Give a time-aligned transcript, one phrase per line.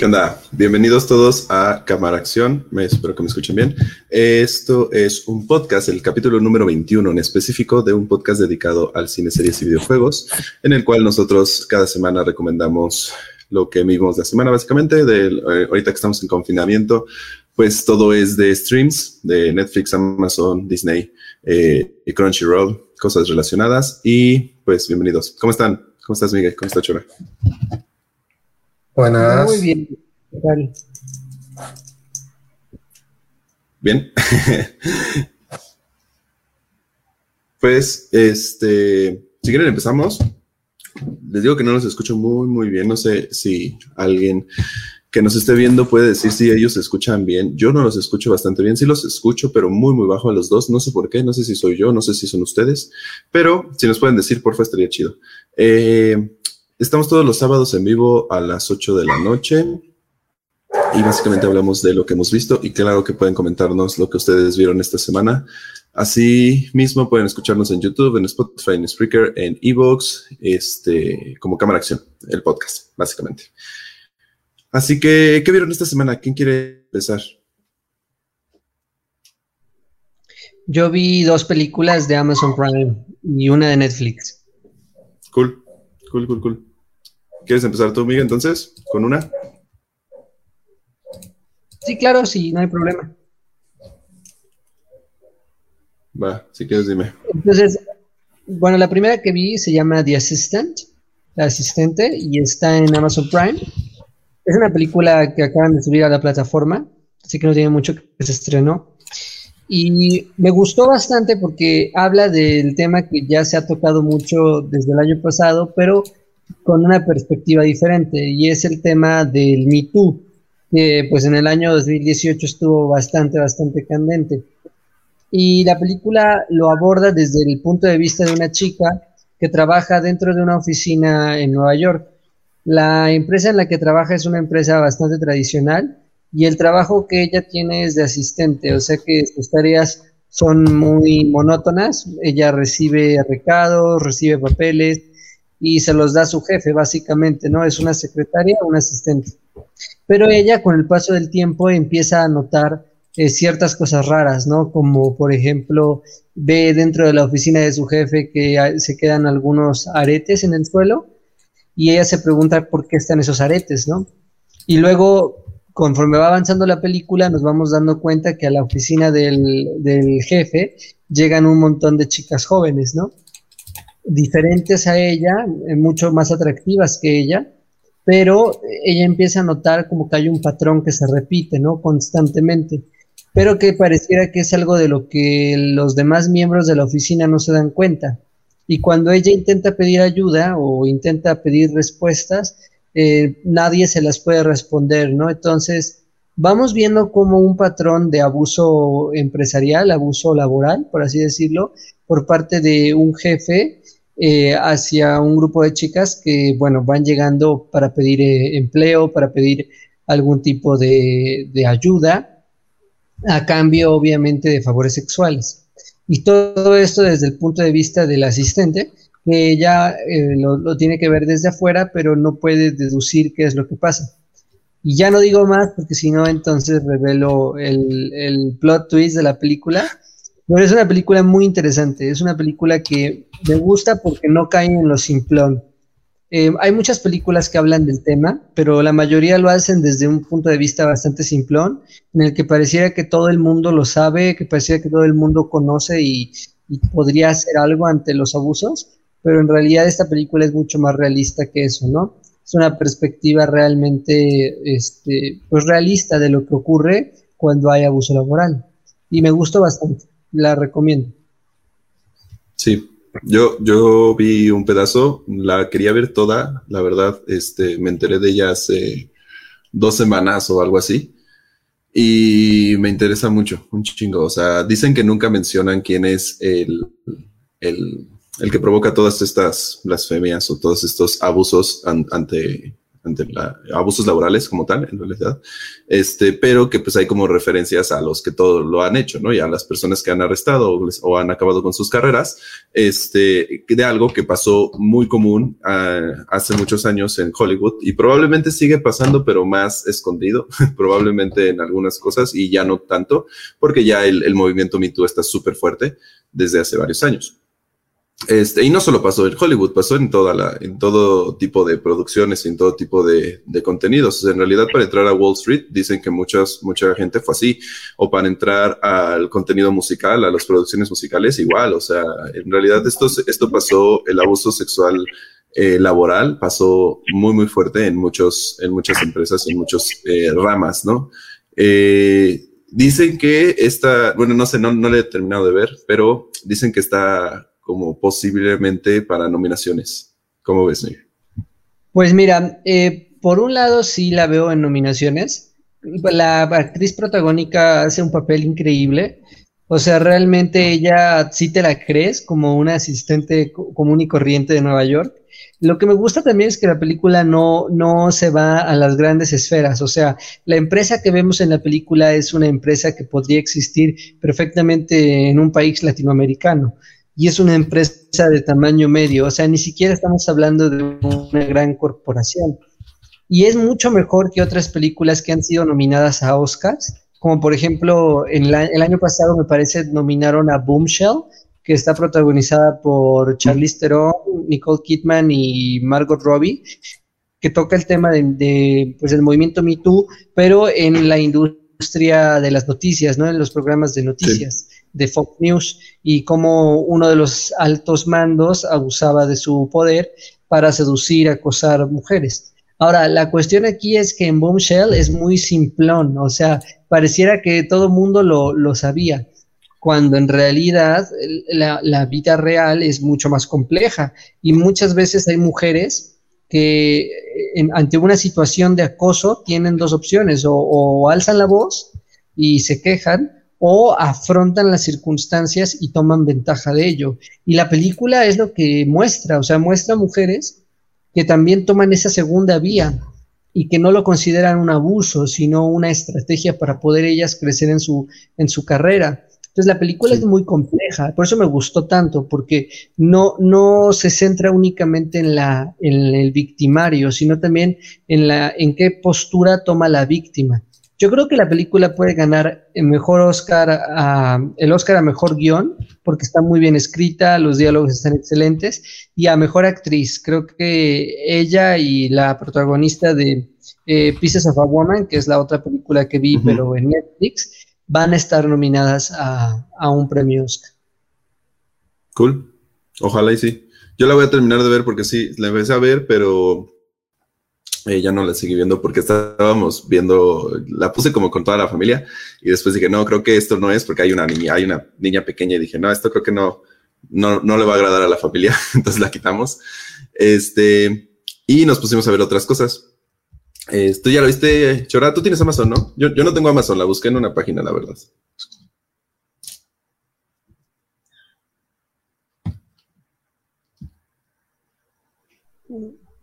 [0.00, 0.40] ¿Qué onda?
[0.50, 2.66] Bienvenidos todos a Cámara Acción.
[2.70, 3.76] Me, espero que me escuchen bien.
[4.08, 9.10] Esto es un podcast, el capítulo número 21 en específico de un podcast dedicado al
[9.10, 10.26] cine, series y videojuegos,
[10.62, 13.12] en el cual nosotros cada semana recomendamos
[13.50, 15.04] lo que vimos la semana, básicamente.
[15.04, 17.04] De, eh, ahorita que estamos en confinamiento,
[17.54, 21.12] pues todo es de streams de Netflix, Amazon, Disney
[21.42, 24.00] eh, y Crunchyroll, cosas relacionadas.
[24.02, 25.36] Y pues bienvenidos.
[25.38, 25.76] ¿Cómo están?
[26.06, 26.56] ¿Cómo estás, Miguel?
[26.56, 27.04] ¿Cómo está Chora?
[29.00, 29.46] Buenas.
[29.46, 29.88] Muy bien.
[33.80, 34.12] Bien.
[37.60, 40.18] pues, este, si quieren empezamos.
[41.30, 42.88] Les digo que no los escucho muy, muy bien.
[42.88, 44.46] No sé si alguien
[45.10, 47.56] que nos esté viendo puede decir si ellos se escuchan bien.
[47.56, 48.76] Yo no los escucho bastante bien.
[48.76, 50.68] Sí los escucho, pero muy, muy bajo a los dos.
[50.68, 51.24] No sé por qué.
[51.24, 52.90] No sé si soy yo, no sé si son ustedes.
[53.30, 55.16] Pero si nos pueden decir, porfa, estaría chido.
[55.56, 56.36] Eh,
[56.80, 59.64] estamos todos los sábados en vivo a las 8 de la noche.
[60.94, 64.16] Y básicamente hablamos de lo que hemos visto y claro que pueden comentarnos lo que
[64.16, 65.44] ustedes vieron esta semana.
[65.92, 71.78] Así mismo pueden escucharnos en YouTube, en Spotify, en Spreaker, en Evox, este, como Cámara
[71.78, 73.44] Acción, el podcast, básicamente.
[74.72, 76.18] Así que, ¿qué vieron esta semana?
[76.18, 77.20] ¿Quién quiere empezar?
[80.66, 84.44] Yo vi dos películas de Amazon Prime y una de Netflix.
[85.32, 85.64] Cool,
[86.10, 86.69] cool, cool, cool.
[87.46, 88.74] ¿Quieres empezar tú, Miguel, entonces?
[88.90, 89.30] ¿Con una?
[91.80, 93.14] Sí, claro, sí, no hay problema.
[96.22, 97.12] Va, si quieres dime.
[97.32, 97.78] Entonces,
[98.46, 100.78] bueno, la primera que vi se llama The Assistant,
[101.36, 103.58] la asistente, y está en Amazon Prime.
[104.44, 106.86] Es una película que acaban de subir a la plataforma,
[107.24, 108.96] así que no tiene mucho que se estrenó.
[109.68, 114.92] Y me gustó bastante porque habla del tema que ya se ha tocado mucho desde
[114.92, 116.02] el año pasado, pero
[116.62, 120.30] con una perspectiva diferente, y es el tema del Me Too
[120.70, 124.44] que pues en el año 2018 estuvo bastante, bastante candente.
[125.30, 129.02] Y la película lo aborda desde el punto de vista de una chica
[129.38, 132.08] que trabaja dentro de una oficina en Nueva York.
[132.64, 135.98] La empresa en la que trabaja es una empresa bastante tradicional
[136.32, 140.76] y el trabajo que ella tiene es de asistente, o sea que sus tareas son
[140.76, 142.08] muy monótonas.
[142.22, 145.02] Ella recibe recados, recibe papeles
[145.60, 147.64] y se los da su jefe, básicamente, ¿no?
[147.64, 149.32] Es una secretaria, un asistente.
[150.06, 154.72] Pero ella con el paso del tiempo empieza a notar eh, ciertas cosas raras, ¿no?
[154.72, 156.02] Como por ejemplo
[156.34, 160.64] ve dentro de la oficina de su jefe que se quedan algunos aretes en el
[160.64, 161.06] suelo
[161.76, 164.06] y ella se pregunta por qué están esos aretes, ¿no?
[164.66, 169.10] Y luego, conforme va avanzando la película, nos vamos dando cuenta que a la oficina
[169.10, 170.76] del, del jefe
[171.08, 173.12] llegan un montón de chicas jóvenes, ¿no?
[174.04, 177.52] Diferentes a ella, eh, mucho más atractivas que ella,
[178.04, 181.80] pero ella empieza a notar como que hay un patrón que se repite, ¿no?
[181.80, 182.82] Constantemente,
[183.32, 187.26] pero que pareciera que es algo de lo que los demás miembros de la oficina
[187.26, 188.18] no se dan cuenta.
[188.66, 192.56] Y cuando ella intenta pedir ayuda o intenta pedir respuestas,
[192.94, 195.30] eh, nadie se las puede responder, ¿no?
[195.30, 196.04] Entonces,
[196.36, 201.72] vamos viendo como un patrón de abuso empresarial, abuso laboral, por así decirlo,
[202.06, 203.79] por parte de un jefe
[204.16, 209.32] eh, hacia un grupo de chicas que, bueno, van llegando para pedir eh, empleo, para
[209.32, 209.68] pedir
[210.06, 212.44] algún tipo de, ayuda,
[213.26, 215.66] a cambio, obviamente, de favores sexuales.
[216.06, 218.90] Y todo esto desde el punto de vista del asistente,
[219.24, 223.54] que ya eh, lo, tiene que ver desde afuera, pero no puede deducir qué es
[223.54, 224.16] lo que pasa.
[224.82, 229.22] Y ya no digo más, porque si no, entonces revelo el, el plot twist de
[229.22, 229.84] la película
[230.50, 234.66] bueno, es una película muy interesante, es una película que me gusta porque no cae
[234.66, 235.62] en lo simplón.
[236.28, 240.24] Eh, hay muchas películas que hablan del tema, pero la mayoría lo hacen desde un
[240.24, 241.82] punto de vista bastante simplón,
[242.14, 245.14] en el que pareciera que todo el mundo lo sabe, que pareciera que todo el
[245.14, 246.32] mundo conoce y,
[246.92, 251.46] podría hacer algo ante los abusos, pero en realidad esta película es mucho más realista
[251.46, 252.16] que eso, ¿no?
[252.44, 258.66] Es una perspectiva realmente, este, pues realista de lo que ocurre cuando hay abuso laboral.
[259.10, 261.12] Y me gustó bastante la recomiendo.
[262.56, 262.90] Sí,
[263.22, 268.30] yo, yo vi un pedazo, la quería ver toda, la verdad, este, me enteré de
[268.30, 269.10] ella hace
[269.72, 271.14] dos semanas o algo así.
[271.92, 274.22] Y me interesa mucho, un chingo.
[274.24, 276.86] O sea, dicen que nunca mencionan quién es el,
[277.58, 283.26] el, el que provoca todas estas blasfemias o todos estos abusos ante, ante
[283.72, 285.40] abusos laborales como tal, en realidad,
[285.88, 289.32] este, pero que pues hay como referencias a los que todo lo han hecho, ¿no?
[289.32, 292.38] Y a las personas que han arrestado o, han acabado con sus carreras,
[292.72, 298.50] este, de algo que pasó muy común ah, hace muchos años en Hollywood y probablemente
[298.50, 303.26] sigue pasando, pero más escondido, probablemente en algunas cosas y ya no tanto,
[303.58, 305.96] porque ya el, movimiento Me Too está súper fuerte
[306.32, 307.39] desde hace varios años.
[308.28, 311.78] Este, y no solo pasó en Hollywood, pasó en toda la, en todo tipo de
[311.78, 314.24] producciones, en todo tipo de, de contenidos.
[314.24, 317.58] en realidad, para entrar a Wall Street, dicen que muchas, mucha gente fue así.
[317.96, 321.72] O para entrar al contenido musical, a las producciones musicales, igual.
[321.72, 325.04] O sea, en realidad esto, esto pasó, el abuso sexual
[325.54, 330.84] eh, laboral pasó muy, muy fuerte en muchos, en muchas empresas, en muchas eh, ramas,
[330.84, 331.10] ¿no?
[331.56, 336.30] Eh, dicen que esta, bueno, no sé, no, no le he terminado de ver, pero
[336.44, 340.16] dicen que está como posiblemente para nominaciones.
[340.42, 341.06] ¿Cómo ves, Miguel?
[341.92, 345.54] Pues mira, eh, por un lado sí la veo en nominaciones.
[345.82, 349.22] La actriz protagónica hace un papel increíble.
[349.68, 354.62] O sea, realmente ella sí te la crees como una asistente común y corriente de
[354.62, 355.14] Nueva York.
[355.60, 358.96] Lo que me gusta también es que la película no, no se va a las
[358.96, 359.80] grandes esferas.
[359.80, 363.94] O sea, la empresa que vemos en la película es una empresa que podría existir
[364.20, 366.74] perfectamente en un país latinoamericano
[367.20, 371.44] y es una empresa de tamaño medio, o sea, ni siquiera estamos hablando de una
[371.44, 372.58] gran corporación.
[373.28, 377.52] Y es mucho mejor que otras películas que han sido nominadas a Oscars, como por
[377.52, 381.24] ejemplo, en el año pasado me parece nominaron a Boomshell,
[381.62, 384.14] que está protagonizada por Charlize Theron,
[384.48, 386.62] Nicole Kidman y Margot Robbie,
[387.38, 392.50] que toca el tema de, pues, el movimiento Me Too, pero en la industria de
[392.50, 393.28] las noticias, ¿no?
[393.28, 398.64] En los programas de noticias de Fox News y cómo uno de los altos mandos
[398.64, 400.12] abusaba de su poder
[400.48, 402.52] para seducir, acosar mujeres.
[402.78, 407.62] Ahora, la cuestión aquí es que en Boomshell es muy simplón, o sea, pareciera que
[407.62, 409.28] todo mundo lo, sabía,
[409.80, 411.06] cuando en realidad
[411.48, 416.16] la, vida real es mucho más compleja y muchas veces hay mujeres
[416.48, 417.10] que
[417.74, 421.92] ante una situación de acoso tienen dos opciones, o alzan la voz
[422.34, 427.18] y se quejan, o afrontan las circunstancias y toman ventaja de ello.
[427.44, 430.62] Y la película es lo que muestra, o sea, muestra mujeres
[431.14, 432.98] que también toman esa segunda vía
[433.52, 437.80] y que no lo consideran un abuso, sino una estrategia para poder ellas crecer en
[437.80, 438.08] su,
[438.38, 439.26] en su carrera.
[439.48, 444.08] Entonces la película es muy compleja, por eso me gustó tanto, porque no, no se
[444.08, 447.76] centra únicamente en, la, en el victimario, sino también
[448.08, 450.62] en, la, en qué postura toma la víctima.
[451.00, 455.34] Yo creo que la película puede ganar el mejor Oscar, a, el Oscar a mejor
[455.36, 455.74] guion,
[456.04, 460.22] porque está muy bien escrita, los diálogos están excelentes, y a mejor actriz.
[460.22, 463.48] Creo que ella y la protagonista de
[463.86, 467.50] eh, Pieces of a Woman, que es la otra película que vi, pero en Netflix,
[467.86, 470.70] van a estar nominadas a, a un premio Oscar.
[472.12, 472.54] Cool.
[473.00, 473.70] Ojalá y sí.
[473.96, 476.68] Yo la voy a terminar de ver porque sí, la empecé a ver, pero
[477.86, 481.68] eh, ya no la seguí viendo porque estábamos viendo, la puse como con toda la
[481.68, 482.06] familia
[482.42, 484.86] y después dije, no, creo que esto no es porque hay una niña, hay una
[484.98, 486.62] niña pequeña y dije, no, esto creo que no,
[487.08, 489.60] no, no le va a agradar a la familia, entonces la quitamos.
[490.14, 491.10] Este,
[491.46, 492.86] y nos pusimos a ver otras cosas.
[494.02, 495.14] ¿Tú ya lo viste, Chora?
[495.14, 495.94] Tú tienes Amazon, ¿no?
[495.96, 497.96] Yo, yo no tengo Amazon, la busqué en una página, la verdad.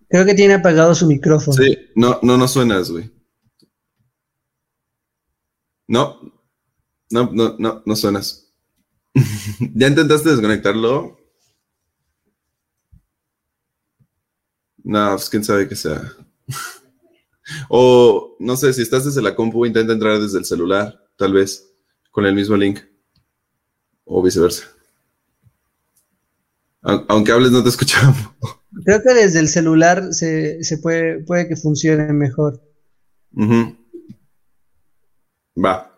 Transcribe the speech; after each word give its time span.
Creo 0.10 0.26
que 0.26 0.34
tiene 0.34 0.56
apagado 0.56 0.96
su 0.96 1.06
micrófono. 1.06 1.58
Sí, 1.58 1.78
no, 1.96 2.20
no, 2.22 2.38
no 2.38 2.48
suenas, 2.48 2.90
güey. 2.90 3.12
No, 5.88 6.20
no, 7.10 7.30
no, 7.32 7.56
no, 7.58 7.84
no 7.86 7.96
suenas. 7.96 8.54
¿Ya 9.74 9.88
intentaste 9.88 10.30
desconectarlo? 10.30 11.18
No, 14.84 15.10
pues 15.12 15.30
quién 15.30 15.44
sabe 15.44 15.68
qué 15.68 15.76
sea. 15.76 16.14
o 17.70 18.38
no 18.40 18.56
sé, 18.56 18.72
si 18.72 18.82
estás 18.82 19.06
desde 19.06 19.22
la 19.22 19.36
compu, 19.36 19.66
intenta 19.66 19.94
entrar 19.94 20.20
desde 20.20 20.40
el 20.40 20.46
celular, 20.46 20.98
tal 21.18 21.34
vez, 21.34 21.74
con 22.12 22.26
el 22.26 22.36
mismo 22.36 22.56
link. 22.56 22.80
O 24.06 24.24
viceversa. 24.24 24.68
Aunque 26.82 27.34
hables, 27.34 27.52
no 27.52 27.62
te 27.64 27.70
escuchamos. 27.70 28.18
Creo 28.84 29.02
que 29.02 29.14
desde 29.14 29.40
el 29.40 29.48
celular 29.48 30.14
se, 30.14 30.60
puede, 30.82 31.48
que 31.48 31.56
funcione 31.56 32.12
mejor. 32.14 32.62
Va. 35.58 35.92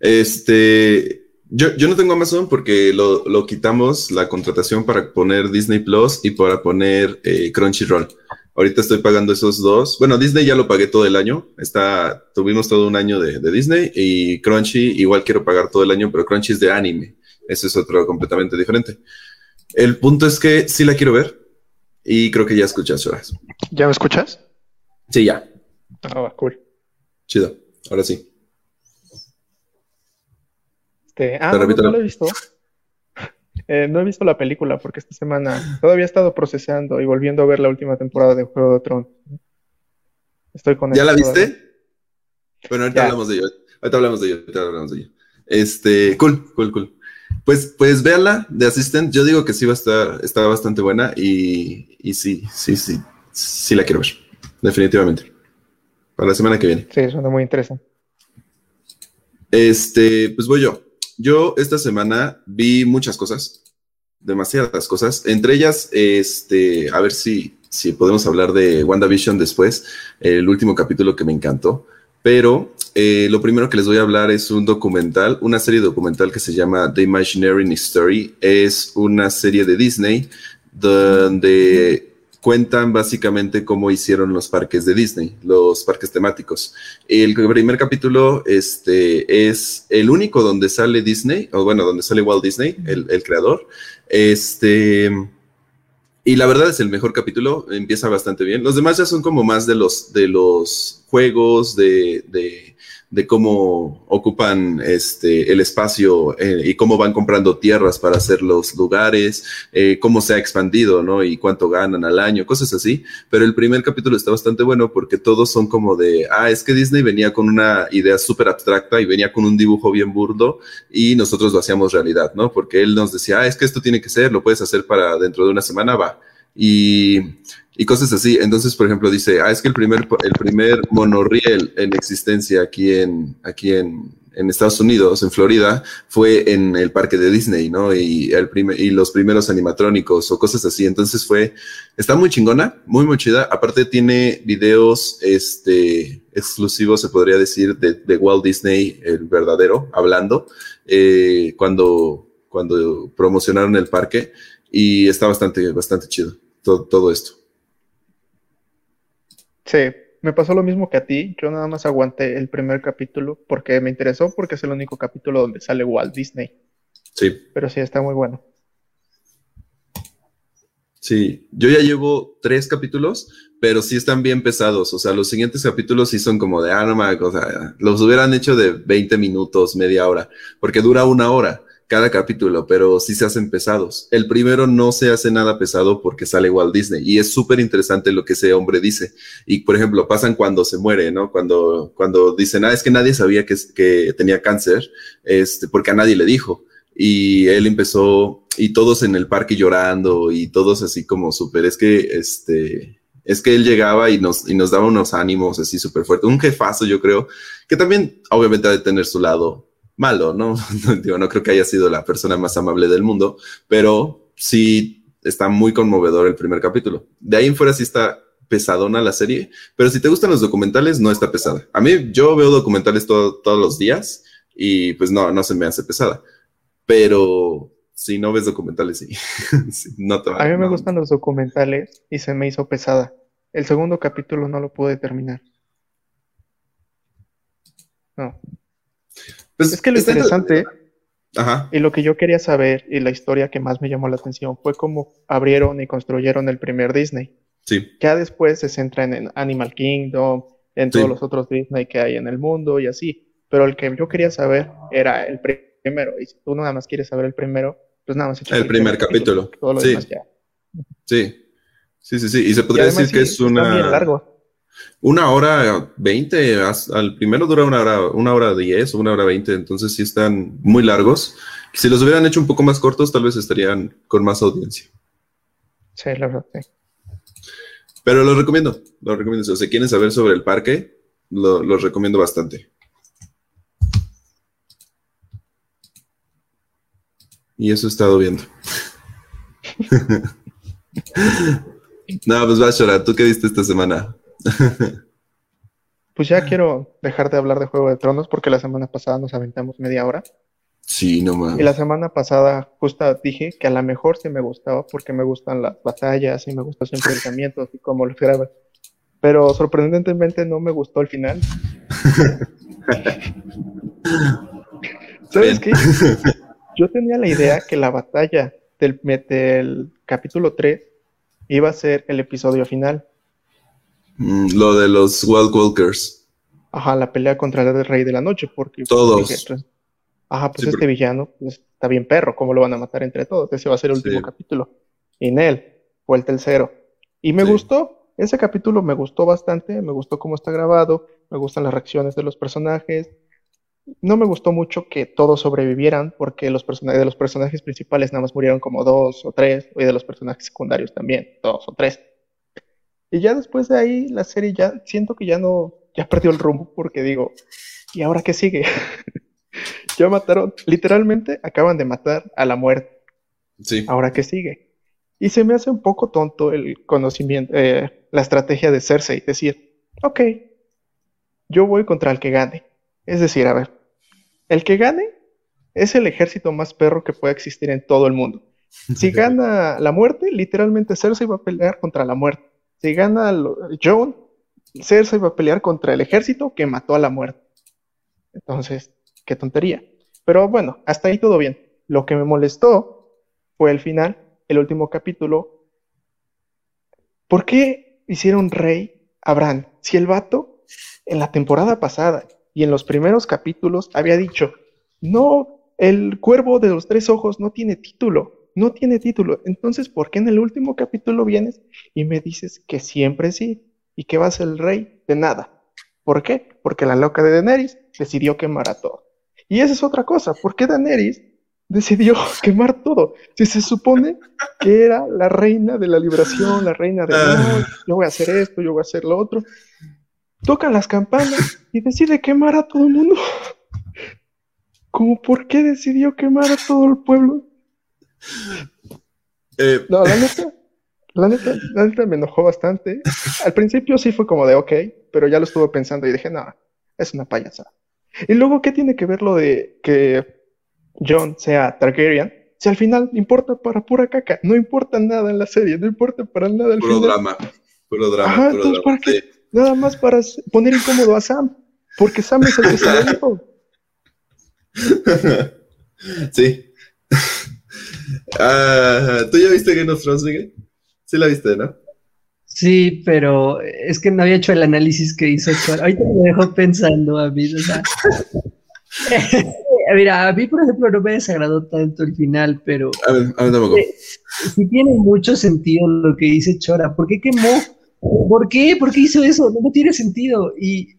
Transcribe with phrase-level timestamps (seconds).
[0.00, 6.20] Este, yo, yo, no tengo Amazon porque lo, quitamos la contratación para poner Disney Plus
[6.22, 8.08] y para poner eh, Crunchyroll.
[8.56, 9.98] Ahorita estoy pagando esos dos.
[9.98, 11.48] Bueno, Disney ya lo pagué todo el año.
[11.58, 15.90] Está, tuvimos todo un año de, de Disney y Crunchy igual quiero pagar todo el
[15.90, 17.16] año, pero Crunchy es de anime.
[17.48, 18.98] Ese es otro completamente diferente.
[19.74, 21.43] El punto es que sí la quiero ver
[22.04, 23.34] y creo que ya escuchas horas.
[23.70, 24.40] ¿Ya me escuchas?
[25.08, 25.48] Sí, ya.
[26.02, 26.60] Ah, cool.
[27.26, 27.56] Chido,
[27.90, 28.30] ahora sí.
[31.06, 32.26] Este, ah, no, lo he visto.
[33.68, 37.42] Eh, no he visto la película porque esta semana todavía he estado procesando y volviendo
[37.42, 39.06] a ver la última temporada de Juego de Tronos.
[40.52, 41.56] Estoy con ¿Ya la viste?
[42.68, 43.46] Bueno, ahorita hablamos de ello.
[43.80, 44.36] Ahorita hablamos de ello.
[44.40, 45.10] Ahorita hablamos de ello.
[45.46, 46.93] Este, cool, cool, cool.
[47.44, 49.12] Pues, pues véanla de Assistant.
[49.12, 53.00] Yo digo que sí va a estar, está bastante buena y, y sí, sí, sí,
[53.32, 54.08] sí la quiero ver.
[54.62, 55.32] Definitivamente.
[56.16, 56.88] Para la semana que viene.
[56.90, 57.84] Sí, suena muy interesante.
[59.50, 60.82] Este, pues voy yo.
[61.16, 63.62] Yo esta semana vi muchas cosas,
[64.20, 65.26] demasiadas cosas.
[65.26, 69.84] Entre ellas, este, a ver si, si podemos hablar de WandaVision después,
[70.18, 71.86] el último capítulo que me encantó.
[72.22, 76.30] Pero eh, lo primero que les voy a hablar es un documental, una serie documental
[76.30, 78.34] que se llama The Imaginary Story.
[78.40, 80.28] Es una serie de Disney
[80.72, 86.74] donde cuentan básicamente cómo hicieron los parques de Disney, los parques temáticos.
[87.08, 92.44] El primer capítulo este, es el único donde sale Disney, o bueno, donde sale Walt
[92.44, 93.66] Disney, el, el creador.
[94.08, 95.10] Este,
[96.24, 98.64] y la verdad es el mejor capítulo, empieza bastante bien.
[98.64, 102.76] Los demás ya son como más de los, de los juegos, de, de
[103.10, 108.74] de cómo ocupan este, el espacio eh, y cómo van comprando tierras para hacer los
[108.74, 111.22] lugares, eh, cómo se ha expandido, ¿no?
[111.22, 113.04] Y cuánto ganan al año, cosas así.
[113.30, 116.74] Pero el primer capítulo está bastante bueno porque todos son como de, ah, es que
[116.74, 120.58] Disney venía con una idea súper abstracta y venía con un dibujo bien burdo
[120.90, 122.52] y nosotros lo hacíamos realidad, ¿no?
[122.52, 125.16] Porque él nos decía, ah, es que esto tiene que ser, lo puedes hacer para
[125.18, 126.20] dentro de una semana, va.
[126.56, 127.20] Y
[127.76, 128.38] y cosas así.
[128.40, 132.92] Entonces, por ejemplo, dice, ah, es que el primer, el primer monorriel en existencia aquí
[132.92, 137.94] en, aquí en, en Estados Unidos, en Florida, fue en el parque de Disney, ¿no?
[137.94, 140.86] Y, el y los primeros animatrónicos o cosas así.
[140.86, 141.54] Entonces fue,
[141.96, 143.48] está muy chingona, muy, muy chida.
[143.50, 150.46] Aparte tiene videos, este, exclusivos, se podría decir, de, de Walt Disney, el verdadero, hablando,
[150.86, 154.32] eh, cuando, cuando promocionaron el parque.
[154.70, 157.43] Y está bastante, bastante chido todo, todo esto.
[159.64, 159.78] Sí,
[160.22, 161.36] me pasó lo mismo que a ti.
[161.40, 165.40] Yo nada más aguanté el primer capítulo porque me interesó, porque es el único capítulo
[165.40, 166.50] donde sale Walt Disney.
[167.14, 167.36] Sí.
[167.52, 168.42] Pero sí, está muy bueno.
[171.00, 173.28] Sí, yo ya llevo tres capítulos,
[173.60, 174.94] pero sí están bien pesados.
[174.94, 178.32] O sea, los siguientes capítulos sí son como de, ah, no o sea, los hubieran
[178.32, 180.30] hecho de 20 minutos, media hora,
[180.60, 184.08] porque dura una hora cada capítulo, pero sí se hacen pesados.
[184.10, 188.12] El primero no se hace nada pesado porque sale Walt Disney y es súper interesante
[188.12, 189.12] lo que ese hombre dice.
[189.46, 191.30] Y por ejemplo, pasan cuando se muere, ¿no?
[191.30, 194.90] Cuando, cuando dicen, ah, es que nadie sabía que, que tenía cáncer,
[195.24, 196.64] este, porque a nadie le dijo.
[196.94, 201.76] Y él empezó, y todos en el parque llorando y todos así como súper, es
[201.76, 206.04] que, este, es que él llegaba y nos, y nos daba unos ánimos así súper
[206.04, 206.28] fuertes.
[206.28, 207.28] Un jefazo, yo creo,
[207.68, 210.56] que también obviamente ha de tener su lado malo, ¿no?
[211.02, 213.36] Digo, no creo que haya sido la persona más amable del mundo,
[213.68, 217.06] pero sí está muy conmovedor el primer capítulo.
[217.20, 221.00] De ahí en fuera sí está pesadona la serie, pero si te gustan los documentales,
[221.00, 221.66] no está pesada.
[221.72, 224.22] A mí yo veo documentales todos los días
[224.54, 226.22] y pues no, no se me hace pesada,
[226.84, 229.16] pero si no ves documentales, sí.
[229.98, 233.14] no te a mí me gustan los documentales y se me hizo pesada.
[233.52, 235.40] El segundo capítulo no lo pude terminar.
[238.16, 238.40] No.
[239.56, 240.64] Pues es que lo interesante
[241.72, 244.56] y lo que yo quería saber y la historia que más me llamó la atención
[244.62, 247.36] fue cómo abrieron y construyeron el primer Disney.
[247.62, 247.92] Sí.
[248.00, 250.44] Ya después se centran en Animal Kingdom,
[250.74, 253.34] en todos los otros Disney que hay en el mundo y así.
[253.48, 256.14] Pero el que yo quería saber era el primero.
[256.20, 258.42] Y si tú nada más quieres saber el primero, pues nada más.
[258.50, 259.50] El primer capítulo.
[259.78, 259.96] sí.
[261.06, 261.40] sí.
[262.04, 262.50] Sí, sí, sí.
[262.50, 263.90] Y se podría decir que es una.
[263.90, 264.33] largo.
[265.00, 269.54] Una hora veinte, al primero dura una hora, una hora diez o una hora veinte,
[269.54, 271.36] entonces sí están muy largos.
[271.72, 274.90] Si los hubieran hecho un poco más cortos, tal vez estarían con más audiencia.
[275.94, 276.60] Sí, la verdad, sí.
[278.02, 279.56] Pero los recomiendo, los recomiendo.
[279.56, 280.98] Si quieren saber sobre el parque,
[281.30, 282.70] los recomiendo bastante.
[287.56, 288.42] Y eso he estado viendo.
[292.26, 294.14] no, pues va, Shora, ¿tú qué viste esta semana?
[296.14, 299.34] Pues ya quiero dejar de hablar de Juego de Tronos porque la semana pasada nos
[299.34, 300.22] aventamos media hora.
[300.80, 301.58] Sí, no más.
[301.58, 305.24] Y la semana pasada justo dije que a lo mejor sí me gustaba porque me
[305.24, 308.48] gustan las batallas y me gustan sus enfrentamientos y cómo los grabas.
[309.20, 311.40] Pero sorprendentemente no me gustó el final.
[315.30, 315.72] ¿Sabes qué?
[316.76, 320.80] Yo tenía la idea que la batalla del, del capítulo 3
[321.48, 323.04] iba a ser el episodio final.
[324.16, 326.28] Mm, lo de los Wild Walkers.
[326.72, 328.82] Ajá, la pelea contra el Rey de la Noche, porque...
[328.82, 329.46] Pues, todos.
[330.28, 333.52] ajá, pues este villano pues, está bien perro, ¿cómo lo van a matar entre todos?
[333.52, 334.70] Ese va a ser el último capítulo.
[335.18, 336.72] Y en él fue el tercero.
[337.22, 341.64] Y me gustó, ese capítulo me gustó bastante, me gustó cómo está grabado, me gustan
[341.64, 343.10] las reacciones de los personajes.
[344.00, 348.22] No me gustó mucho que todos sobrevivieran, porque los personajes de los personajes principales nada
[348.22, 352.00] más murieron como dos o tres, y de los personajes secundarios también, dos o tres.
[353.14, 356.38] Y ya después de ahí, la serie ya siento que ya no, ya perdió el
[356.40, 357.30] rumbo, porque digo,
[357.94, 358.64] ¿y ahora qué sigue?
[359.96, 362.90] ya mataron, literalmente acaban de matar a la muerte.
[363.60, 363.84] Sí.
[363.86, 364.74] ¿Ahora qué sigue?
[365.20, 369.78] Y se me hace un poco tonto el conocimiento, eh, la estrategia de Cersei, decir,
[370.02, 370.20] ok,
[371.48, 372.64] yo voy contra el que gane.
[373.06, 373.70] Es decir, a ver,
[374.48, 375.08] el que gane
[375.72, 378.42] es el ejército más perro que pueda existir en todo el mundo.
[378.68, 382.53] Si gana la muerte, literalmente Cersei va a pelear contra la muerte.
[382.84, 383.32] Si gana
[383.82, 384.14] Jon,
[384.82, 387.40] Cersei va a pelear contra el ejército que mató a la muerte.
[388.34, 388.92] Entonces,
[389.24, 389.82] qué tontería.
[390.26, 391.58] Pero bueno, hasta ahí todo bien.
[391.86, 393.24] Lo que me molestó
[393.56, 395.64] fue el final, el último capítulo.
[397.26, 399.66] ¿Por qué hicieron rey a Bran?
[399.80, 400.62] Si el vato
[401.06, 404.52] en la temporada pasada y en los primeros capítulos había dicho,
[405.00, 409.40] no, el cuervo de los tres ojos no tiene título, no tiene título.
[409.44, 411.60] Entonces, ¿por qué en el último capítulo vienes
[411.94, 415.62] y me dices que siempre sí y que vas el rey de nada?
[416.04, 416.58] ¿Por qué?
[416.62, 419.04] Porque la loca de Daenerys decidió quemar a todo.
[419.48, 421.22] Y esa es otra cosa, ¿por qué Daenerys
[421.68, 423.14] decidió quemar todo?
[423.36, 424.18] Si se supone
[424.60, 428.30] que era la reina de la liberación, la reina de, no, yo voy a hacer
[428.36, 429.42] esto, yo voy a hacer lo otro.
[430.42, 433.16] Tocan las campanas y decide quemar a todo el mundo.
[434.90, 437.46] ¿Cómo por qué decidió quemar a todo el pueblo?
[439.58, 440.52] Eh, No, la neta,
[441.14, 443.00] la neta, la neta me enojó bastante.
[443.44, 444.72] Al principio sí fue como de ok,
[445.12, 446.44] pero ya lo estuve pensando y dije, no,
[446.98, 447.72] es una payasada.
[448.28, 450.42] Y luego, ¿qué tiene que ver lo de que
[450.94, 452.32] John sea Targaryen?
[452.58, 456.24] Si al final importa para pura caca, no importa nada en la serie, no importa
[456.24, 457.10] para nada al puro final.
[457.10, 457.36] drama.
[457.88, 458.32] Puro drama.
[458.32, 458.84] Ajá, puro entonces, drama.
[458.84, 459.20] ¿para qué?
[459.20, 459.30] Sí.
[459.52, 461.56] Nada más para poner incómodo a Sam,
[461.98, 463.40] porque Sam es el que se lo dijo.
[466.32, 466.74] Sí.
[468.38, 470.54] Ah, ¿Tú ya viste Game of Thrones, Miguel?
[471.04, 471.74] Sí la viste, ¿no?
[472.46, 475.80] Sí, pero es que no había hecho el análisis que hizo Chor.
[475.80, 477.82] Ahorita me dejó pensando a mí, o sea.
[479.94, 483.44] Mira, a mí, por ejemplo, no me desagradó tanto el final, pero A ver, a
[483.44, 483.76] ver, tampoco.
[484.54, 486.94] sí tiene mucho sentido lo que dice Chora.
[486.94, 487.60] ¿Por qué quemó?
[488.00, 488.76] ¿Por qué?
[488.78, 489.50] ¿Por qué hizo eso?
[489.50, 490.52] No, no tiene sentido.
[490.58, 490.94] Y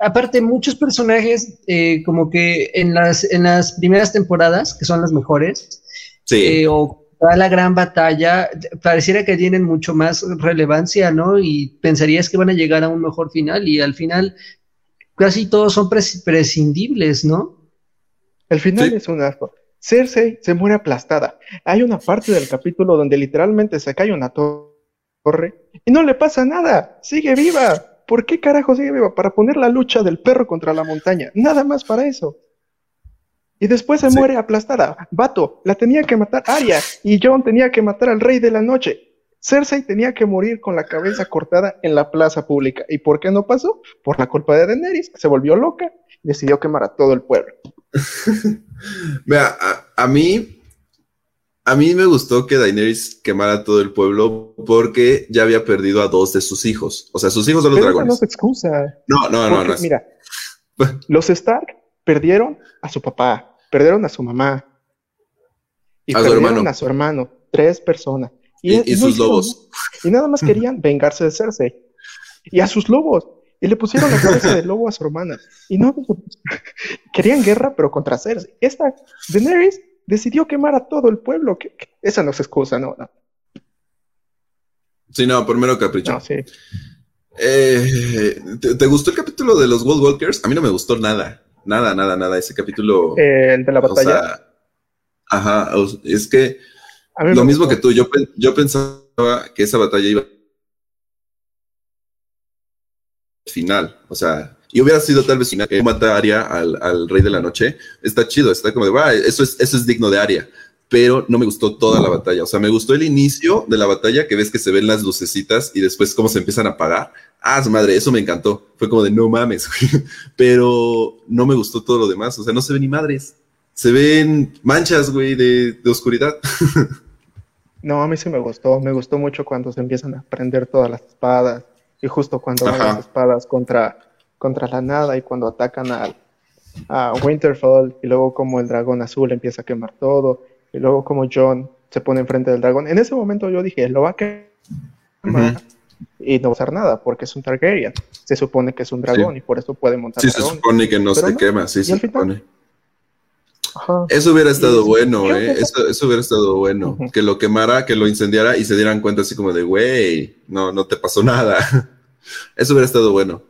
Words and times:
aparte, 0.00 0.40
muchos 0.40 0.74
personajes, 0.74 1.60
eh, 1.66 2.02
como 2.04 2.30
que 2.30 2.70
en 2.74 2.94
las, 2.94 3.24
en 3.24 3.44
las 3.44 3.72
primeras 3.72 4.12
temporadas, 4.12 4.76
que 4.78 4.84
son 4.84 5.00
las 5.00 5.12
mejores, 5.12 5.82
Sí. 6.28 6.46
eh, 6.62 6.68
o 6.68 7.06
toda 7.18 7.36
la 7.36 7.48
gran 7.48 7.74
batalla, 7.74 8.50
pareciera 8.82 9.24
que 9.24 9.36
tienen 9.36 9.62
mucho 9.64 9.94
más 9.94 10.24
relevancia, 10.38 11.10
¿no? 11.10 11.38
Y 11.38 11.78
pensarías 11.80 12.28
que 12.28 12.36
van 12.36 12.50
a 12.50 12.52
llegar 12.52 12.84
a 12.84 12.88
un 12.88 13.00
mejor 13.00 13.30
final 13.30 13.66
y 13.66 13.80
al 13.80 13.94
final 13.94 14.36
casi 15.16 15.46
todos 15.48 15.72
son 15.72 15.88
pres- 15.88 16.22
prescindibles, 16.24 17.24
¿no? 17.24 17.70
El 18.48 18.60
final 18.60 18.90
Sí. 18.90 18.96
es 18.96 19.08
un 19.08 19.20
asco. 19.22 19.52
Cersei 19.80 20.38
se 20.42 20.54
muere 20.54 20.74
aplastada. 20.76 21.38
Hay 21.64 21.82
una 21.82 21.98
parte 21.98 22.32
del 22.32 22.48
capítulo 22.48 22.96
donde 22.96 23.16
literalmente 23.16 23.80
se 23.80 23.94
cae 23.94 24.12
una 24.12 24.28
to- 24.28 24.76
torre 25.24 25.70
y 25.84 25.90
no 25.90 26.02
le 26.02 26.14
pasa 26.14 26.44
nada. 26.44 26.98
Sigue 27.02 27.34
viva. 27.34 27.84
¿Por 28.06 28.24
qué 28.26 28.38
carajo 28.40 28.74
sigue 28.76 28.92
viva? 28.92 29.14
Para 29.14 29.30
poner 29.34 29.56
la 29.56 29.68
lucha 29.68 30.02
del 30.02 30.18
perro 30.20 30.46
contra 30.46 30.72
la 30.72 30.84
montaña. 30.84 31.30
Nada 31.34 31.64
más 31.64 31.84
para 31.84 32.06
eso. 32.06 32.38
Y 33.60 33.66
después 33.66 34.00
se 34.00 34.10
Sí. 34.10 34.16
muere 34.18 34.36
aplastada. 34.36 35.08
Vato, 35.10 35.60
la 35.64 35.74
tenía 35.74 36.02
que 36.04 36.16
matar 36.16 36.44
Arya 36.46 36.80
y 37.02 37.18
Jon 37.22 37.42
tenía 37.42 37.70
que 37.70 37.82
matar 37.82 38.08
al 38.10 38.20
rey 38.20 38.38
de 38.38 38.50
la 38.50 38.62
noche. 38.62 39.00
Cersei 39.40 39.82
tenía 39.82 40.14
que 40.14 40.26
morir 40.26 40.60
con 40.60 40.74
la 40.76 40.84
cabeza 40.84 41.24
cortada 41.26 41.76
en 41.82 41.94
la 41.94 42.10
plaza 42.10 42.46
pública. 42.46 42.84
¿Y 42.88 42.98
por 42.98 43.20
qué 43.20 43.30
no 43.30 43.46
pasó? 43.46 43.80
Por 44.02 44.18
la 44.18 44.26
culpa 44.28 44.56
de 44.56 44.66
Daenerys, 44.66 45.10
que 45.10 45.18
se 45.18 45.28
volvió 45.28 45.54
loca 45.56 45.90
y 46.22 46.28
decidió 46.28 46.58
quemar 46.58 46.82
a 46.82 46.94
todo 46.96 47.12
el 47.12 47.22
pueblo. 47.22 47.52
Vea, 49.26 49.56
a, 49.60 49.86
a 50.04 50.06
mí, 50.08 50.60
a 51.64 51.74
mí 51.76 51.94
me 51.94 52.04
gustó 52.04 52.46
que 52.46 52.56
Daenerys 52.56 53.20
quemara 53.22 53.64
todo 53.64 53.80
el 53.80 53.92
pueblo 53.92 54.54
porque 54.66 55.26
ya 55.30 55.42
había 55.42 55.64
perdido 55.64 56.02
a 56.02 56.08
dos 56.08 56.32
de 56.32 56.40
sus 56.40 56.64
hijos. 56.64 57.10
O 57.12 57.18
sea, 57.18 57.30
sus 57.30 57.48
hijos 57.48 57.62
son 57.62 57.72
los 57.72 57.80
Pero 57.80 57.90
esa 57.90 57.94
no 57.94 58.04
dragones. 58.04 58.16
es 58.16 58.22
excusa. 58.22 58.94
No, 59.06 59.28
no, 59.30 59.48
no, 59.50 59.64
no. 59.64 59.74
Mira, 59.80 60.04
los 61.08 61.30
Stark 61.30 61.76
perdieron 62.08 62.58
a 62.80 62.88
su 62.88 63.02
papá, 63.02 63.54
perdieron 63.70 64.02
a 64.02 64.08
su 64.08 64.22
mamá 64.22 64.64
y 66.06 66.14
A 66.14 66.18
su 66.20 66.24
perdieron 66.24 66.44
hermano. 66.52 66.70
a 66.70 66.72
su 66.74 66.86
hermano, 66.86 67.30
tres 67.52 67.82
personas. 67.82 68.30
Y, 68.62 68.72
y 68.72 68.76
no 68.78 68.82
sus 68.84 69.10
hicieron 69.10 69.18
lobos. 69.28 69.46
nada. 69.70 70.00
Y 70.04 70.10
nada 70.10 70.26
más 70.28 70.40
querían 70.40 70.80
vengarse 70.88 71.24
de 71.24 71.30
Cersei 71.30 71.74
y 72.44 72.60
a 72.60 72.66
sus 72.66 72.88
lobos. 72.88 73.28
Y 73.60 73.66
le 73.66 73.76
pusieron 73.76 74.10
la 74.10 74.18
cabeza 74.22 74.54
de 74.56 74.62
lobo 74.64 74.88
a 74.88 74.92
su 74.92 75.04
hermana. 75.04 75.36
Y 75.68 75.76
no 75.76 75.94
querían 77.12 77.42
guerra, 77.44 77.74
pero 77.76 77.90
contra 77.90 78.16
Cersei. 78.16 78.54
Esta 78.60 78.94
Daenerys 79.28 79.78
decidió 80.06 80.46
quemar 80.46 80.74
a 80.74 80.88
todo 80.88 81.10
el 81.10 81.18
pueblo. 81.18 81.58
que- 81.58 81.76
que- 81.76 81.90
esa 82.00 82.22
no 82.22 82.30
es 82.30 82.40
excusa, 82.40 82.78
no, 82.78 82.96
no, 82.98 83.10
Sí, 85.10 85.26
no, 85.26 85.44
primero 85.46 85.78
capricho. 85.78 86.12
no, 86.12 86.20
sí. 86.20 86.36
Eh, 87.38 88.40
¿te, 88.62 88.74
te 88.76 88.86
gustó 88.86 89.10
el 89.10 89.16
capítulo 89.16 89.56
de 89.56 89.66
los 89.68 89.82
World 89.82 90.02
Walkers? 90.04 90.42
A 90.44 90.48
mí 90.48 90.54
no 90.54 90.62
me 90.62 90.70
gustó 90.70 90.96
nada. 90.98 91.42
Nada, 91.68 91.94
nada, 91.94 92.16
nada. 92.16 92.38
Ese 92.38 92.54
capítulo. 92.54 93.14
Eh, 93.18 93.52
el 93.52 93.64
de 93.66 93.72
la 93.72 93.80
o 93.80 93.82
batalla. 93.82 94.10
sea, 94.10 94.46
ajá. 95.28 95.76
o 95.76 95.86
es 96.02 96.26
que 96.26 96.58
lo 97.34 97.44
mismo 97.44 97.68
que 97.68 97.76
tú. 97.76 97.92
Yo, 97.92 98.08
yo 98.36 98.54
pensaba 98.54 99.02
que 99.54 99.64
esa 99.64 99.76
batalla 99.76 100.08
iba 100.08 100.24
final. 103.46 103.98
O 104.08 104.14
sea, 104.14 104.56
y 104.72 104.80
hubiera 104.80 104.98
sido 104.98 105.22
tal 105.24 105.38
vez 105.38 105.50
final 105.50 105.68
que 105.68 105.82
mata 105.82 106.14
a 106.14 106.16
Arya 106.16 106.40
al, 106.42 106.78
al 106.80 107.06
Rey 107.06 107.20
de 107.20 107.28
la 107.30 107.40
Noche. 107.40 107.76
Está 108.02 108.26
chido, 108.26 108.50
está 108.50 108.72
como 108.72 108.86
de, 108.86 108.90
"Va, 108.90 109.12
eso 109.12 109.42
es, 109.42 109.60
eso 109.60 109.76
es 109.76 109.84
digno 109.84 110.08
de 110.08 110.18
Arya. 110.18 110.48
Pero 110.88 111.26
no 111.28 111.38
me 111.38 111.44
gustó 111.44 111.76
toda 111.76 112.00
la 112.00 112.08
batalla. 112.08 112.44
O 112.44 112.46
sea, 112.46 112.58
me 112.60 112.70
gustó 112.70 112.94
el 112.94 113.02
inicio 113.02 113.66
de 113.68 113.76
la 113.76 113.84
batalla, 113.84 114.26
que 114.26 114.36
ves 114.36 114.50
que 114.50 114.58
se 114.58 114.70
ven 114.70 114.86
las 114.86 115.02
lucecitas 115.02 115.70
y 115.74 115.82
después 115.82 116.14
cómo 116.14 116.30
se 116.30 116.38
empiezan 116.38 116.66
a 116.66 116.70
apagar. 116.70 117.12
Ah, 117.40 117.62
su 117.62 117.70
madre, 117.70 117.96
eso 117.96 118.12
me 118.12 118.18
encantó. 118.18 118.66
Fue 118.76 118.88
como 118.88 119.02
de 119.02 119.10
no 119.10 119.28
mames, 119.28 119.68
güey. 119.68 120.04
Pero 120.36 121.16
no 121.28 121.46
me 121.46 121.54
gustó 121.54 121.82
todo 121.82 121.98
lo 121.98 122.08
demás. 122.08 122.38
O 122.38 122.42
sea, 122.42 122.52
no 122.52 122.62
se 122.62 122.72
ven 122.72 122.82
ni 122.82 122.88
madres. 122.88 123.36
Se 123.74 123.92
ven 123.92 124.58
manchas, 124.62 125.10
güey, 125.10 125.34
de, 125.34 125.72
de 125.72 125.90
oscuridad. 125.90 126.36
No, 127.82 128.02
a 128.02 128.08
mí 128.08 128.16
sí 128.16 128.28
me 128.28 128.38
gustó. 128.38 128.80
Me 128.80 128.92
gustó 128.92 129.18
mucho 129.18 129.44
cuando 129.44 129.72
se 129.72 129.80
empiezan 129.80 130.14
a 130.14 130.24
prender 130.28 130.66
todas 130.66 130.90
las 130.90 131.02
espadas. 131.02 131.64
Y 132.00 132.08
justo 132.08 132.40
cuando 132.40 132.64
van 132.66 132.78
las 132.78 132.98
espadas 132.98 133.46
contra, 133.46 133.98
contra 134.36 134.68
la 134.68 134.80
nada 134.80 135.16
y 135.16 135.22
cuando 135.22 135.46
atacan 135.46 135.90
al, 135.90 136.16
a 136.88 137.12
Winterfell. 137.24 137.94
Y 138.02 138.06
luego 138.06 138.34
como 138.34 138.60
el 138.60 138.68
dragón 138.68 139.02
azul 139.02 139.32
empieza 139.32 139.62
a 139.62 139.64
quemar 139.64 139.92
todo. 139.98 140.42
Y 140.72 140.78
luego 140.78 141.04
como 141.04 141.28
John 141.32 141.70
se 141.90 142.00
pone 142.00 142.20
enfrente 142.20 142.50
del 142.50 142.60
dragón. 142.60 142.88
En 142.88 142.98
ese 142.98 143.14
momento 143.14 143.48
yo 143.48 143.62
dije, 143.62 143.88
lo 143.88 144.02
va 144.02 144.10
a 144.10 144.16
quemar. 144.16 145.62
Y 146.18 146.38
no 146.38 146.50
usar 146.50 146.72
nada, 146.72 147.02
porque 147.02 147.24
es 147.24 147.36
un 147.36 147.42
Targaryen. 147.42 147.92
Se 148.24 148.36
supone 148.36 148.74
que 148.74 148.82
es 148.82 148.92
un 148.92 149.00
dragón 149.00 149.36
y 149.36 149.40
por 149.40 149.58
eso 149.58 149.74
puede 149.74 149.96
montar 149.96 150.22
Sí, 150.22 150.30
se 150.30 150.42
supone 150.42 150.88
que 150.88 150.98
no 150.98 151.14
se 151.14 151.36
quema, 151.36 151.68
sí, 151.68 151.84
se 151.84 151.98
supone. 151.98 152.42
Ajá. 153.74 154.06
Eso 154.08 154.32
hubiera 154.32 154.50
estado 154.50 154.84
bueno, 154.84 155.34
¿eh? 155.36 155.52
Eso, 155.52 155.86
eso, 155.88 156.06
hubiera 156.06 156.20
estado 156.20 156.56
bueno. 156.56 156.98
Que 157.12 157.22
lo 157.22 157.38
quemara, 157.38 157.86
que 157.86 157.94
lo 157.94 158.08
incendiara 158.08 158.56
y 158.56 158.64
se 158.64 158.74
dieran 158.74 159.00
cuenta 159.00 159.22
así 159.22 159.36
como 159.36 159.52
de, 159.52 159.62
güey, 159.62 160.36
no, 160.48 160.72
no 160.72 160.86
te 160.86 160.96
pasó 160.96 161.22
nada. 161.22 161.58
eso 162.56 162.72
hubiera 162.72 162.86
estado 162.86 163.12
bueno. 163.12 163.42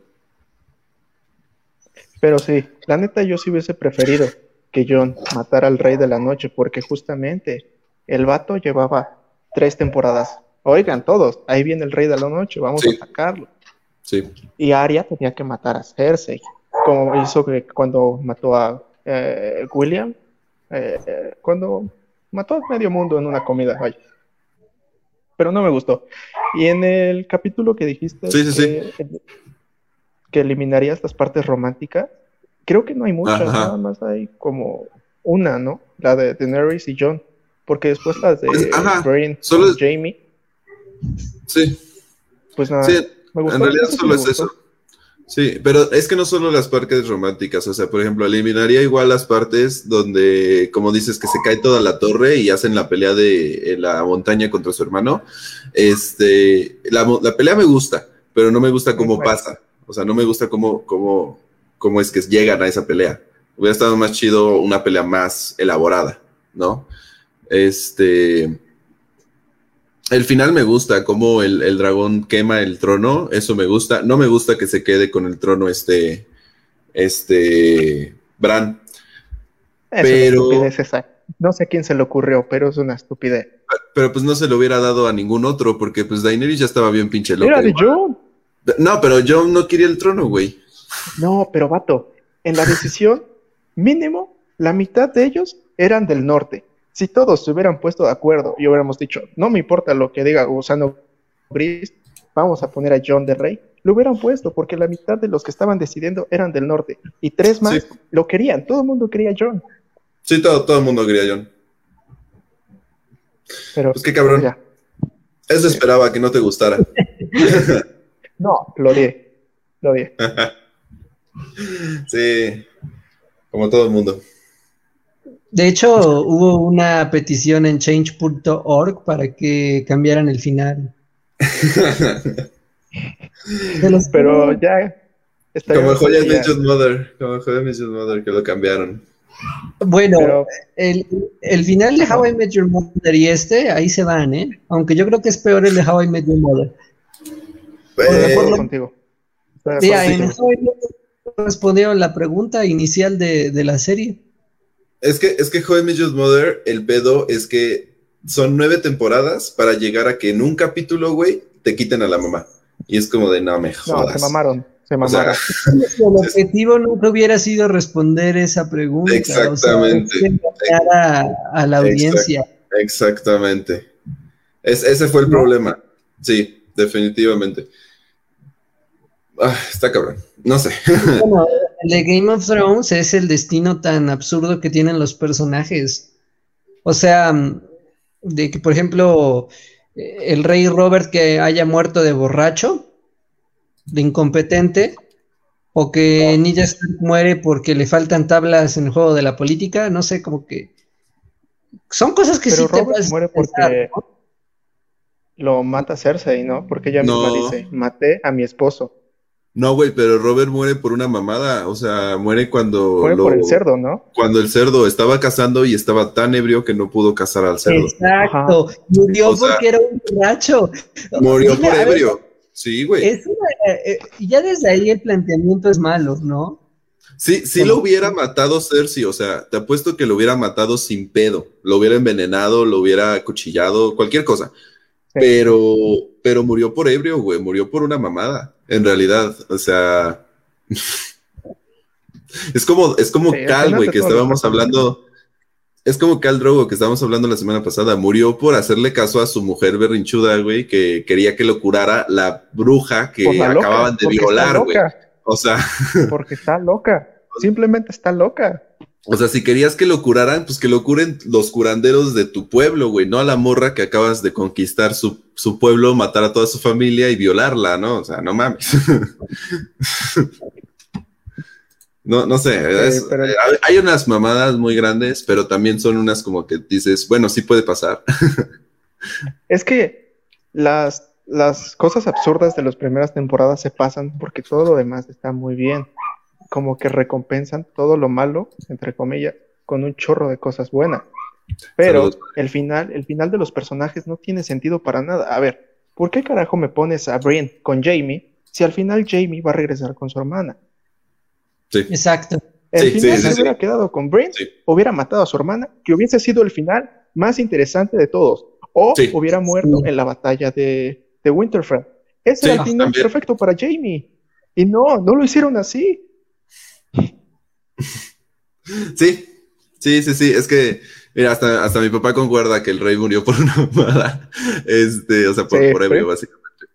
Pero 2.19 2.37
sí, 2.37 2.65
la 2.85 2.97
neta 2.97 3.23
yo 3.23 3.37
sí 3.37 3.49
hubiese 3.49 3.73
preferido 3.73 4.27
que 4.71 4.85
John 4.87 5.15
matara 5.35 5.67
al 5.67 5.77
rey 5.77 5.97
de 5.97 6.07
la 6.07 6.19
noche, 6.19 6.49
porque 6.49 6.81
justamente 6.81 7.65
el 8.07 8.25
vato 8.25 8.57
llevaba 8.57 9.17
tres 9.53 9.77
temporadas. 9.77 10.39
Oigan, 10.69 11.03
todos, 11.03 11.39
ahí 11.47 11.63
viene 11.63 11.83
el 11.83 11.91
rey 11.91 12.07
de 12.07 12.17
la 12.17 12.29
noche, 12.29 12.59
vamos 12.59 12.85
a 12.85 12.89
atacarlo. 12.91 13.47
Sí. 14.01 14.31
Y 14.57 14.71
Arya 14.71 15.03
tenía 15.03 15.33
que 15.33 15.43
matar 15.43 15.77
a 15.77 15.83
Cersei, 15.83 16.41
como 16.85 17.21
hizo 17.21 17.45
que 17.45 17.65
cuando 17.65 18.19
mató 18.23 18.55
a 18.55 18.83
eh, 19.05 19.65
William, 19.73 20.13
eh, 20.69 21.35
cuando 21.41 21.85
mató 22.31 22.55
a 22.55 22.61
medio 22.69 22.89
mundo 22.89 23.17
en 23.17 23.25
una 23.25 23.43
comida, 23.43 23.77
vaya. 23.79 23.97
Pero 25.35 25.51
no 25.51 25.63
me 25.63 25.69
gustó. 25.69 26.05
Y 26.53 26.65
en 26.65 26.83
el 26.83 27.27
capítulo 27.27 27.75
que 27.75 27.85
dijiste 27.85 28.29
que, 28.29 29.21
que, 30.31 30.39
eliminarías 30.39 31.01
las 31.01 31.13
partes 31.13 31.45
románticas, 31.45 32.09
creo 32.65 32.85
que 32.85 32.93
no 32.93 33.05
hay 33.05 33.13
muchas, 33.13 33.51
nada 33.51 33.77
más 33.77 34.03
hay 34.03 34.27
como 34.37 34.85
una, 35.23 35.57
¿no? 35.57 35.81
La 35.97 36.15
de 36.15 36.33
Daenerys 36.33 36.87
y 36.87 36.95
John. 36.99 37.21
Porque 37.65 37.89
después 37.89 38.17
las 38.17 38.41
de 38.41 38.47
Brain 39.03 39.37
solo 39.41 39.67
Jamie. 39.77 40.28
Sí. 41.45 41.77
Pues 42.55 42.71
nada. 42.71 42.83
Sí, 42.83 42.97
en 43.35 43.59
realidad 43.59 43.89
solo 43.89 44.15
es 44.15 44.27
eso. 44.27 44.51
Sí, 45.29 45.59
pero 45.63 45.91
es 45.91 46.07
que 46.07 46.15
no 46.15 46.25
solo 46.25 46.49
las 46.49 46.67
partes 46.67 47.07
románticas, 47.07 47.67
o 47.67 47.73
sea, 47.75 47.87
por 47.87 48.01
ejemplo, 48.01 48.25
eliminaría 48.25 48.81
igual 48.81 49.09
las 49.09 49.25
partes 49.25 49.87
donde, 49.87 50.71
como 50.73 50.91
dices, 50.91 51.19
que 51.19 51.27
se 51.27 51.37
cae 51.43 51.57
toda 51.57 51.81
la 51.81 51.99
torre 51.99 52.37
y 52.37 52.49
hacen 52.49 52.73
la 52.73 52.89
pelea 52.89 53.13
de 53.13 53.75
la 53.77 54.03
montaña 54.03 54.49
contra 54.49 54.73
su 54.73 54.81
hermano. 54.81 55.21
Este, 55.75 56.79
la, 56.85 57.05
pelea 57.37 57.55
me 57.55 57.63
gusta, 57.63 58.07
pero 58.33 58.49
no 58.49 58.59
me 58.59 58.71
gusta 58.71 58.97
cómo 58.97 59.19
pasa. 59.19 59.59
O 59.85 59.93
sea, 59.93 60.03
no 60.03 60.15
me 60.15 60.23
gusta 60.23 60.49
cómo, 60.49 60.83
cómo, 60.83 61.39
cómo 61.77 62.01
es 62.01 62.11
que 62.11 62.21
llegan 62.21 62.63
a 62.63 62.67
esa 62.67 62.87
pelea. 62.87 63.21
Hubiera 63.55 63.73
estado 63.73 63.95
más 63.97 64.13
chido 64.13 64.57
una 64.57 64.83
pelea 64.83 65.03
más 65.03 65.53
elaborada, 65.59 66.19
¿no? 66.55 66.87
Este. 67.51 68.57
El 70.09 70.25
final 70.25 70.53
me 70.53 70.63
gusta, 70.63 71.03
cómo 71.03 71.43
el, 71.43 71.77
dragón 71.77 72.23
quema 72.23 72.61
el 72.61 72.79
trono, 72.79 73.29
eso 73.31 73.55
me 73.55 73.65
gusta. 73.65 74.01
No 74.01 74.17
me 74.17 74.27
gusta 74.27 74.57
que 74.57 74.67
se 74.67 74.83
quede 74.83 75.11
con 75.11 75.25
el 75.25 75.37
trono 75.37 75.69
este, 75.69 76.27
este, 76.93 78.15
Bran. 78.37 78.81
pero... 79.89 80.49
No 81.37 81.53
sé 81.53 81.63
a 81.63 81.67
quién 81.67 81.83
se 81.83 81.93
le 81.93 82.01
ocurrió, 82.01 82.47
pero 82.49 82.69
es 82.69 82.77
una 82.77 82.95
estupidez. 82.95 83.47
Pero 83.93 84.11
pues 84.11 84.25
no 84.25 84.33
se 84.33 84.47
lo 84.47 84.57
hubiera 84.57 84.79
dado 84.79 85.07
a 85.07 85.13
ningún 85.13 85.45
otro, 85.45 85.77
porque 85.77 86.03
pues 86.03 86.23
Daenerys 86.23 86.59
ya 86.59 86.65
estaba 86.65 86.89
bien 86.89 87.09
pinche 87.09 87.37
loco. 87.37 87.51
Era 87.51 87.61
de 87.61 87.73
Jon. 87.73 88.17
No, 88.77 88.99
pero 88.99 89.19
Jon 89.25 89.53
no 89.53 89.67
quería 89.67 89.87
el 89.87 89.97
trono, 89.97 90.25
güey. 90.25 90.59
No, 91.19 91.49
pero 91.53 91.69
vato, 91.69 92.13
en 92.43 92.55
la 92.57 92.65
decisión, 92.65 93.23
mínimo, 93.75 94.35
la 94.57 94.73
mitad 94.73 95.13
de 95.13 95.25
ellos 95.25 95.57
eran 95.77 96.07
del 96.07 96.25
norte. 96.25 96.65
Si 96.99 97.07
todos 97.07 97.45
se 97.45 97.51
hubieran 97.51 97.79
puesto 97.79 98.03
de 98.03 98.11
acuerdo 98.11 98.55
y 98.57 98.67
hubiéramos 98.67 98.99
dicho, 98.99 99.21
no 99.37 99.49
me 99.49 99.59
importa 99.59 99.93
lo 99.93 100.11
que 100.11 100.25
diga 100.25 100.43
Gusano 100.43 100.97
Gris, 101.49 101.93
vamos 102.35 102.61
a 102.61 102.69
poner 102.71 102.91
a 102.91 103.01
John 103.01 103.25
de 103.25 103.35
Rey, 103.35 103.57
lo 103.83 103.93
hubieran 103.93 104.19
puesto 104.19 104.53
porque 104.53 104.75
la 104.75 104.85
mitad 104.85 105.17
de 105.17 105.29
los 105.29 105.41
que 105.41 105.51
estaban 105.51 105.79
decidiendo 105.79 106.27
eran 106.29 106.51
del 106.51 106.67
norte 106.67 106.99
y 107.21 107.31
tres 107.31 107.61
más 107.61 107.87
lo 108.11 108.27
querían, 108.27 108.67
todo 108.67 108.81
el 108.81 108.85
mundo 108.85 109.09
quería 109.09 109.29
a 109.29 109.33
John. 109.39 109.63
Sí, 110.23 110.41
todo, 110.41 110.65
todo 110.65 110.79
el 110.79 110.83
mundo 110.83 111.07
quería 111.07 111.23
a 111.23 111.27
John. 111.29 111.49
Pero, 113.75 113.93
pues 113.93 114.03
qué 114.03 114.11
cabrón. 114.11 114.53
Eso 115.47 115.67
esperaba 115.69 116.11
que 116.11 116.19
no 116.19 116.29
te 116.29 116.39
gustara. 116.39 116.79
no, 118.39 118.73
lo 118.75 118.91
odié. 118.91 119.35
Lo 119.79 119.91
odié. 119.91 120.17
sí, 122.09 122.67
como 123.49 123.69
todo 123.69 123.85
el 123.85 123.89
mundo. 123.89 124.19
De 125.51 125.67
hecho, 125.67 126.21
hubo 126.21 126.57
una 126.57 127.09
petición 127.09 127.65
en 127.65 127.79
change.org 127.79 129.03
para 129.03 129.33
que 129.33 129.83
cambiaran 129.87 130.29
el 130.29 130.39
final. 130.39 130.93
Pero 134.11 134.59
ya. 134.59 134.95
Como 135.67 135.95
Joya 135.95 136.21
Mission 136.21 136.63
Mother, 136.63 137.15
como 137.17 137.41
Joya 137.41 137.61
Mother, 137.87 138.23
que 138.23 138.31
lo 138.31 138.43
cambiaron. 138.43 139.01
Bueno, 139.79 140.45
el, 140.75 141.05
el, 141.41 141.63
final 141.63 141.97
de 141.97 142.05
How 142.05 142.25
I 142.25 142.35
Met 142.35 142.51
Your 142.51 142.67
Mother 142.67 143.15
y 143.15 143.27
este, 143.27 143.71
ahí 143.71 143.89
se 143.89 144.03
van, 144.03 144.33
¿eh? 144.33 144.59
Aunque 144.67 144.95
yo 144.95 145.05
creo 145.05 145.21
que 145.21 145.29
es 145.29 145.37
peor 145.37 145.65
el 145.65 145.75
de 145.75 145.81
How 145.81 146.03
I 146.03 146.07
Met 146.07 146.25
Your 146.25 146.37
Mother. 146.37 146.73
Eh, 147.97 148.35
contigo. 148.55 148.93
Sí, 149.79 149.91
en 149.91 150.29
respondieron 151.37 151.99
la 151.99 152.13
pregunta 152.13 152.65
inicial 152.65 153.17
de, 153.17 153.51
de 153.51 153.63
la 153.63 153.77
serie. 153.77 154.19
Es 155.01 155.19
que, 155.19 155.37
es 155.39 155.49
que 155.49 155.63
How 155.63 155.83
Mother, 156.13 156.61
el 156.65 156.85
pedo 156.85 157.27
es 157.29 157.47
que 157.47 157.95
son 158.25 158.57
nueve 158.57 158.77
temporadas 158.77 159.51
para 159.51 159.73
llegar 159.73 160.07
a 160.07 160.17
que 160.17 160.29
en 160.29 160.41
un 160.41 160.55
capítulo, 160.55 161.13
güey, 161.13 161.43
te 161.63 161.75
quiten 161.75 162.01
a 162.01 162.07
la 162.07 162.17
mamá. 162.17 162.47
Y 162.87 162.97
es 162.97 163.07
como 163.07 163.31
de, 163.31 163.41
no 163.41 163.59
me 163.59 163.73
jodas. 163.73 164.07
No, 164.07 164.11
se 164.13 164.19
mamaron, 164.19 164.65
se 164.87 164.97
mamaron. 164.97 165.35
el 165.97 166.03
objetivo 166.03 166.79
nunca 166.79 167.09
hubiera 167.09 167.39
sido 167.39 167.67
responder 167.67 168.35
esa 168.37 168.69
pregunta. 168.69 169.15
Exactamente. 169.15 170.39
a, 170.91 171.65
la 171.65 171.77
audiencia. 171.77 172.45
Exactamente. 172.77 173.87
ese 174.63 175.07
fue 175.07 175.21
el 175.21 175.29
problema. 175.29 175.79
Sí, 176.21 176.65
definitivamente. 176.75 177.67
Ah, 179.41 179.55
está 179.71 179.91
cabrón. 179.91 180.17
No 180.43 180.59
sé. 180.59 180.71
Bueno, 181.19 181.47
el 181.81 181.89
de 181.89 182.03
Game 182.03 182.31
of 182.31 182.45
Thrones 182.45 182.91
es 182.91 183.13
el 183.13 183.27
destino 183.27 183.81
tan 183.81 184.09
absurdo 184.09 184.59
que 184.59 184.69
tienen 184.69 184.99
los 184.99 185.13
personajes. 185.13 186.13
O 186.83 186.93
sea, 186.93 187.33
de 188.21 188.51
que, 188.51 188.59
por 188.59 188.73
ejemplo, 188.73 189.47
el 189.95 190.43
rey 190.43 190.67
Robert 190.67 191.09
que 191.09 191.39
haya 191.39 191.65
muerto 191.65 192.03
de 192.03 192.13
borracho, 192.13 192.85
de 193.85 194.01
incompetente, 194.01 194.95
o 195.73 195.91
que 195.91 196.37
Nilla 196.37 196.65
muere 196.99 197.35
porque 197.37 197.75
le 197.75 197.85
faltan 197.85 198.27
tablas 198.27 198.77
en 198.77 198.87
el 198.87 198.91
juego 198.91 199.13
de 199.13 199.21
la 199.21 199.35
política, 199.35 199.89
no 199.89 200.03
sé, 200.03 200.21
como 200.21 200.45
que 200.45 200.73
son 201.89 202.13
cosas 202.13 202.39
que 202.39 202.51
sí 202.51 202.65
te 202.67 202.83
muere 203.09 203.29
porque 203.29 203.89
lo 205.37 205.63
mata 205.63 205.95
Cersei, 205.95 206.43
¿no? 206.43 206.67
Porque 206.67 206.89
ella 206.89 207.03
misma 207.03 207.31
dice, 207.33 207.67
maté 207.71 208.19
a 208.23 208.31
mi 208.31 208.43
esposo. 208.43 208.93
No, 209.55 209.73
güey, 209.73 209.91
pero 209.91 210.19
Robert 210.19 210.49
muere 210.49 210.75
por 210.75 210.93
una 210.93 211.07
mamada. 211.07 211.67
O 211.67 211.75
sea, 211.75 212.17
muere 212.17 212.49
cuando. 212.49 212.99
Muere 212.99 213.17
por 213.17 213.33
el 213.33 213.45
cerdo, 213.45 213.77
¿no? 213.77 214.05
Cuando 214.13 214.39
el 214.39 214.49
cerdo 214.49 214.85
estaba 214.85 215.19
cazando 215.19 215.65
y 215.65 215.73
estaba 215.73 216.13
tan 216.13 216.35
ebrio 216.35 216.63
que 216.63 216.73
no 216.73 216.89
pudo 216.89 217.15
cazar 217.15 217.45
al 217.45 217.59
cerdo. 217.59 217.87
Exacto. 217.87 218.69
Murió 218.89 219.35
porque 219.35 219.67
era 219.69 219.79
un 219.79 220.01
borracho. 220.11 220.71
Murió 221.19 221.59
por 221.59 221.73
ebrio. 221.73 222.21
sí, 222.51 222.83
güey. 222.83 223.05
Eh, 223.05 223.21
eh, 223.85 223.99
ya 224.19 224.41
desde 224.41 224.69
ahí 224.69 224.91
el 224.91 225.01
planteamiento 225.01 225.69
es 225.69 225.79
malo, 225.79 226.17
¿no? 226.21 226.59
Sí, 227.17 227.45
sí 227.45 227.65
lo 227.65 227.77
hubiera 227.77 228.11
matado 228.11 228.61
Cersei, 228.61 229.03
o 229.03 229.11
sea, 229.11 229.45
te 229.49 229.57
apuesto 229.57 229.97
que 229.97 230.05
lo 230.05 230.15
hubiera 230.15 230.37
matado 230.37 230.77
sin 230.77 231.09
pedo, 231.09 231.47
lo 231.63 231.75
hubiera 231.75 231.95
envenenado, 231.95 232.63
lo 232.63 232.79
hubiera 232.79 233.13
acuchillado, 233.13 233.97
cualquier 233.97 234.23
cosa. 234.23 234.53
Pero, 235.13 235.75
pero 236.23 236.43
murió 236.43 236.73
por 236.73 236.87
ebrio, 236.87 237.19
güey, 237.19 237.37
murió 237.39 237.69
por 237.69 237.83
una 237.83 237.97
mamada 237.97 238.55
en 238.69 238.85
realidad. 238.85 239.35
O 239.49 239.57
sea, 239.57 240.21
es 242.53 242.65
como, 242.65 242.95
es 242.97 243.11
como 243.11 243.31
Cal, 243.47 243.75
güey, 243.75 243.89
que 243.89 243.99
estábamos 243.99 244.45
hablando. 244.45 245.05
Es 245.85 245.97
como 245.97 246.19
Cal 246.19 246.39
Drogo 246.39 246.67
que 246.67 246.75
estábamos 246.75 247.01
hablando 247.01 247.27
la 247.27 247.37
semana 247.37 247.63
pasada. 247.63 247.95
Murió 247.95 248.37
por 248.37 248.53
hacerle 248.55 248.93
caso 248.93 249.21
a 249.21 249.27
su 249.27 249.41
mujer 249.41 249.77
berrinchuda, 249.77 250.37
güey, 250.37 250.67
que 250.67 251.03
quería 251.07 251.35
que 251.35 251.43
lo 251.43 251.59
curara 251.59 252.05
la 252.09 252.45
bruja 252.53 253.11
que 253.11 253.41
acababan 253.41 253.97
de 253.97 254.07
violar, 254.07 254.59
güey. 254.59 254.77
O 255.23 255.35
sea. 255.35 255.57
Porque 256.09 256.35
está 256.35 256.59
loca. 256.59 257.09
Simplemente 257.39 257.91
está 257.91 258.11
loca. 258.11 258.63
O 259.05 259.15
sea, 259.15 259.27
si 259.27 259.43
querías 259.43 259.75
que 259.75 259.85
lo 259.85 260.01
curaran, 260.01 260.45
pues 260.45 260.59
que 260.59 260.67
lo 260.67 260.83
curen 260.83 261.19
los 261.25 261.51
curanderos 261.51 262.13
de 262.13 262.25
tu 262.25 262.49
pueblo, 262.49 262.89
güey, 262.89 263.07
no 263.07 263.19
a 263.19 263.23
la 263.23 263.37
morra 263.37 263.73
que 263.73 263.81
acabas 263.81 264.21
de 264.21 264.33
conquistar 264.33 264.93
su, 264.93 265.23
pueblo, 265.59 265.95
matar 265.95 266.23
a 266.25 266.33
toda 266.33 266.47
su 266.47 266.59
familia 266.59 267.09
y 267.09 267.15
violarla, 267.15 267.77
¿no? 267.77 267.99
O 267.99 268.03
sea, 268.03 268.21
no 268.21 268.33
mames. 268.33 268.67
no, 272.03 272.25
no 272.25 272.37
sé, 272.37 272.59
eh, 272.61 273.01
hay 273.61 273.77
unas 273.77 274.07
mamadas 274.07 274.57
muy 274.57 274.75
grandes, 274.75 275.23
pero 275.23 275.47
también 275.47 275.79
son 275.79 275.95
unas 275.97 276.21
como 276.21 276.45
que 276.45 276.57
dices, 276.57 277.07
bueno, 277.07 277.29
sí 277.29 277.41
puede 277.41 277.63
pasar. 277.63 278.03
es 279.47 279.63
que 279.63 280.19
las, 280.51 281.09
las 281.25 281.75
cosas 281.77 282.05
absurdas 282.05 282.55
de 282.55 282.63
las 282.63 282.75
primeras 282.75 283.13
temporadas 283.13 283.61
se 283.61 283.71
pasan 283.71 284.17
porque 284.19 284.41
todo 284.41 284.65
lo 284.65 284.75
demás 284.75 285.07
está 285.09 285.31
muy 285.31 285.55
bien. 285.55 285.87
Como 286.49 286.77
que 286.77 286.89
recompensan 286.89 287.65
todo 287.75 287.95
lo 287.95 288.09
malo, 288.09 288.49
entre 288.67 288.95
comillas, 288.95 289.35
con 289.65 289.83
un 289.83 289.95
chorro 289.95 290.29
de 290.29 290.37
cosas 290.37 290.71
buenas. 290.71 291.03
Pero 291.75 292.09
el 292.35 292.49
final, 292.49 292.91
el 292.91 293.05
final 293.05 293.31
de 293.31 293.37
los 293.37 293.51
personajes 293.51 294.07
no 294.07 294.17
tiene 294.17 294.43
sentido 294.43 294.81
para 294.81 295.01
nada. 295.01 295.33
A 295.35 295.39
ver, 295.39 295.77
¿por 295.95 296.11
qué 296.11 296.23
carajo 296.23 296.57
me 296.57 296.69
pones 296.69 297.07
a 297.07 297.17
Brian 297.17 297.49
con 297.63 297.83
Jamie 297.83 298.35
si 298.51 298.63
al 298.63 298.71
final 298.71 299.05
Jamie 299.07 299.41
va 299.41 299.51
a 299.51 299.53
regresar 299.53 299.93
con 299.93 300.09
su 300.09 300.19
hermana? 300.19 300.57
Sí. 301.69 301.79
Exacto. 301.89 302.41
El 302.71 302.91
final 302.91 303.17
se 303.17 303.33
hubiera 303.33 303.57
quedado 303.57 303.91
con 303.91 304.09
Brian, 304.09 304.31
hubiera 304.65 304.91
matado 304.91 305.23
a 305.23 305.25
su 305.25 305.37
hermana, 305.37 305.69
que 305.83 305.93
hubiese 305.93 306.19
sido 306.19 306.43
el 306.43 306.51
final 306.51 306.89
más 307.15 307.39
interesante 307.39 307.97
de 307.97 308.07
todos. 308.07 308.45
O 308.73 308.93
hubiera 309.13 309.39
muerto 309.39 309.83
en 309.85 309.95
la 309.95 310.03
batalla 310.03 310.51
de, 310.51 311.09
de 311.23 311.31
Winterfell. 311.31 311.85
Ese 312.23 312.51
era 312.51 312.61
el 312.61 312.69
final 312.69 312.91
perfecto 312.91 313.35
para 313.35 313.55
Jamie. 313.57 314.09
Y 314.53 314.65
no, 314.65 314.97
no 314.97 315.15
lo 315.15 315.23
hicieron 315.23 315.57
así. 315.57 316.08
Sí, 318.95 319.25
sí, 319.79 320.03
sí, 320.03 320.13
sí. 320.13 320.31
Es 320.31 320.47
que, 320.47 320.81
mira, 321.15 321.31
hasta, 321.31 321.63
hasta 321.63 321.79
mi 321.79 321.89
papá 321.89 322.13
concuerda 322.13 322.61
que 322.61 322.69
el 322.69 322.79
rey 322.79 322.97
murió 322.97 323.23
por 323.23 323.35
una 323.35 323.55
mamada. 323.55 324.29
Este, 324.67 325.27
o 325.27 325.33
sea, 325.33 325.47
por, 325.47 325.71
por 325.71 325.83
ebrio, 325.83 326.07
básicamente. 326.07 326.65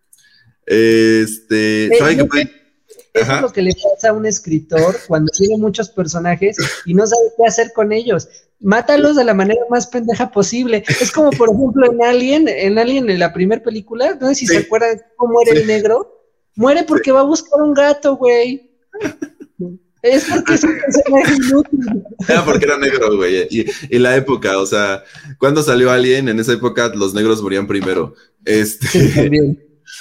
Este, 0.65 1.89
¿saben 1.97 2.27
qué? 2.29 2.65
Eso 3.13 3.33
es 3.33 3.41
lo 3.41 3.53
que 3.53 3.61
le 3.61 3.71
pasa 3.71 4.09
a 4.09 4.13
un 4.13 4.25
escritor 4.25 4.97
cuando 5.07 5.31
tiene 5.31 5.57
muchos 5.57 5.89
personajes 5.89 6.57
y 6.85 6.93
no 6.93 7.07
sabe 7.07 7.21
qué 7.37 7.47
hacer 7.47 7.71
con 7.73 7.93
ellos. 7.93 8.27
Mátalos 8.59 9.15
de 9.15 9.23
la 9.23 9.33
manera 9.33 9.61
más 9.69 9.87
pendeja 9.87 10.31
posible. 10.31 10.83
Es 10.99 11.11
como, 11.11 11.29
por 11.31 11.49
ejemplo, 11.49 11.89
en 11.89 12.03
Alien, 12.03 12.49
en 12.49 12.77
Alien, 12.77 13.09
en 13.09 13.19
la 13.19 13.31
primera 13.31 13.63
película, 13.63 14.17
no 14.19 14.27
sé 14.27 14.35
si 14.35 14.47
se 14.47 14.57
acuerdan 14.57 15.01
cómo 15.15 15.33
muere 15.33 15.61
el 15.61 15.67
negro. 15.67 16.11
Muere 16.55 16.83
porque 16.83 17.13
va 17.13 17.21
a 17.21 17.23
buscar 17.23 17.61
un 17.61 17.73
gato, 17.73 18.17
güey. 18.17 18.69
Es 20.05 20.25
porque 20.25 20.53
es 20.53 20.63
un 20.63 20.77
personaje 20.77 21.33
inútil. 21.33 22.03
Era 22.27 22.45
porque 22.45 22.65
era 22.65 22.77
negro, 22.77 23.15
güey. 23.17 23.47
Y, 23.49 23.65
y, 23.89 23.97
la 23.97 24.15
época, 24.15 24.59
o 24.59 24.65
sea, 24.67 25.03
cuando 25.39 25.63
salió 25.63 25.89
Alien, 25.89 26.29
en 26.29 26.39
esa 26.39 26.53
época 26.53 26.91
los 26.93 27.15
negros 27.15 27.41
morían 27.41 27.65
primero. 27.65 28.13
Este. 28.45 28.87
Sí, 28.87 29.57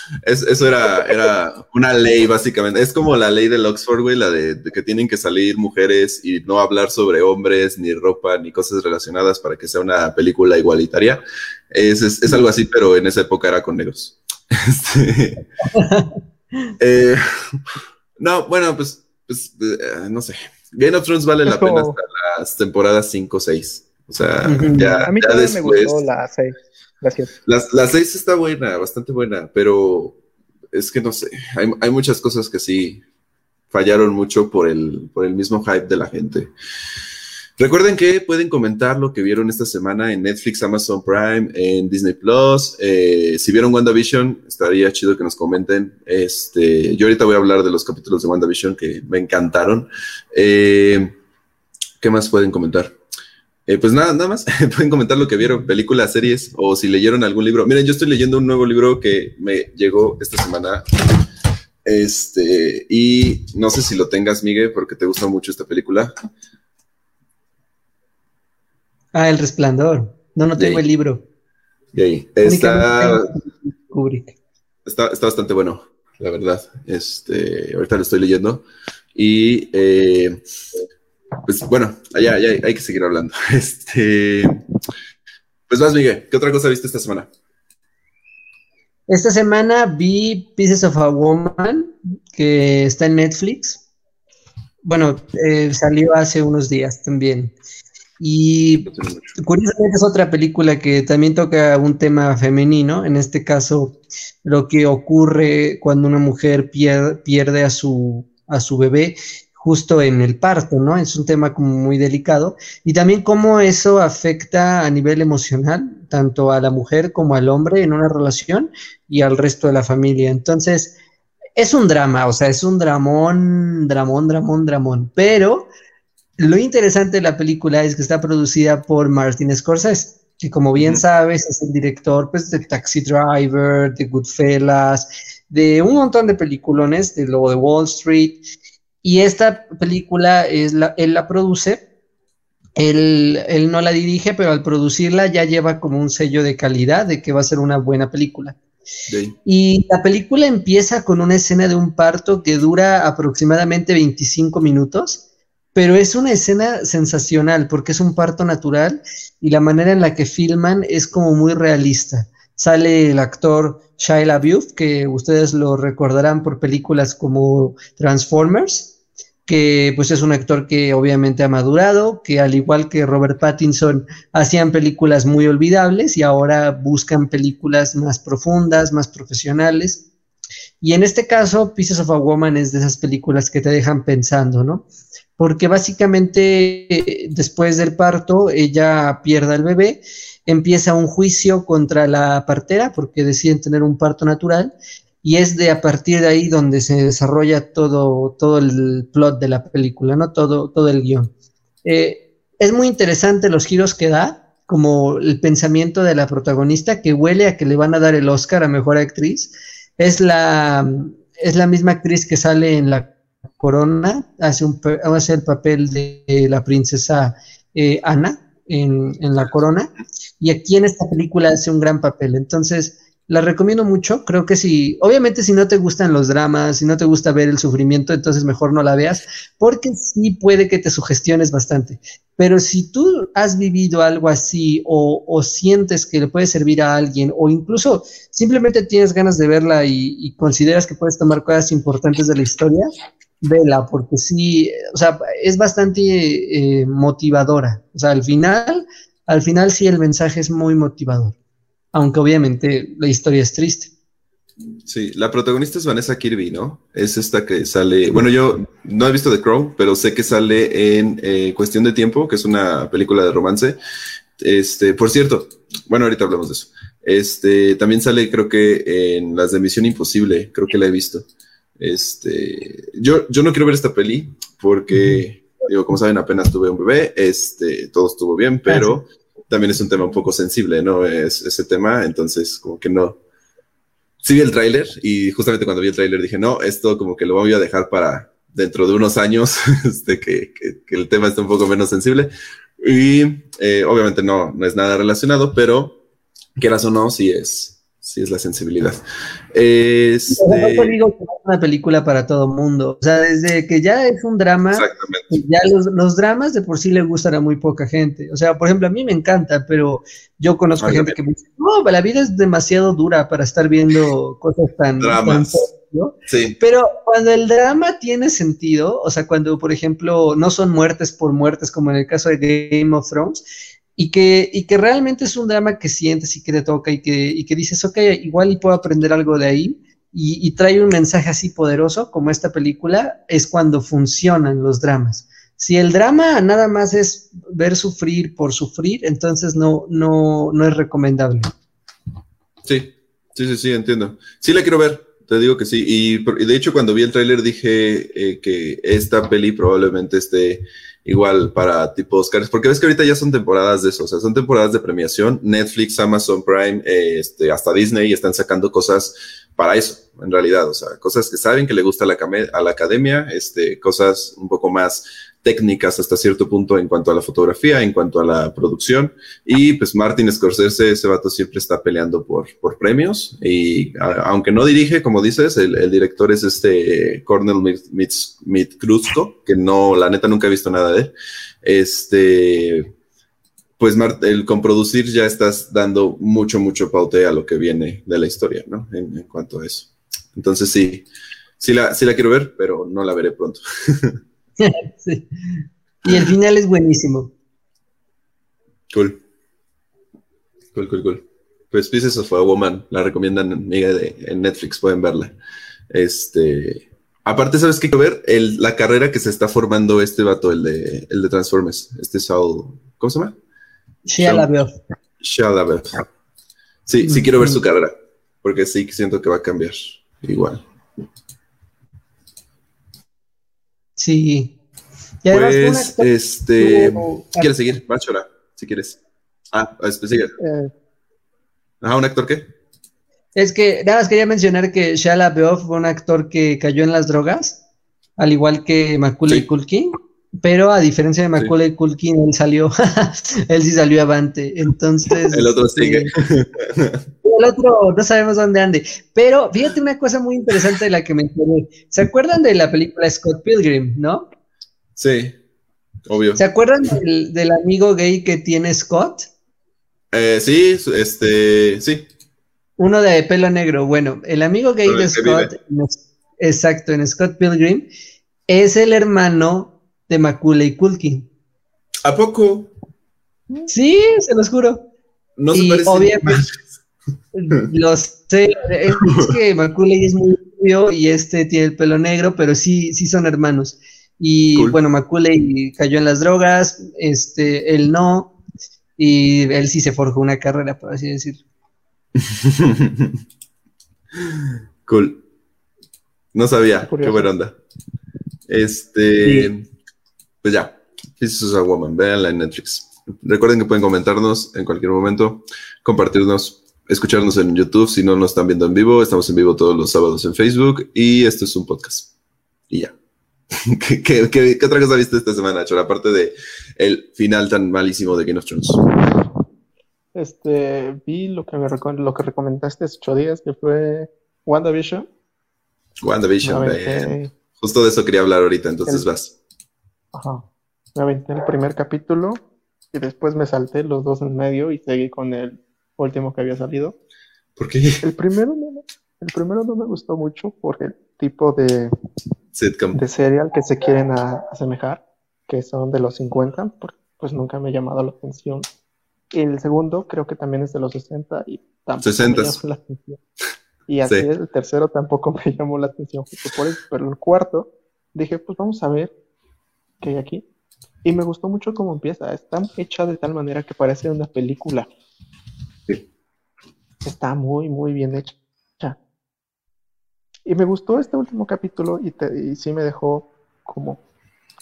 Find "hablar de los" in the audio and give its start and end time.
47.39-47.85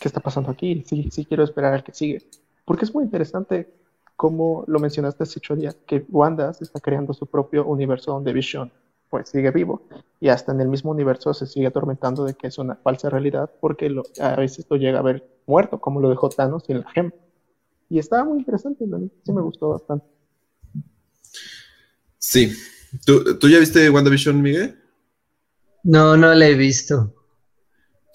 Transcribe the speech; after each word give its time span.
¿qué 0.01 0.07
está 0.07 0.20
pasando 0.20 0.51
aquí? 0.51 0.84
Sí, 0.86 1.09
sí 1.11 1.24
quiero 1.24 1.43
esperar 1.43 1.74
al 1.74 1.82
que 1.82 1.93
sigue. 1.93 2.22
Porque 2.64 2.84
es 2.84 2.95
muy 2.95 3.05
interesante 3.05 3.68
como 4.14 4.62
lo 4.68 4.78
mencionaste 4.78 5.24
hace 5.24 5.40
ocho 5.40 5.57
días, 5.57 5.74
que 5.86 6.07
Wanda 6.09 6.53
se 6.53 6.62
está 6.62 6.78
creando 6.78 7.12
su 7.12 7.26
propio 7.26 7.66
universo 7.66 8.12
donde 8.12 8.32
Vision 8.32 8.70
pues 9.11 9.28
sigue 9.28 9.51
vivo 9.51 9.82
y 10.20 10.28
hasta 10.28 10.53
en 10.53 10.61
el 10.61 10.68
mismo 10.68 10.93
universo 10.93 11.34
se 11.34 11.47
sigue 11.47 11.66
atormentando 11.66 12.24
de 12.24 12.34
que 12.34 12.47
es 12.47 12.57
una 12.57 12.76
falsa 12.76 13.11
realidad 13.11 13.51
porque 13.61 13.95
a 14.20 14.36
veces 14.36 14.64
lo 14.70 14.76
llega 14.76 15.01
a 15.01 15.03
ver 15.03 15.28
muerto 15.47 15.80
como 15.80 16.01
lo 16.01 16.09
dejó 16.09 16.28
Thanos 16.28 16.70
en 16.70 16.80
la 16.80 16.90
gem. 16.90 17.11
Y 17.90 17.99
estaba 17.99 18.24
muy 18.24 18.38
interesante, 18.38 18.86
sí 19.24 19.32
me 19.32 19.43
gustó 19.43 19.70
bastante. 19.70 20.07
Sí. 22.23 22.57
¿Tú, 23.05 23.37
¿Tú 23.37 23.49
ya 23.49 23.59
viste 23.59 23.91
WandaVision, 23.91 24.41
Miguel? 24.41 24.77
No, 25.83 26.16
no 26.16 26.33
la 26.35 26.49
he 26.49 26.55
visto. 26.55 27.12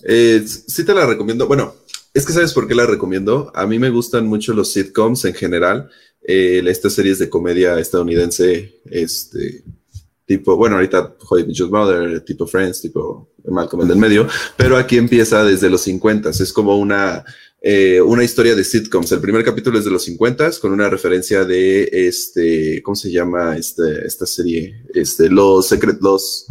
Eh, 0.04 0.44
sí 0.48 0.86
te 0.86 0.94
la 0.94 1.06
recomiendo. 1.06 1.46
Bueno, 1.46 1.76
es 2.14 2.26
que 2.26 2.32
sabes 2.32 2.54
por 2.54 2.68
qué 2.68 2.74
la 2.74 2.86
recomiendo. 2.86 3.52
A 3.54 3.68
mí 3.68 3.78
me 3.78 3.90
gustan 3.90 4.26
mucho 4.26 4.54
los 4.54 4.72
sitcoms 4.72 5.26
en 5.26 5.34
general. 5.34 5.90
Eh, 6.22 6.64
estas 6.66 6.94
series 6.94 7.20
de 7.20 7.30
comedia 7.30 7.78
estadounidense, 7.80 8.80
este, 8.86 9.64
tipo, 10.26 10.56
bueno, 10.56 10.78
ahorita 10.78 11.16
I 11.32 11.64
Mother, 11.70 12.22
tipo 12.22 12.48
Friends, 12.48 12.82
tipo 12.82 13.30
Malcolm 13.46 13.84
en 13.84 13.92
el 13.92 13.98
medio, 13.98 14.28
pero 14.56 14.78
aquí 14.78 14.98
empieza 14.98 15.44
desde 15.44 15.70
los 15.70 15.82
50. 15.82 16.30
Es 16.30 16.54
como 16.54 16.78
una, 16.78 17.26
eh, 17.62 18.00
una 18.02 18.24
historia 18.24 18.56
de 18.56 18.64
sitcoms. 18.64 19.12
El 19.12 19.20
primer 19.20 19.44
capítulo 19.44 19.80
es 19.80 19.86
de 19.86 19.92
los 19.92 20.04
50 20.04 20.52
con 20.62 20.72
una 20.72 20.90
referencia 20.90 21.44
de 21.44 21.90
este, 21.92 22.82
¿cómo 22.84 22.96
se 22.96 23.12
llama 23.12 23.58
este, 23.58 24.06
esta 24.06 24.26
serie? 24.26 24.84
Este, 24.94 25.30
los 25.30 25.68
secretos, 25.68 26.48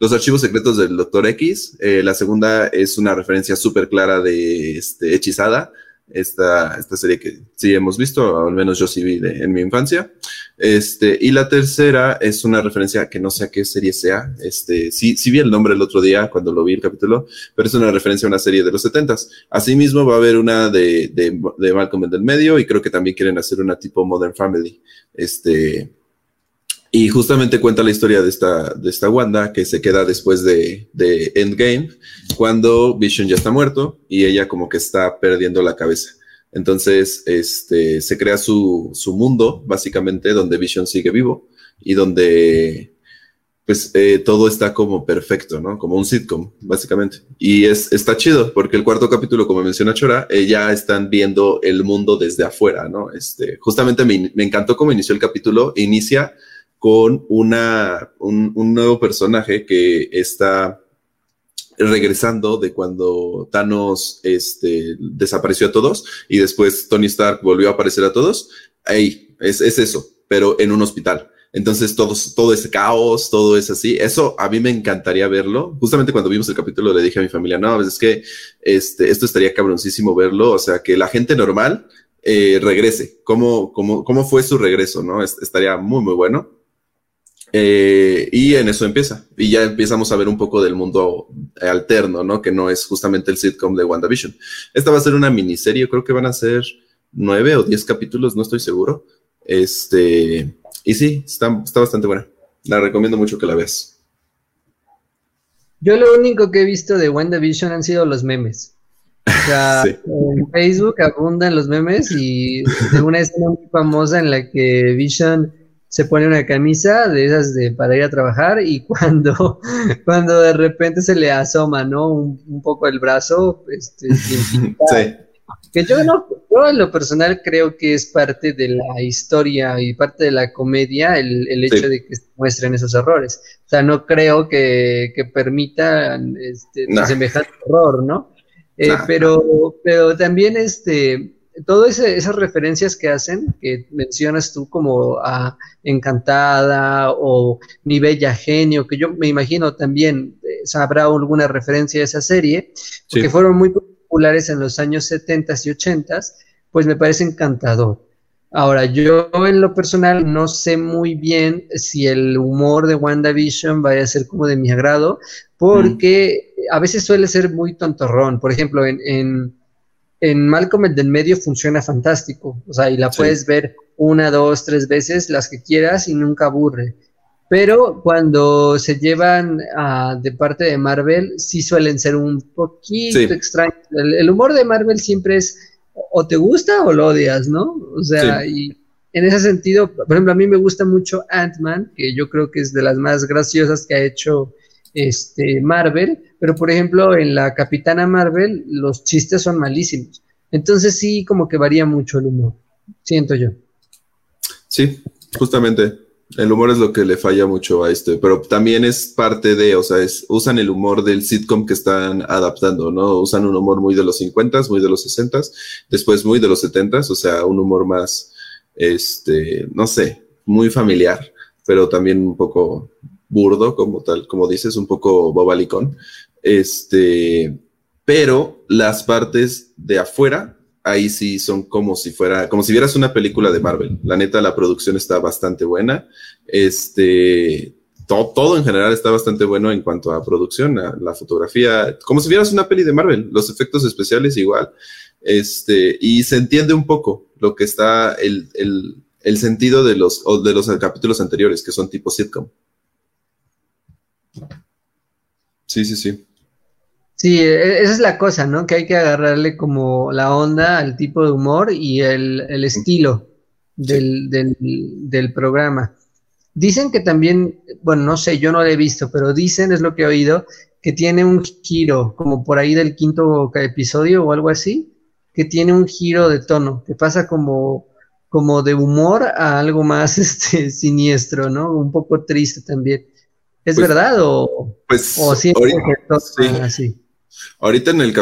los 0.00 0.12
archivos 0.12 0.40
secretos 0.40 0.76
del 0.76 0.96
Doctor 0.96 1.26
X. 1.28 1.76
Eh, 1.78 2.02
la 2.02 2.14
segunda 2.14 2.66
es 2.68 2.98
una 2.98 3.14
referencia 3.14 3.54
súper 3.54 3.88
clara 3.88 4.20
de 4.20 4.76
este, 4.76 5.14
Hechizada, 5.14 5.72
esta, 6.10 6.76
esta 6.78 6.96
serie 6.96 7.18
que 7.18 7.40
sí 7.54 7.72
hemos 7.72 7.96
visto, 7.96 8.46
al 8.46 8.52
menos 8.52 8.78
yo 8.78 8.86
sí 8.86 9.04
vi 9.04 9.20
en 9.22 9.52
mi 9.52 9.60
infancia. 9.60 10.12
Este, 10.56 11.18
y 11.20 11.32
la 11.32 11.48
tercera 11.48 12.18
es 12.20 12.44
una 12.44 12.62
referencia 12.62 13.08
que 13.08 13.18
no 13.18 13.30
sé 13.30 13.44
a 13.44 13.50
qué 13.50 13.64
serie 13.64 13.92
sea. 13.92 14.34
Este, 14.40 14.92
sí, 14.92 15.16
sí 15.16 15.30
vi 15.30 15.40
el 15.40 15.50
nombre 15.50 15.74
el 15.74 15.82
otro 15.82 16.00
día 16.00 16.30
cuando 16.30 16.52
lo 16.52 16.64
vi 16.64 16.74
el 16.74 16.80
capítulo, 16.80 17.26
pero 17.54 17.66
es 17.66 17.74
una 17.74 17.90
referencia 17.90 18.26
a 18.26 18.28
una 18.28 18.38
serie 18.38 18.62
de 18.62 18.70
los 18.70 18.82
setentas. 18.82 19.28
Asimismo, 19.50 20.04
va 20.06 20.14
a 20.14 20.18
haber 20.18 20.36
una 20.36 20.68
de, 20.68 21.08
de, 21.08 21.40
de 21.58 21.74
Malcolm 21.74 22.04
en 22.04 22.14
el 22.14 22.22
medio 22.22 22.58
y 22.58 22.66
creo 22.66 22.80
que 22.80 22.90
también 22.90 23.16
quieren 23.16 23.38
hacer 23.38 23.60
una 23.60 23.78
tipo 23.78 24.04
Modern 24.04 24.34
Family. 24.34 24.80
Este, 25.12 25.90
y 26.96 27.08
justamente 27.08 27.58
cuenta 27.58 27.82
la 27.82 27.90
historia 27.90 28.22
de 28.22 28.28
esta, 28.28 28.72
de 28.72 28.88
esta 28.88 29.10
Wanda 29.10 29.52
que 29.52 29.64
se 29.64 29.80
queda 29.80 30.04
después 30.04 30.44
de, 30.44 30.88
de, 30.92 31.32
Endgame, 31.34 31.88
cuando 32.36 32.96
Vision 32.96 33.26
ya 33.26 33.34
está 33.34 33.50
muerto 33.50 33.98
y 34.08 34.24
ella 34.24 34.46
como 34.46 34.68
que 34.68 34.76
está 34.76 35.18
perdiendo 35.18 35.60
la 35.60 35.74
cabeza. 35.74 36.12
Entonces, 36.54 37.22
este, 37.26 38.00
se 38.00 38.18
crea 38.18 38.38
su, 38.38 38.90
su 38.94 39.16
mundo, 39.16 39.62
básicamente, 39.66 40.32
donde 40.32 40.58
Vision 40.58 40.86
sigue 40.86 41.10
vivo 41.10 41.48
y 41.80 41.94
donde, 41.94 42.94
pues, 43.66 43.90
eh, 43.94 44.18
todo 44.18 44.48
está 44.48 44.72
como 44.72 45.04
perfecto, 45.04 45.60
¿no? 45.60 45.78
Como 45.78 45.96
un 45.96 46.04
sitcom, 46.04 46.52
básicamente. 46.60 47.18
Y 47.38 47.64
es, 47.64 47.92
está 47.92 48.16
chido, 48.16 48.52
porque 48.54 48.76
el 48.76 48.84
cuarto 48.84 49.10
capítulo, 49.10 49.46
como 49.46 49.62
menciona 49.62 49.94
Chora, 49.94 50.26
eh, 50.30 50.46
ya 50.46 50.72
están 50.72 51.10
viendo 51.10 51.60
el 51.62 51.84
mundo 51.84 52.16
desde 52.16 52.44
afuera, 52.44 52.88
¿no? 52.88 53.12
Este, 53.12 53.58
justamente 53.60 54.04
me, 54.04 54.32
me 54.34 54.44
encantó 54.44 54.76
cómo 54.76 54.92
inició 54.92 55.14
el 55.14 55.20
capítulo. 55.20 55.72
Inicia 55.76 56.34
con 56.84 57.24
una, 57.30 58.10
un, 58.18 58.52
nuevo 58.54 59.00
personaje 59.00 59.64
que 59.64 60.10
está 60.12 60.83
regresando 61.78 62.56
de 62.56 62.72
cuando 62.72 63.48
Thanos 63.50 64.20
este, 64.22 64.96
desapareció 64.98 65.68
a 65.68 65.72
todos 65.72 66.04
y 66.28 66.38
después 66.38 66.88
Tony 66.88 67.06
Stark 67.06 67.40
volvió 67.42 67.68
a 67.68 67.72
aparecer 67.72 68.04
a 68.04 68.12
todos. 68.12 68.50
Ahí, 68.84 69.34
es, 69.40 69.60
eso, 69.60 70.06
pero 70.28 70.56
en 70.58 70.72
un 70.72 70.82
hospital. 70.82 71.30
Entonces 71.52 71.94
todo 71.94 72.52
ese 72.52 72.68
caos, 72.68 73.30
todo 73.30 73.56
es 73.56 73.70
así. 73.70 73.96
Eso 73.96 74.34
a 74.38 74.48
mí 74.48 74.58
me 74.58 74.70
encantaría 74.70 75.28
verlo. 75.28 75.76
Justamente 75.78 76.10
cuando 76.10 76.28
vimos 76.28 76.48
el 76.48 76.56
capítulo 76.56 76.92
le 76.92 77.02
dije 77.02 77.20
a 77.20 77.22
mi 77.22 77.28
familia, 77.28 77.58
no, 77.58 77.76
pues 77.76 77.88
es 77.88 77.98
que 77.98 78.24
este, 78.60 79.08
esto 79.08 79.24
estaría 79.24 79.54
cabroncísimo 79.54 80.14
verlo. 80.16 80.50
O 80.50 80.58
sea, 80.58 80.82
que 80.82 80.96
la 80.96 81.06
gente 81.06 81.36
normal 81.36 81.86
eh, 82.22 82.58
regrese. 82.60 83.20
¿Cómo, 83.22 83.72
cómo, 83.72 84.02
¿Cómo 84.02 84.26
fue 84.26 84.42
su 84.42 84.58
regreso? 84.58 85.02
¿no? 85.02 85.22
estaría 85.22 85.76
muy, 85.76 86.02
muy 86.02 86.14
bueno. 86.14 86.53
Eh, 87.56 88.28
y 88.32 88.56
en 88.56 88.68
eso 88.68 88.84
empieza. 88.84 89.28
Y 89.36 89.48
ya 89.48 89.62
empezamos 89.62 90.10
a 90.10 90.16
ver 90.16 90.26
un 90.26 90.36
poco 90.36 90.60
del 90.60 90.74
mundo 90.74 91.28
alterno, 91.60 92.24
¿no? 92.24 92.42
Que 92.42 92.50
no 92.50 92.68
es 92.68 92.84
justamente 92.84 93.30
el 93.30 93.36
sitcom 93.36 93.76
de 93.76 93.84
WandaVision. 93.84 94.34
Esta 94.74 94.90
va 94.90 94.98
a 94.98 95.00
ser 95.00 95.14
una 95.14 95.30
miniserie, 95.30 95.88
creo 95.88 96.02
que 96.02 96.12
van 96.12 96.26
a 96.26 96.32
ser 96.32 96.64
nueve 97.12 97.54
o 97.54 97.62
diez 97.62 97.84
capítulos, 97.84 98.34
no 98.34 98.42
estoy 98.42 98.58
seguro. 98.58 99.06
Este, 99.44 100.52
y 100.82 100.94
sí, 100.94 101.22
está, 101.24 101.62
está 101.64 101.78
bastante 101.78 102.08
buena. 102.08 102.26
La 102.64 102.80
recomiendo 102.80 103.16
mucho 103.16 103.38
que 103.38 103.46
la 103.46 103.54
veas. 103.54 104.00
Yo 105.78 105.96
lo 105.96 106.12
único 106.12 106.50
que 106.50 106.62
he 106.62 106.64
visto 106.64 106.98
de 106.98 107.08
WandaVision 107.08 107.70
han 107.70 107.84
sido 107.84 108.04
los 108.04 108.24
memes. 108.24 108.74
O 109.28 109.46
sea, 109.46 109.84
en 109.86 110.50
Facebook 110.50 111.00
abundan 111.00 111.54
los 111.54 111.68
memes 111.68 112.10
y 112.10 112.64
de 112.90 113.00
una 113.00 113.20
escena 113.20 113.50
muy 113.50 113.68
famosa 113.70 114.18
en 114.18 114.32
la 114.32 114.50
que 114.50 114.92
Vision 114.96 115.52
se 115.94 116.06
pone 116.06 116.26
una 116.26 116.44
camisa 116.44 117.06
de 117.06 117.26
esas 117.26 117.54
de 117.54 117.70
para 117.70 117.96
ir 117.96 118.02
a 118.02 118.10
trabajar 118.10 118.60
y 118.60 118.84
cuando, 118.86 119.60
cuando 120.04 120.40
de 120.40 120.52
repente 120.52 121.00
se 121.00 121.14
le 121.14 121.30
asoma, 121.30 121.84
¿no? 121.84 122.08
Un, 122.08 122.62
poco 122.64 122.88
el 122.88 122.98
brazo, 122.98 123.64
este, 123.70 124.12
sí. 124.16 124.76
que 125.72 125.84
yo 125.84 126.02
no, 126.02 126.26
yo 126.50 126.68
en 126.68 126.78
lo 126.78 126.90
personal 126.90 127.40
creo 127.44 127.76
que 127.76 127.94
es 127.94 128.06
parte 128.06 128.54
de 128.54 128.70
la 128.70 129.02
historia 129.02 129.80
y 129.80 129.94
parte 129.94 130.24
de 130.24 130.32
la 130.32 130.52
comedia 130.52 131.16
el, 131.16 131.46
el 131.48 131.62
hecho 131.62 131.88
de 131.88 132.04
que 132.04 132.14
muestren 132.34 132.74
esos 132.74 132.92
errores. 132.92 133.40
O 133.64 133.68
sea, 133.68 133.80
no 133.80 134.04
creo 134.04 134.48
que, 134.48 135.12
que 135.14 135.26
permitan 135.26 136.34
este, 136.40 136.88
semejante 137.06 137.50
error, 137.68 138.02
¿no? 138.02 138.34
Eh, 138.76 138.96
pero, 139.06 139.76
pero 139.84 140.16
también 140.16 140.56
este 140.56 141.36
todas 141.66 141.98
esas 141.98 142.34
referencias 142.34 142.96
que 142.96 143.08
hacen, 143.08 143.54
que 143.60 143.86
mencionas 143.90 144.52
tú 144.52 144.68
como 144.68 145.18
a 145.18 145.56
Encantada 145.82 147.12
o 147.12 147.60
Mi 147.84 148.00
Bella 148.00 148.34
Genio, 148.34 148.86
que 148.86 148.96
yo 148.96 149.12
me 149.12 149.28
imagino 149.28 149.74
también 149.74 150.38
eh, 150.42 150.62
sabrá 150.64 151.04
alguna 151.04 151.46
referencia 151.46 152.00
a 152.00 152.04
esa 152.04 152.20
serie, 152.20 152.72
que 153.08 153.30
fueron 153.30 153.56
muy 153.56 153.70
populares 153.70 154.48
en 154.48 154.60
los 154.60 154.78
años 154.78 155.06
70 155.06 155.54
y 155.64 155.70
80, 155.70 156.20
pues 156.70 156.86
me 156.86 156.96
parece 156.96 157.24
encantador. 157.24 158.04
Ahora, 158.50 158.84
yo 158.84 159.30
en 159.32 159.60
lo 159.60 159.74
personal 159.74 160.32
no 160.32 160.46
sé 160.46 160.76
muy 160.76 161.16
bien 161.16 161.66
si 161.74 162.06
el 162.06 162.38
humor 162.38 162.86
de 162.86 162.94
WandaVision 162.94 163.82
vaya 163.82 164.04
a 164.04 164.06
ser 164.06 164.28
como 164.28 164.46
de 164.46 164.56
mi 164.56 164.70
agrado, 164.70 165.18
porque 165.56 166.54
a 166.70 166.78
veces 166.78 167.04
suele 167.04 167.26
ser 167.26 167.52
muy 167.52 167.74
tontorrón. 167.74 168.38
Por 168.38 168.52
ejemplo, 168.52 168.86
en 168.86 169.00
en 169.04 169.54
Malcolm 170.32 170.84
el 170.84 170.94
del 170.94 171.08
medio 171.08 171.36
funciona 171.36 171.82
fantástico, 171.82 172.62
o 172.68 172.72
sea, 172.72 172.88
y 172.88 172.96
la 172.96 173.10
puedes 173.10 173.44
ver 173.46 173.74
una, 173.96 174.30
dos, 174.30 174.64
tres 174.64 174.86
veces, 174.86 175.28
las 175.28 175.48
que 175.48 175.62
quieras 175.62 176.08
y 176.08 176.14
nunca 176.14 176.46
aburre. 176.46 176.94
Pero 177.50 178.00
cuando 178.02 178.78
se 178.78 178.98
llevan 178.98 179.58
de 180.22 180.32
parte 180.32 180.64
de 180.64 180.78
Marvel, 180.78 181.34
sí 181.38 181.62
suelen 181.62 181.98
ser 181.98 182.16
un 182.16 182.40
poquito 182.40 183.18
extraños. 183.34 183.76
El, 183.90 184.30
humor 184.30 184.54
de 184.54 184.64
Marvel 184.64 184.98
siempre 184.98 185.36
es 185.36 185.58
o 185.92 186.26
te 186.26 186.36
gusta 186.36 186.82
o 186.84 186.92
lo 186.92 187.08
odias, 187.08 187.46
¿no? 187.48 187.76
O 187.94 188.02
sea, 188.02 188.46
y, 188.46 188.76
en 189.12 189.24
ese 189.24 189.38
sentido, 189.38 189.92
por 189.92 190.10
ejemplo, 190.10 190.32
a 190.32 190.36
mí 190.36 190.46
me 190.48 190.56
gusta 190.56 190.84
mucho 190.84 191.24
Ant-Man, 191.30 191.92
que 191.94 192.14
yo 192.16 192.28
creo 192.28 192.50
que 192.50 192.60
es 192.60 192.72
de 192.72 192.82
las 192.82 192.98
más 192.98 193.26
graciosas 193.26 193.86
que 193.86 193.94
ha 193.94 194.02
hecho 194.02 194.52
este, 194.94 195.60
Marvel, 195.60 196.22
pero 196.38 196.54
por 196.54 196.70
ejemplo, 196.70 197.16
en 197.16 197.34
la 197.34 197.54
Capitana 197.54 198.06
Marvel 198.06 198.64
los 198.68 199.04
chistes 199.04 199.42
son 199.42 199.58
malísimos. 199.58 200.22
Entonces 200.50 200.98
sí, 200.98 201.24
como 201.24 201.48
que 201.48 201.56
varía 201.56 201.84
mucho 201.84 202.20
el 202.20 202.26
humor, 202.26 202.54
siento 203.02 203.34
yo. 203.34 203.50
Sí, 204.68 205.02
justamente. 205.36 206.04
El 206.38 206.50
humor 206.50 206.70
es 206.70 206.78
lo 206.78 206.92
que 206.92 207.04
le 207.04 207.16
falla 207.16 207.46
mucho 207.46 207.84
a 207.84 207.90
este, 207.90 208.16
pero 208.16 208.40
también 208.40 208.84
es 208.84 209.06
parte 209.06 209.54
de, 209.54 209.76
o 209.76 209.82
sea, 209.82 209.98
es, 209.98 210.24
usan 210.28 210.58
el 210.58 210.70
humor 210.70 211.04
del 211.04 211.22
sitcom 211.22 211.66
que 211.66 211.74
están 211.74 212.22
adaptando, 212.22 212.90
¿no? 212.90 213.20
Usan 213.20 213.46
un 213.46 213.54
humor 213.54 213.80
muy 213.80 213.94
de 213.94 214.02
los 214.02 214.18
50, 214.18 214.62
muy 214.68 214.80
de 214.80 214.88
los 214.88 215.02
60, 215.02 215.42
después 215.90 216.24
muy 216.24 216.40
de 216.40 216.48
los 216.48 216.60
70, 216.60 216.98
o 216.98 217.02
sea, 217.02 217.44
un 217.44 217.58
humor 217.60 217.86
más, 217.86 218.32
este, 218.74 219.68
no 219.72 219.86
sé, 219.86 220.26
muy 220.44 220.70
familiar, 220.70 221.32
pero 221.66 221.88
también 221.88 222.26
un 222.26 222.36
poco 222.36 222.90
burdo, 223.28 223.74
como 223.74 224.02
tal, 224.02 224.26
como 224.26 224.48
dices, 224.48 224.76
un 224.76 224.86
poco 224.86 225.32
bobalicón. 225.32 225.96
Este, 226.42 227.58
pero 228.04 228.64
las 228.68 229.02
partes 229.02 229.72
de 229.76 229.98
afuera 229.98 230.58
ahí 230.84 231.08
sí 231.08 231.38
son 231.38 231.62
como 231.62 231.96
si 231.96 232.12
fuera, 232.12 232.48
como 232.48 232.62
si 232.62 232.72
vieras 232.72 232.94
una 232.94 233.12
película 233.12 233.50
de 233.50 233.58
Marvel. 233.58 233.98
La 234.04 234.16
neta, 234.16 234.40
la 234.42 234.54
producción 234.54 234.96
está 234.96 235.18
bastante 235.18 235.64
buena. 235.64 236.06
Este, 236.46 237.74
todo, 238.06 238.56
en 238.56 238.64
general 238.64 238.92
está 238.92 239.10
bastante 239.10 239.44
bueno 239.46 239.72
en 239.72 239.82
cuanto 239.82 240.12
a 240.12 240.22
producción, 240.22 240.78
a 240.78 240.94
la 241.00 241.14
fotografía, 241.14 241.98
como 242.04 242.20
si 242.20 242.28
vieras 242.28 242.52
una 242.52 242.68
peli 242.68 242.84
de 242.84 242.92
Marvel, 242.92 243.30
los 243.32 243.48
efectos 243.48 243.84
especiales 243.84 244.36
igual. 244.36 244.70
Este, 245.22 245.96
y 246.00 246.22
se 246.22 246.36
entiende 246.36 246.74
un 246.74 246.86
poco 246.86 247.28
lo 247.38 247.54
que 247.56 247.64
está 247.64 248.12
el, 248.14 248.50
el, 248.52 248.96
el 249.22 249.38
sentido 249.38 249.82
de 249.82 249.96
los, 249.96 250.22
de 250.44 250.52
los 250.52 250.68
capítulos 250.78 251.20
anteriores, 251.20 251.62
que 251.62 251.72
son 251.72 251.88
tipo 251.88 252.10
sitcom. 252.10 252.46
Sí, 255.66 255.84
sí, 255.84 255.96
sí. 255.96 256.26
Sí, 257.16 257.40
e, 257.40 257.82
esa 257.82 257.92
es 257.92 257.98
la 258.00 258.18
cosa, 258.18 258.46
¿no? 258.46 258.66
Que 258.66 258.74
hay 258.76 258.86
que 258.86 258.96
agarrarle 258.96 259.56
como 259.56 260.12
la 260.12 260.34
onda 260.36 260.78
al 260.78 260.96
tipo 260.96 261.24
de 261.24 261.32
humor 261.32 261.72
y 261.72 262.00
el, 262.00 262.64
estilo 262.64 263.28
del, 263.76 264.28
del, 264.30 265.32
programa. 265.32 265.96
Dicen 266.54 266.90
que 266.92 267.00
también, 267.00 267.60
bueno, 267.82 268.02
no 268.04 268.16
sé, 268.16 268.38
yo 268.38 268.52
no 268.52 268.62
lo 268.62 268.68
he 268.68 268.76
visto, 268.76 269.10
pero 269.10 269.32
dicen, 269.32 269.72
es 269.72 269.80
lo 269.80 269.94
que 269.94 270.02
he 270.02 270.06
oído, 270.06 270.46
que 270.82 270.92
tiene 270.92 271.24
un 271.24 271.42
giro, 271.42 272.14
como 272.14 272.44
por 272.44 272.58
ahí 272.58 272.74
del 272.74 272.94
quinto 272.94 273.50
episodio 273.54 274.24
o 274.24 274.32
algo 274.32 274.50
así, 274.50 274.92
que 275.32 275.44
tiene 275.44 275.72
un 275.72 275.86
giro 275.86 276.28
de 276.28 276.40
tono, 276.40 276.84
que 276.86 276.94
pasa 276.94 277.26
como, 277.26 277.86
como 278.28 278.62
de 278.62 278.74
humor 278.74 279.22
a 279.22 279.58
algo 279.58 279.82
más 279.82 280.18
este, 280.18 280.70
siniestro, 280.70 281.48
¿no? 281.50 281.72
Un 281.72 281.90
poco 281.90 282.24
triste 282.24 282.60
también. 282.62 283.06
¿Es 283.64 283.76
pues, 283.76 283.88
verdad 283.88 284.16
o, 284.20 284.76
pues, 284.86 285.16
o 285.18 285.32
así? 285.32 285.52
Ahorita 287.58 287.90
en 287.90 288.00
el 288.02 288.14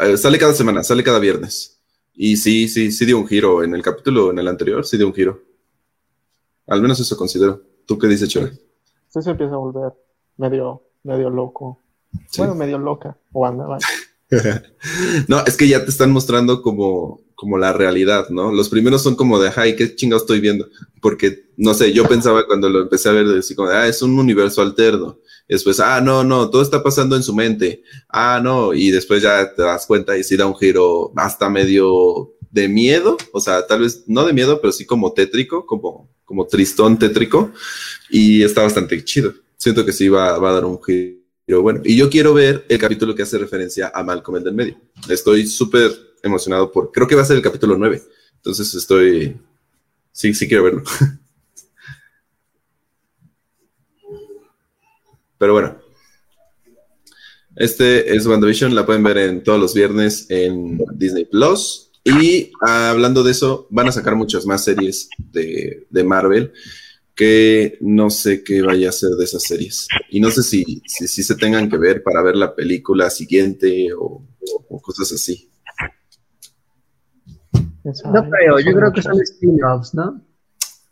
eh, 0.00 0.16
sale 0.16 0.38
cada 0.38 0.54
semana, 0.54 0.82
sale 0.82 1.04
cada 1.04 1.18
viernes. 1.18 1.80
Y 2.14 2.36
sí, 2.36 2.68
sí, 2.68 2.90
sí 2.90 3.04
dio 3.04 3.18
un 3.18 3.28
giro. 3.28 3.62
En 3.62 3.74
el 3.74 3.82
capítulo, 3.82 4.30
en 4.30 4.38
el 4.38 4.48
anterior, 4.48 4.84
sí 4.86 4.96
dio 4.96 5.06
un 5.06 5.14
giro. 5.14 5.42
Al 6.66 6.80
menos 6.80 6.98
eso 6.98 7.16
considero. 7.16 7.62
¿Tú 7.86 7.98
qué 7.98 8.06
dices, 8.06 8.28
Chore? 8.28 8.52
Sí 9.08 9.22
se 9.22 9.30
empieza 9.30 9.54
a 9.54 9.58
volver 9.58 9.92
medio, 10.36 10.82
medio 11.02 11.30
loco. 11.30 11.82
Bueno, 12.38 12.54
medio 12.54 12.78
loca. 12.78 13.16
O 13.32 13.46
anda, 13.46 13.66
no, 15.28 15.44
es 15.46 15.56
que 15.56 15.68
ya 15.68 15.84
te 15.84 15.90
están 15.90 16.10
mostrando 16.10 16.60
como, 16.60 17.20
como 17.36 17.58
la 17.58 17.72
realidad, 17.72 18.28
¿no? 18.30 18.50
Los 18.50 18.68
primeros 18.68 19.02
son 19.02 19.14
como 19.14 19.38
de, 19.38 19.52
ay, 19.54 19.76
qué 19.76 19.94
chingado 19.94 20.20
estoy 20.20 20.40
viendo. 20.40 20.68
Porque, 21.00 21.50
no 21.56 21.74
sé, 21.74 21.92
yo 21.92 22.08
pensaba 22.08 22.44
cuando 22.46 22.68
lo 22.68 22.82
empecé 22.82 23.08
a 23.08 23.12
ver, 23.12 23.28
de, 23.28 23.54
como 23.54 23.68
ah, 23.68 23.86
es 23.86 24.02
un 24.02 24.18
universo 24.18 24.60
alterno 24.62 25.20
después, 25.48 25.80
ah, 25.80 26.00
no, 26.00 26.24
no, 26.24 26.50
todo 26.50 26.62
está 26.62 26.82
pasando 26.82 27.16
en 27.16 27.22
su 27.22 27.34
mente. 27.34 27.82
Ah, 28.08 28.40
no, 28.42 28.74
y 28.74 28.90
después 28.90 29.22
ya 29.22 29.54
te 29.54 29.62
das 29.62 29.86
cuenta 29.86 30.16
y 30.16 30.24
sí 30.24 30.36
da 30.36 30.46
un 30.46 30.56
giro 30.56 31.12
hasta 31.16 31.48
medio 31.48 32.32
de 32.50 32.68
miedo, 32.68 33.16
o 33.32 33.40
sea, 33.40 33.66
tal 33.66 33.80
vez 33.80 34.04
no 34.06 34.24
de 34.24 34.32
miedo, 34.32 34.60
pero 34.60 34.72
sí 34.72 34.86
como 34.86 35.12
tétrico, 35.12 35.66
como, 35.66 36.10
como 36.24 36.46
tristón 36.46 36.98
tétrico, 36.98 37.52
y 38.10 38.42
está 38.42 38.62
bastante 38.62 39.02
chido. 39.04 39.34
Siento 39.56 39.84
que 39.84 39.92
sí 39.92 40.08
va, 40.08 40.38
va 40.38 40.50
a 40.50 40.54
dar 40.54 40.64
un 40.64 40.82
giro 40.82 41.62
bueno. 41.62 41.80
Y 41.84 41.96
yo 41.96 42.10
quiero 42.10 42.34
ver 42.34 42.64
el 42.68 42.78
capítulo 42.78 43.14
que 43.14 43.22
hace 43.22 43.38
referencia 43.38 43.90
a 43.94 44.02
Malcolm 44.02 44.38
el 44.38 44.44
del 44.44 44.54
medio. 44.54 44.80
Estoy 45.08 45.46
súper 45.46 45.92
emocionado 46.26 46.70
por, 46.70 46.92
creo 46.92 47.06
que 47.06 47.14
va 47.14 47.22
a 47.22 47.26
ser 47.26 47.36
el 47.36 47.42
capítulo 47.42 47.76
9. 47.76 48.02
Entonces 48.36 48.74
estoy, 48.74 49.36
sí, 50.12 50.34
sí 50.34 50.46
quiero 50.48 50.64
verlo. 50.64 50.82
Pero 55.38 55.52
bueno, 55.52 55.78
este 57.56 58.14
es 58.14 58.26
WandaVision, 58.26 58.74
la 58.74 58.86
pueden 58.86 59.02
ver 59.02 59.18
en 59.18 59.42
todos 59.42 59.60
los 59.60 59.74
viernes 59.74 60.26
en 60.28 60.78
Disney 60.94 61.24
Plus. 61.24 61.90
Y 62.04 62.52
hablando 62.60 63.22
de 63.22 63.32
eso, 63.32 63.66
van 63.70 63.88
a 63.88 63.92
sacar 63.92 64.14
muchas 64.14 64.46
más 64.46 64.62
series 64.64 65.08
de, 65.32 65.86
Marvel 66.04 66.52
que 67.14 67.78
no 67.80 68.10
sé 68.10 68.44
qué 68.44 68.60
vaya 68.60 68.90
a 68.90 68.92
ser 68.92 69.10
de 69.12 69.24
esas 69.24 69.42
series. 69.42 69.88
Y 70.10 70.20
no 70.20 70.30
sé 70.30 70.42
si, 70.42 70.82
si, 70.86 71.22
se 71.22 71.34
tengan 71.34 71.70
que 71.70 71.78
ver 71.78 72.02
para 72.02 72.22
ver 72.22 72.36
la 72.36 72.54
película 72.54 73.08
siguiente 73.10 73.88
o 73.98 74.22
cosas 74.82 75.12
así. 75.12 75.50
No 78.12 78.30
creo, 78.30 78.58
yo 78.58 78.72
creo 78.72 78.92
que 78.92 79.02
son 79.02 79.20
spin-offs, 79.20 79.94
¿no? 79.94 80.22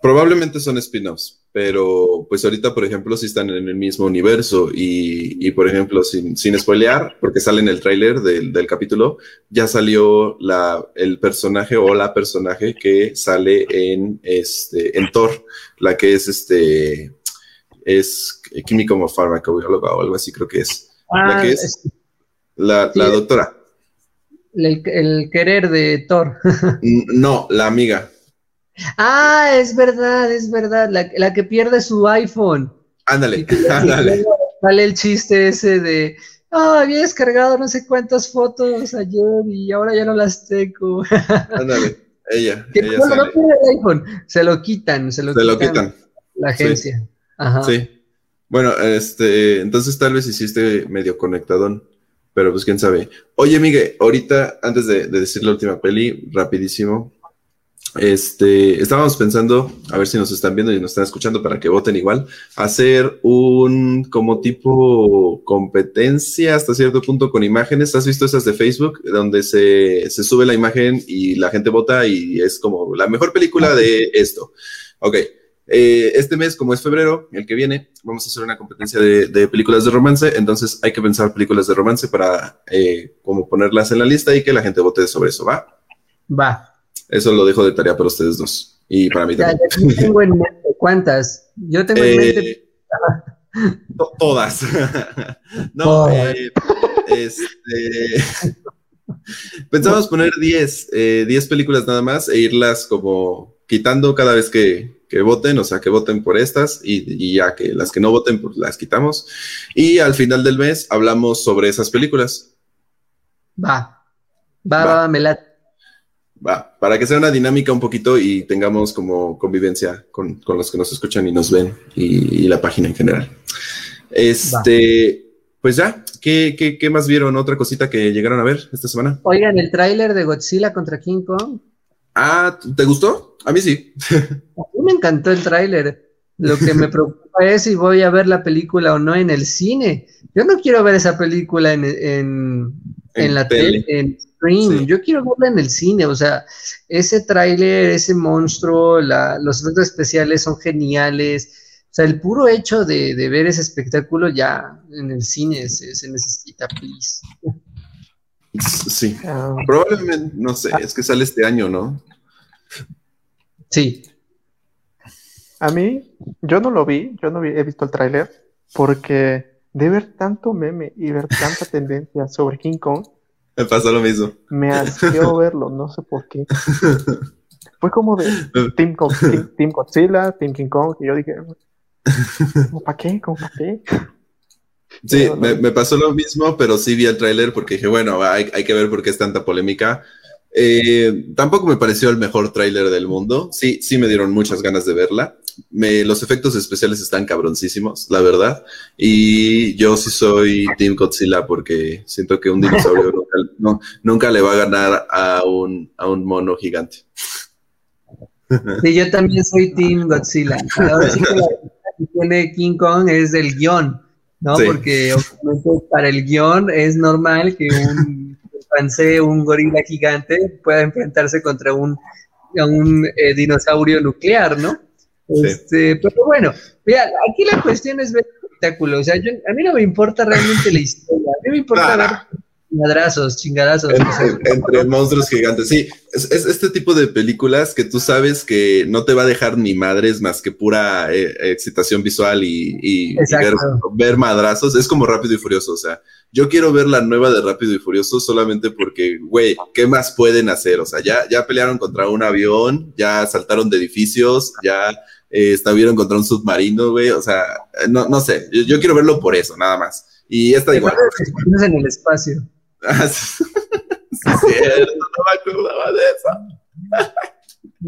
Probablemente 0.00 0.60
son 0.60 0.76
spin-offs, 0.78 1.40
pero 1.50 2.26
pues 2.28 2.44
ahorita, 2.44 2.74
por 2.74 2.84
ejemplo, 2.84 3.16
si 3.16 3.24
están 3.24 3.48
en 3.48 3.68
el 3.68 3.74
mismo 3.74 4.04
universo 4.04 4.68
y, 4.70 5.50
por 5.52 5.66
ejemplo, 5.66 6.04
sin, 6.04 6.36
sin 6.36 6.58
spoilear, 6.58 7.16
porque 7.20 7.40
sale 7.40 7.62
en 7.62 7.68
el 7.68 7.80
tráiler 7.80 8.20
del, 8.20 8.66
capítulo, 8.66 9.16
ya 9.48 9.66
salió 9.66 10.36
la, 10.40 10.86
el 10.94 11.18
personaje 11.18 11.76
o 11.76 11.94
la 11.94 12.12
personaje 12.12 12.74
que 12.74 13.16
sale 13.16 13.66
en, 13.70 14.20
este, 14.22 14.98
en 14.98 15.10
Thor, 15.10 15.30
la 15.78 15.96
que 15.96 16.12
es 16.12 16.28
este, 16.28 17.14
es 17.84 18.42
químico 18.66 18.94
o 18.94 19.08
farmacobióloga 19.08 19.94
o 19.94 20.00
algo 20.00 20.16
así 20.16 20.32
creo 20.32 20.48
que 20.48 20.60
es. 20.60 20.90
la 21.10 21.42
que 21.42 21.48
ah, 21.48 21.52
es, 21.52 21.82
la, 22.56 22.90
doctora. 22.92 23.56
El, 24.54 24.82
el, 24.84 25.30
querer 25.30 25.68
de 25.70 26.04
Thor. 26.08 26.38
no, 26.82 27.46
la 27.50 27.66
amiga. 27.66 28.10
Ah, 28.96 29.52
es 29.54 29.76
verdad, 29.76 30.32
es 30.32 30.50
verdad, 30.50 30.88
la, 30.90 31.32
que 31.32 31.44
pierde 31.44 31.80
su 31.80 32.06
iPhone. 32.08 32.72
Ándale, 33.06 33.46
ándale. 33.70 34.24
Sale 34.60 34.84
el 34.84 34.94
chiste 34.94 35.48
ese 35.48 35.78
de, 35.78 36.16
ah, 36.50 36.80
había 36.80 37.00
descargado 37.00 37.58
no 37.58 37.68
sé 37.68 37.86
cuántas 37.86 38.32
fotos 38.32 38.94
ayer 38.94 39.44
y 39.46 39.70
ahora 39.72 39.94
ya 39.94 40.04
no 40.04 40.14
las 40.14 40.46
tengo. 40.46 41.02
Ándale, 41.52 41.98
ella. 42.30 42.66
ella 42.72 42.98
no 42.98 43.30
pierde 43.30 43.54
el 43.62 43.76
iPhone, 43.76 44.04
se 44.26 44.42
lo 44.42 44.62
quitan, 44.62 45.12
se 45.12 45.22
lo, 45.22 45.34
se 45.34 45.44
lo 45.44 45.58
quitan. 45.58 45.94
La 46.36 46.50
agencia. 46.50 46.98
Sí. 46.98 47.04
Ajá. 47.36 47.62
Sí. 47.62 47.90
Bueno, 48.48 48.72
este, 48.78 49.60
entonces 49.60 49.98
tal 49.98 50.14
vez 50.14 50.26
hiciste 50.26 50.86
medio 50.88 51.18
conectadón, 51.18 51.84
pero 52.34 52.50
pues 52.50 52.64
quién 52.64 52.78
sabe. 52.78 53.08
Oye, 53.36 53.58
Miguel, 53.60 53.96
ahorita, 53.98 54.58
antes 54.62 54.86
de, 54.86 55.06
de 55.06 55.20
decir 55.20 55.42
la 55.44 55.52
última 55.52 55.80
peli, 55.80 56.28
rapidísimo, 56.32 57.12
este, 57.96 58.82
estábamos 58.82 59.16
pensando, 59.16 59.70
a 59.90 59.98
ver 59.98 60.08
si 60.08 60.18
nos 60.18 60.32
están 60.32 60.56
viendo 60.56 60.72
y 60.72 60.80
nos 60.80 60.90
están 60.90 61.04
escuchando 61.04 61.42
para 61.42 61.60
que 61.60 61.68
voten 61.68 61.94
igual, 61.94 62.26
hacer 62.56 63.20
un 63.22 64.04
como 64.04 64.40
tipo 64.40 65.42
competencia 65.44 66.56
hasta 66.56 66.74
cierto 66.74 67.00
punto 67.00 67.30
con 67.30 67.44
imágenes. 67.44 67.94
¿Has 67.94 68.06
visto 68.06 68.24
esas 68.24 68.44
de 68.44 68.52
Facebook? 68.52 69.00
Donde 69.04 69.44
se, 69.44 70.10
se 70.10 70.24
sube 70.24 70.44
la 70.44 70.54
imagen 70.54 71.02
y 71.06 71.36
la 71.36 71.50
gente 71.50 71.70
vota 71.70 72.06
y 72.06 72.40
es 72.40 72.58
como 72.58 72.96
la 72.96 73.06
mejor 73.06 73.32
película 73.32 73.74
de 73.76 74.10
esto. 74.12 74.52
Ok. 74.98 75.16
Eh, 75.66 76.12
este 76.14 76.36
mes, 76.36 76.56
como 76.56 76.74
es 76.74 76.82
febrero, 76.82 77.28
el 77.32 77.46
que 77.46 77.54
viene, 77.54 77.90
vamos 78.02 78.26
a 78.26 78.28
hacer 78.28 78.42
una 78.42 78.58
competencia 78.58 79.00
de, 79.00 79.48
películas 79.48 79.84
de 79.84 79.90
romance, 79.90 80.36
entonces 80.36 80.78
hay 80.82 80.92
que 80.92 81.00
pensar 81.00 81.32
películas 81.32 81.66
de 81.66 81.74
romance 81.74 82.08
para 82.08 82.62
eh, 82.70 83.16
como 83.22 83.48
ponerlas 83.48 83.90
en 83.92 83.98
la 83.98 84.04
lista 84.04 84.34
y 84.34 84.44
que 84.44 84.52
la 84.52 84.62
gente 84.62 84.80
vote 84.80 85.06
sobre 85.06 85.30
eso, 85.30 85.44
¿va? 85.44 85.66
Va. 86.30 86.74
Eso 87.08 87.32
lo 87.32 87.44
dejo 87.44 87.64
de 87.64 87.72
tarea 87.72 87.96
para 87.96 88.06
ustedes 88.06 88.38
dos. 88.38 88.80
Y 88.88 89.08
para 89.08 89.26
mí 89.26 89.36
también. 89.36 89.58
tengo 89.96 90.22
en 90.22 90.30
mente 90.30 90.76
cuántas. 90.78 91.50
Yo 91.56 91.84
tengo 91.86 92.02
en 92.02 92.16
mente. 92.16 92.50
Eh, 92.50 92.64
todas. 94.18 94.62
no, 95.74 96.08
eh, 96.10 96.50
este, 97.08 98.24
pensamos 99.70 100.08
poner 100.08 100.32
10, 100.38 100.90
10 100.90 100.92
eh, 100.92 101.48
películas 101.48 101.86
nada 101.86 102.02
más 102.02 102.28
e 102.28 102.38
irlas 102.38 102.86
como 102.86 103.56
quitando 103.66 104.14
cada 104.14 104.34
vez 104.34 104.50
que, 104.50 104.93
que 105.08 105.22
voten, 105.22 105.58
o 105.58 105.64
sea, 105.64 105.80
que 105.80 105.90
voten 105.90 106.22
por 106.22 106.36
estas 106.36 106.80
y, 106.82 107.34
ya 107.34 107.54
que 107.54 107.74
las 107.74 107.92
que 107.92 108.00
no 108.00 108.10
voten, 108.10 108.40
pues 108.40 108.56
las 108.56 108.76
quitamos. 108.76 109.26
Y 109.74 109.98
al 109.98 110.14
final 110.14 110.44
del 110.44 110.58
mes 110.58 110.86
hablamos 110.90 111.44
sobre 111.44 111.68
esas 111.68 111.90
películas. 111.90 112.54
Va, 113.62 114.04
va, 114.70 114.84
va, 114.84 114.94
va 114.94 115.08
me 115.08 115.20
va, 116.46 116.76
para 116.78 116.98
que 116.98 117.06
sea 117.06 117.18
una 117.18 117.30
dinámica 117.30 117.72
un 117.72 117.80
poquito 117.80 118.18
y 118.18 118.42
tengamos 118.42 118.92
como 118.92 119.38
convivencia 119.38 120.04
con, 120.10 120.40
los 120.46 120.70
que 120.70 120.78
nos 120.78 120.92
escuchan 120.92 121.26
y 121.26 121.32
nos 121.32 121.50
ven 121.50 121.74
y, 121.94 122.48
la 122.48 122.60
página 122.60 122.88
en 122.88 122.94
general. 122.94 123.28
Este, 124.10 125.24
pues 125.60 125.76
ya, 125.76 126.04
¿qué, 126.20 126.76
¿qué, 126.78 126.90
más 126.90 127.08
vieron? 127.08 127.36
¿Otra 127.36 127.56
cosita 127.56 127.88
que 127.88 128.12
llegaron 128.12 128.40
a 128.40 128.44
ver 128.44 128.68
esta 128.72 128.88
semana? 128.88 129.20
Oigan, 129.22 129.58
el 129.58 129.70
tráiler 129.70 130.14
de 130.14 130.24
Godzilla 130.24 130.72
contra 130.72 131.00
King 131.00 131.22
Kong. 131.24 131.60
Ah, 132.14 132.58
¿te 132.76 132.84
gustó? 132.84 133.36
A 133.44 133.52
mí 133.52 133.60
sí. 133.60 133.92
a 134.10 134.62
mí 134.72 134.84
me 134.84 134.92
encantó 134.92 135.30
el 135.30 135.42
tráiler. 135.42 136.12
Lo 136.38 136.58
que 136.58 136.74
me 136.74 136.88
preocupa 136.90 137.44
es 137.44 137.62
si 137.62 137.74
voy 137.74 138.02
a 138.02 138.10
ver 138.10 138.26
la 138.26 138.42
película 138.42 138.94
o 138.94 138.98
no 138.98 139.14
en 139.14 139.30
el 139.30 139.46
cine. 139.46 140.06
Yo 140.34 140.44
no 140.44 140.58
quiero 140.60 140.82
ver 140.82 140.94
esa 140.94 141.18
película 141.18 141.72
en, 141.72 141.84
en, 143.14 143.34
la 143.34 143.46
tele, 143.48 143.84
en 143.88 144.18
stream. 144.18 144.86
Yo 144.86 145.00
quiero 145.00 145.24
verla 145.24 145.52
en 145.52 145.58
el 145.58 145.70
cine. 145.70 146.06
O 146.06 146.14
sea, 146.14 146.44
ese 146.88 147.20
tráiler, 147.20 147.90
ese 147.90 148.14
monstruo, 148.14 149.00
los 149.00 149.62
efectos 149.62 149.88
especiales 149.88 150.42
son 150.42 150.58
geniales. 150.58 151.52
O 151.84 151.94
sea, 151.94 152.04
el 152.04 152.20
puro 152.20 152.48
hecho 152.48 152.84
de, 152.84 153.14
ver 153.28 153.46
ese 153.46 153.60
espectáculo 153.60 154.28
ya 154.28 154.80
en 154.92 155.12
el 155.12 155.22
cine 155.22 155.68
se, 155.68 155.94
se 155.94 156.10
necesita, 156.10 156.66
please. 156.68 157.20
Sí, 158.60 159.16
ah. 159.24 159.56
probablemente, 159.66 160.34
no 160.36 160.54
sé, 160.54 160.70
es 160.80 160.94
que 160.94 161.02
sale 161.02 161.24
este 161.24 161.44
año, 161.44 161.68
¿no? 161.68 162.00
Sí. 163.70 164.02
A 165.60 165.70
mí, 165.70 166.14
yo 166.42 166.60
no 166.60 166.70
lo 166.70 166.84
vi, 166.84 167.16
yo 167.22 167.30
no 167.30 167.42
he 167.44 167.62
visto 167.64 167.84
el 167.84 167.90
tráiler, 167.90 168.30
porque 168.72 169.60
de 169.72 169.88
ver 169.88 170.14
tanto 170.16 170.52
meme 170.52 170.92
y 170.96 171.10
ver 171.10 171.26
tanta 171.26 171.64
tendencia 171.64 172.28
sobre 172.28 172.58
King 172.58 172.78
Kong, 172.78 173.04
me 173.56 173.64
pasó 173.66 173.92
lo 173.92 174.00
mismo. 174.00 174.32
Me 174.50 174.70
asqueó 174.72 175.36
verlo, 175.38 175.70
no 175.70 175.88
sé 175.88 176.02
por 176.02 176.26
qué. 176.28 176.44
Fue 177.80 177.90
como 177.90 178.16
de 178.16 178.26
Team, 178.76 178.94
Godzilla, 178.94 180.32
Team 180.32 180.52
King 180.52 180.68
Kong, 180.68 180.96
y 181.00 181.06
yo 181.06 181.14
dije, 181.14 181.34
¿para 182.84 182.96
qué? 182.96 183.20
¿Cómo 183.20 183.36
para 183.36 183.52
qué? 183.56 183.82
Sí, 185.06 185.28
me, 185.38 185.70
pasó 185.72 185.96
lo 185.96 186.14
mismo, 186.14 186.56
pero 186.56 186.78
sí 186.78 186.94
vi 186.94 187.06
el 187.06 187.16
tráiler 187.16 187.52
porque 187.52 187.74
dije, 187.74 187.86
bueno, 187.86 188.22
hay, 188.22 188.50
hay, 188.52 188.64
que 188.64 188.74
ver 188.74 188.88
por 188.88 189.02
qué 189.02 189.10
es 189.10 189.18
tanta 189.18 189.44
polémica. 189.44 190.02
Eh, 190.56 191.32
tampoco 191.34 191.66
me 191.66 191.76
pareció 191.76 192.10
el 192.10 192.16
mejor 192.16 192.52
tráiler 192.52 192.88
del 192.88 193.08
mundo. 193.08 193.50
Sí, 193.52 193.80
sí 193.82 193.98
me 193.98 194.06
dieron 194.06 194.30
muchas 194.30 194.62
ganas 194.62 194.86
de 194.86 194.94
verla. 194.94 195.36
Me, 195.70 196.04
los 196.04 196.22
efectos 196.22 196.54
especiales 196.54 197.00
están 197.00 197.26
cabroncísimos, 197.26 198.06
la 198.08 198.20
verdad. 198.20 198.64
Y 198.96 199.74
yo 199.74 199.96
sí 199.96 200.10
soy 200.10 200.66
Team 200.78 200.94
Godzilla 200.94 201.46
porque 201.46 202.04
siento 202.06 202.38
que 202.38 202.50
un 202.50 202.60
dinosaurio 202.60 203.12
nunca, 204.02 204.30
le 204.30 204.40
va 204.40 204.52
a 204.52 204.56
ganar 204.56 205.06
a 205.10 205.42
un, 205.44 205.92
a 205.96 206.08
un 206.08 206.24
mono 206.24 206.56
gigante. 206.56 206.98
Sí, 208.82 208.94
yo 208.94 209.10
también 209.10 209.44
soy 209.44 209.74
Team 209.74 210.06
Godzilla. 210.06 210.56
Ahora 210.76 211.10
sí 211.10 211.20
que 211.20 211.34
la 211.34 211.46
que 211.98 212.06
tiene 212.12 212.52
King 212.52 212.76
Kong 212.76 213.08
es 213.08 213.32
del 213.32 213.56
guion. 213.56 214.00
¿No? 214.44 214.56
Porque 214.58 215.14
para 215.90 216.10
el 216.10 216.22
guion 216.22 216.68
es 216.70 216.96
normal 216.96 217.56
que 217.56 217.66
un 217.66 218.38
chimpancé, 218.52 219.20
un 219.20 219.42
gorila 219.42 219.82
gigante 219.86 220.60
pueda 220.62 220.82
enfrentarse 220.82 221.42
contra 221.42 221.72
un, 221.72 221.96
un 222.54 223.06
eh, 223.16 223.34
dinosaurio 223.34 224.02
nuclear, 224.02 224.58
¿no? 224.58 224.78
Este, 225.28 225.96
pero 225.96 226.26
bueno, 226.26 226.52
mira, 226.84 227.04
aquí 227.30 227.44
la 227.50 227.62
cuestión 227.62 227.98
es 228.00 228.12
ver 228.12 228.26
espectáculo, 228.42 229.00
o 229.00 229.02
sea, 229.02 229.14
a 229.14 229.52
mí 229.54 229.64
no 229.64 229.72
me 229.72 229.80
importa 229.80 230.26
realmente 230.26 230.70
la 230.70 230.78
historia, 230.78 231.32
a 231.32 231.42
mí 231.42 231.50
me 231.50 231.58
importa 231.58 231.96
ver 231.96 232.10
Chingadazos, 232.74 233.36
chingadazos. 233.36 233.92
Entre, 234.44 234.84
monstruos 234.84 235.28
gigantes. 235.28 235.68
Sí, 235.68 235.88
es, 236.12 236.30
este 236.30 236.70
tipo 236.70 236.92
de 236.92 237.06
películas 237.06 237.72
que 237.72 237.84
tú 237.84 238.00
sabes 238.00 238.42
que 238.42 238.84
no 238.88 239.04
te 239.04 239.14
va 239.14 239.22
a 239.22 239.26
dejar 239.26 239.56
ni 239.56 239.74
madres 239.74 240.20
más 240.20 240.42
que 240.42 240.50
pura 240.50 241.14
eh, 241.14 241.52
excitación 241.52 242.02
visual 242.02 242.42
y, 242.42 243.16
ver, 243.94 244.16
madrazos. 244.16 244.74
Es 244.74 244.88
como 244.88 245.06
Rápido 245.06 245.34
y 245.34 245.38
Furioso. 245.38 245.72
O 245.72 245.76
sea, 245.76 246.00
yo 246.32 246.48
quiero 246.48 246.72
ver 246.72 246.88
la 246.88 247.00
nueva 247.00 247.30
de 247.30 247.42
Rápido 247.42 247.74
y 247.74 247.78
Furioso 247.78 248.18
solamente 248.18 248.72
porque, 248.72 249.18
güey, 249.22 249.56
¿qué 249.72 249.86
más 249.86 250.12
pueden 250.16 250.48
hacer? 250.48 250.80
O 250.80 250.86
sea, 250.86 251.00
ya, 251.00 251.28
ya 251.30 251.46
pelearon 251.46 251.78
contra 251.78 252.08
un 252.08 252.24
avión, 252.24 252.92
ya 252.96 253.24
saltaron 253.26 253.70
de 253.70 253.76
edificios, 253.76 254.52
ya 254.64 254.90
eh, 255.30 255.52
estuvieron 255.52 255.94
contra 255.94 256.16
un 256.16 256.24
submarino, 256.24 256.90
güey. 256.90 257.10
O 257.10 257.22
sea, 257.22 257.44
no, 257.88 258.08
no 258.08 258.20
sé, 258.20 258.48
yo, 258.50 258.80
quiero 258.80 258.96
verlo 258.96 259.20
por 259.20 259.36
eso, 259.36 259.56
nada 259.56 259.78
más. 259.78 260.06
Y 260.28 260.54
esta 260.54 260.74
igual. 260.74 260.94
En 261.62 261.74
el 261.74 261.86
espacio. 261.86 262.42
Sí, 262.84 264.30
cierto, 264.40 264.92
no 264.96 265.24
me 265.24 265.52
acordaba 265.52 265.92
de 265.92 266.02
eso. 266.14 266.30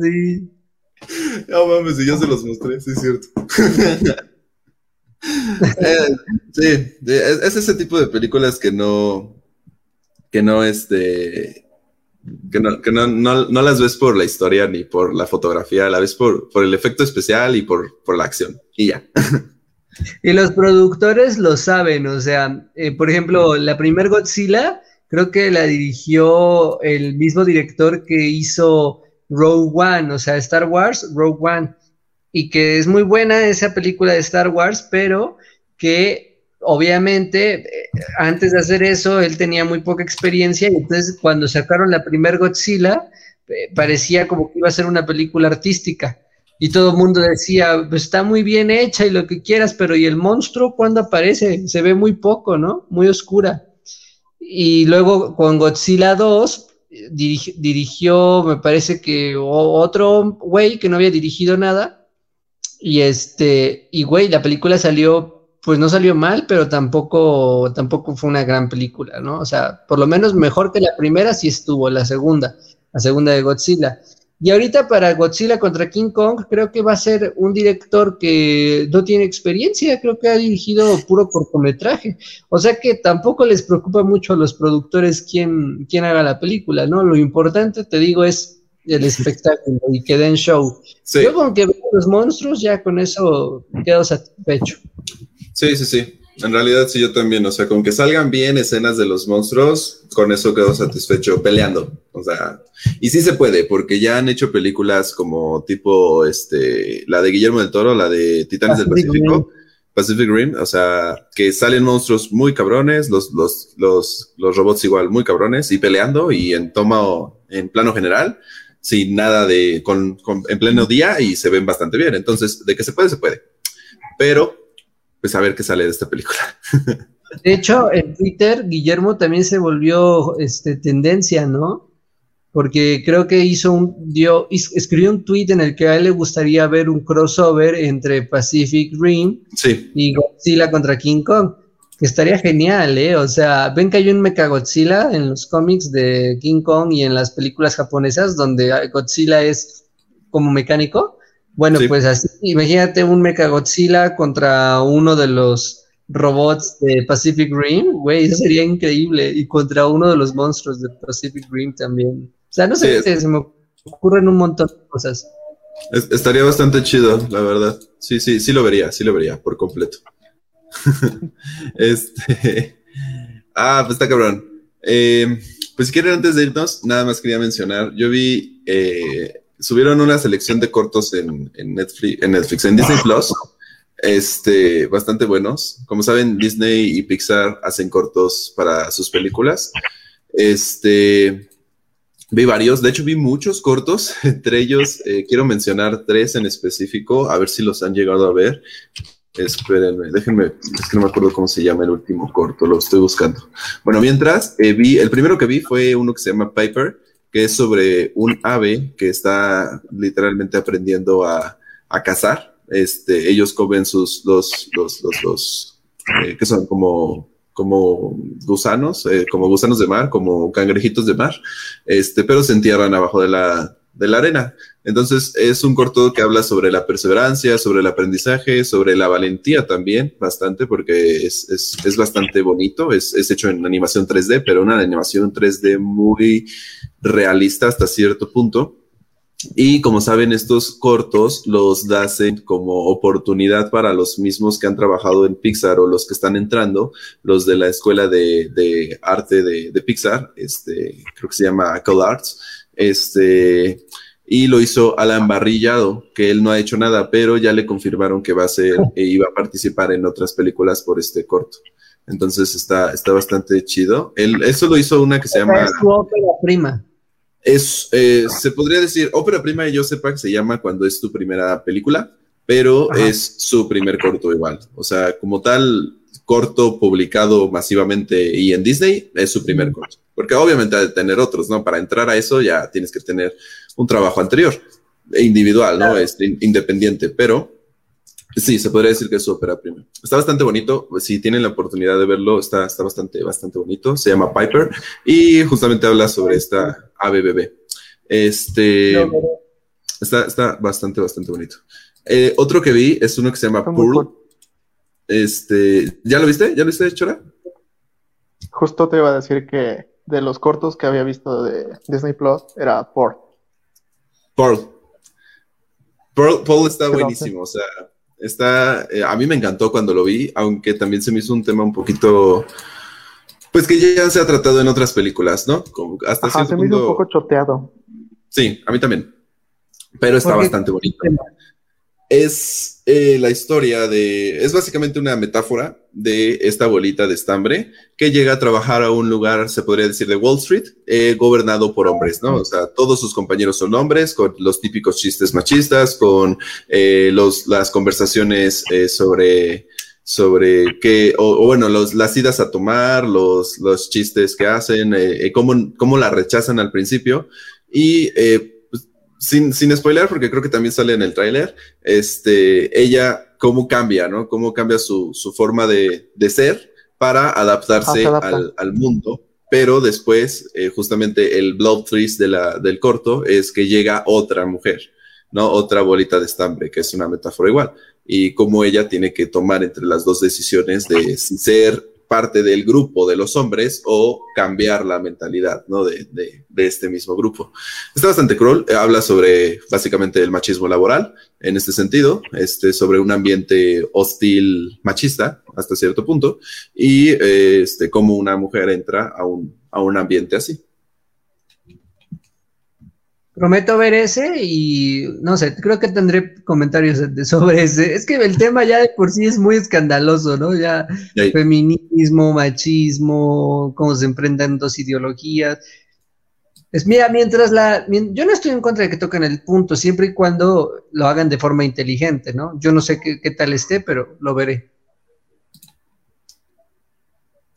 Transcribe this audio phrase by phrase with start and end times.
[0.01, 0.53] sí.
[1.49, 3.27] No mames, y yo se los mostré, sí es cierto.
[5.81, 6.17] Eh,
[6.53, 9.43] sí, es, ese tipo de películas que no,
[10.31, 11.67] que no, este,
[12.53, 15.91] que, no, que no, no, no, las ves por la historia ni por la fotografía,
[15.91, 18.61] la ves por, por el efecto especial y por, por la acción.
[18.77, 19.05] Y ya.
[20.23, 25.51] Y los productores lo saben, o sea, eh, por ejemplo, la primer Godzilla creo que
[25.51, 31.75] la dirigió el mismo director que hizo Rogue One, o sea, Star Wars, Rogue One,
[32.33, 35.37] y que es muy buena esa película de Star Wars, pero
[35.77, 37.65] que obviamente
[38.19, 42.39] antes de hacer eso él tenía muy poca experiencia y entonces cuando sacaron la primer
[42.39, 43.09] Godzilla
[43.47, 46.19] eh, parecía como que iba a ser una película artística
[46.59, 49.95] y todo el mundo decía, pues está muy bien hecha y lo que quieras, pero
[49.95, 51.69] ¿y el monstruo cuando aparece?
[51.69, 52.87] Se ve muy poco, ¿no?
[52.89, 53.63] Muy oscura.
[54.49, 56.69] Y luego con Godzilla 2
[57.11, 62.07] dirigió, me parece que otro güey que no había dirigido nada.
[62.79, 68.31] Y este, y güey, la película salió, pues no salió mal, pero tampoco, tampoco fue
[68.31, 69.41] una gran película, ¿no?
[69.41, 72.55] O sea, por lo menos mejor que la primera sí estuvo, la segunda,
[72.93, 74.01] la segunda de Godzilla.
[74.39, 78.87] Y ahorita para Godzilla contra King Kong, creo que va a ser un director que
[78.93, 82.19] no tiene experiencia, creo que ha dirigido puro cortometraje.
[82.51, 86.87] O sea que tampoco les preocupa mucho a los productores quién, quién haga la película,
[86.87, 87.03] ¿no?
[87.03, 90.83] Lo importante, te digo, es el espectáculo y que den show.
[91.15, 94.79] Yo con que veo los monstruos, ya con eso quedo satisfecho.
[95.55, 96.21] Sí, sí, sí.
[96.39, 100.03] En realidad sí, yo también, o sea, con que salgan bien escenas de los monstruos,
[100.15, 102.63] con eso quedo satisfecho peleando, o sea,
[103.01, 107.61] y sí se puede, porque ya han hecho películas como tipo, este, la de Guillermo
[107.61, 109.51] del Toro, la de Titanes del Pacífico,
[109.95, 115.09] Pacific Rim, o sea, que salen monstruos muy cabrones, los, los, los, los robots igual
[115.09, 118.39] muy cabrones, y peleando, y en toma, en plano general,
[118.83, 122.77] sin nada de, con, con, en pleno día, y se ven bastante bien, entonces, de
[122.77, 123.43] que se puede, se puede,
[124.19, 124.66] pero
[125.21, 126.39] pues a ver qué sale de esta película.
[127.43, 131.91] De hecho, en Twitter, Guillermo también se volvió este, tendencia, ¿no?
[132.53, 136.11] Porque creo que hizo un, dio, escribió un tweet en el que a él le
[136.11, 139.43] gustaría ver un crossover entre Pacific Rim
[139.95, 141.53] y Godzilla contra King Kong.
[142.01, 143.17] estaría genial, ¿eh?
[143.17, 147.15] O sea, ven que hay un Mechagodzilla en los cómics de King Kong y en
[147.15, 149.85] las películas japonesas donde Godzilla es
[150.31, 151.16] como mecánico.
[151.57, 158.27] Bueno, pues así, imagínate un Mechagodzilla contra uno de los robots de Pacific Rim, güey,
[158.27, 159.31] eso sería increíble.
[159.31, 162.31] Y contra uno de los monstruos de Pacific Rim también.
[162.49, 163.45] O sea, no sé, se me
[163.85, 165.27] ocurren un montón de cosas.
[166.11, 167.81] estaría bastante chido, la verdad.
[167.99, 169.99] Sí, sí, sí lo vería, sí lo vería por completo.
[171.77, 172.77] este.
[173.55, 174.45] Ah, pues está cabrón.
[174.83, 175.41] Eh,
[175.75, 177.93] pues si quieren, antes de irnos, nada más quería mencionar.
[177.97, 178.63] Yo vi.
[178.67, 183.33] Eh, subieron una selección de cortos en, Netflix, en Disney Plus.
[183.99, 185.79] Este, bastante buenos.
[185.87, 189.73] Como saben, Disney y Pixar hacen cortos para sus películas.
[190.33, 191.49] Este.
[192.29, 197.31] Vi varios, de hecho vi muchos cortos, entre ellos eh, quiero mencionar tres en específico,
[197.31, 198.63] a ver si los han llegado a ver.
[199.35, 202.99] Espérenme, déjenme, es que no me acuerdo cómo se llama el último corto, lo estoy
[202.99, 203.49] buscando.
[203.85, 206.99] Bueno, mientras, eh, vi, el primero que vi fue uno que se llama Piper,
[207.37, 212.57] que es sobre un ave que está literalmente aprendiendo a, a cazar.
[212.67, 215.83] Este, ellos comen sus, los, los, los, los
[216.25, 218.17] eh, que son como, como
[218.47, 221.35] gusanos, eh, como gusanos de mar, como cangrejitos de mar,
[221.85, 224.55] este, pero se entierran abajo de la, de la arena.
[224.85, 229.67] Entonces es un corto que habla sobre la perseverancia, sobre el aprendizaje, sobre la valentía
[229.67, 234.79] también, bastante, porque es, es, bastante bonito, es, es, hecho en animación 3D, pero una
[234.79, 236.47] animación 3D muy
[237.01, 238.77] realista hasta cierto punto.
[239.55, 245.27] Y como saben, estos cortos los hacen como oportunidad para los mismos que han trabajado
[245.27, 246.93] en Pixar o los que están entrando,
[247.23, 251.75] los de la escuela de, de arte de, de, Pixar, este, creo que se llama
[251.75, 252.41] Arts,
[252.77, 253.85] este,
[254.27, 258.23] y lo hizo Alan Barrillado, que él no ha hecho nada, pero ya le confirmaron
[258.23, 261.59] que va a ser e iba a participar en otras películas por este corto.
[262.07, 264.13] Entonces está, está bastante chido.
[264.17, 265.65] Él, eso lo hizo una que se llama.
[265.65, 266.85] Es su ópera prima.
[267.43, 271.01] Es, eh, se podría decir, ópera prima, y yo sepa que se llama cuando es
[271.01, 272.13] tu primera película,
[272.45, 274.59] pero es su primer corto igual.
[274.75, 275.97] O sea, como tal,
[276.27, 279.97] corto publicado masivamente y en Disney es su primer corto.
[280.15, 281.63] Porque obviamente ha de tener otros, ¿no?
[281.63, 283.35] Para entrar a eso ya tienes que tener
[283.77, 284.53] un trabajo anterior,
[285.15, 285.97] individual, ¿no?
[285.97, 287.55] Este, independiente, pero
[288.35, 289.87] sí, se podría decir que es su ópera prima.
[290.03, 293.97] Está bastante bonito, si tienen la oportunidad de verlo, está, está bastante, bastante bonito.
[293.97, 294.71] Se llama Piper
[295.05, 297.55] y justamente habla sobre esta bebé.
[298.09, 299.01] Este
[300.01, 301.57] está, está bastante, bastante bonito.
[302.05, 304.26] Eh, otro que vi es uno que se llama Pearl.
[305.09, 306.55] Este, ¿ya lo viste?
[306.55, 307.21] ¿Ya lo viste, Chora?
[308.51, 312.43] Justo te iba a decir que de los cortos que había visto de Disney Plus
[312.57, 313.17] era Pearl.
[314.35, 314.71] Pearl.
[316.15, 317.63] Pearl, está buenísimo, o sea,
[318.19, 321.45] está, eh, a mí me encantó cuando lo vi, aunque también se me hizo un
[321.45, 322.47] tema un poquito,
[323.53, 325.63] pues que ya se ha tratado en otras películas, ¿no?
[325.65, 327.75] Como hasta Ajá, se me hizo un poco choteado.
[328.31, 329.15] Sí, a mí también,
[330.01, 330.97] pero está bastante bonito
[332.09, 338.13] es eh, la historia de, es básicamente una metáfora de esta bolita de estambre que
[338.13, 341.89] llega a trabajar a un lugar, se podría decir, de Wall Street, eh, gobernado por
[341.89, 342.37] hombres, ¿no?
[342.37, 346.39] O sea, todos sus compañeros son hombres, con los típicos chistes machistas, con
[346.69, 349.67] eh, los, las conversaciones sobre
[350.09, 354.95] sobre qué, o, bueno, los, las idas a tomar, los, los chistes que hacen,
[355.35, 357.29] cómo, cómo la rechazan al principio.
[357.73, 358.13] Y
[359.27, 364.07] sin, sin spoiler, porque creo que también sale en el tráiler, este, ella, cómo cambia,
[364.07, 364.29] ¿no?
[364.29, 369.21] Cómo cambia su, su forma de, de, ser para adaptarse al, al, mundo.
[369.51, 374.47] Pero después, eh, justamente el blood twist de la, del corto es que llega otra
[374.47, 374.81] mujer,
[375.33, 375.51] ¿no?
[375.51, 377.73] Otra bolita de estambre, que es una metáfora igual.
[378.05, 383.09] Y cómo ella tiene que tomar entre las dos decisiones de ser parte del grupo
[383.09, 385.85] de los hombres o cambiar la mentalidad ¿no?
[385.85, 387.53] de, de, este mismo grupo.
[387.95, 392.99] Está bastante cruel, eh, habla sobre básicamente el machismo laboral en este sentido, este, sobre
[392.99, 396.39] un ambiente hostil machista hasta cierto punto
[396.75, 400.66] y eh, este, cómo una mujer entra a un, a un ambiente así.
[403.37, 407.95] Prometo ver ese y no sé, creo que tendré comentarios sobre ese.
[407.95, 410.55] Es que el tema ya de por sí es muy escandaloso, ¿no?
[410.55, 410.87] Ya
[411.33, 415.59] feminismo, machismo, cómo se enfrentan dos ideologías.
[416.73, 417.87] Es mira, mientras la.
[417.91, 421.29] Yo no estoy en contra de que toquen el punto, siempre y cuando lo hagan
[421.29, 422.59] de forma inteligente, ¿no?
[422.59, 424.76] Yo no sé qué, qué tal esté, pero lo veré.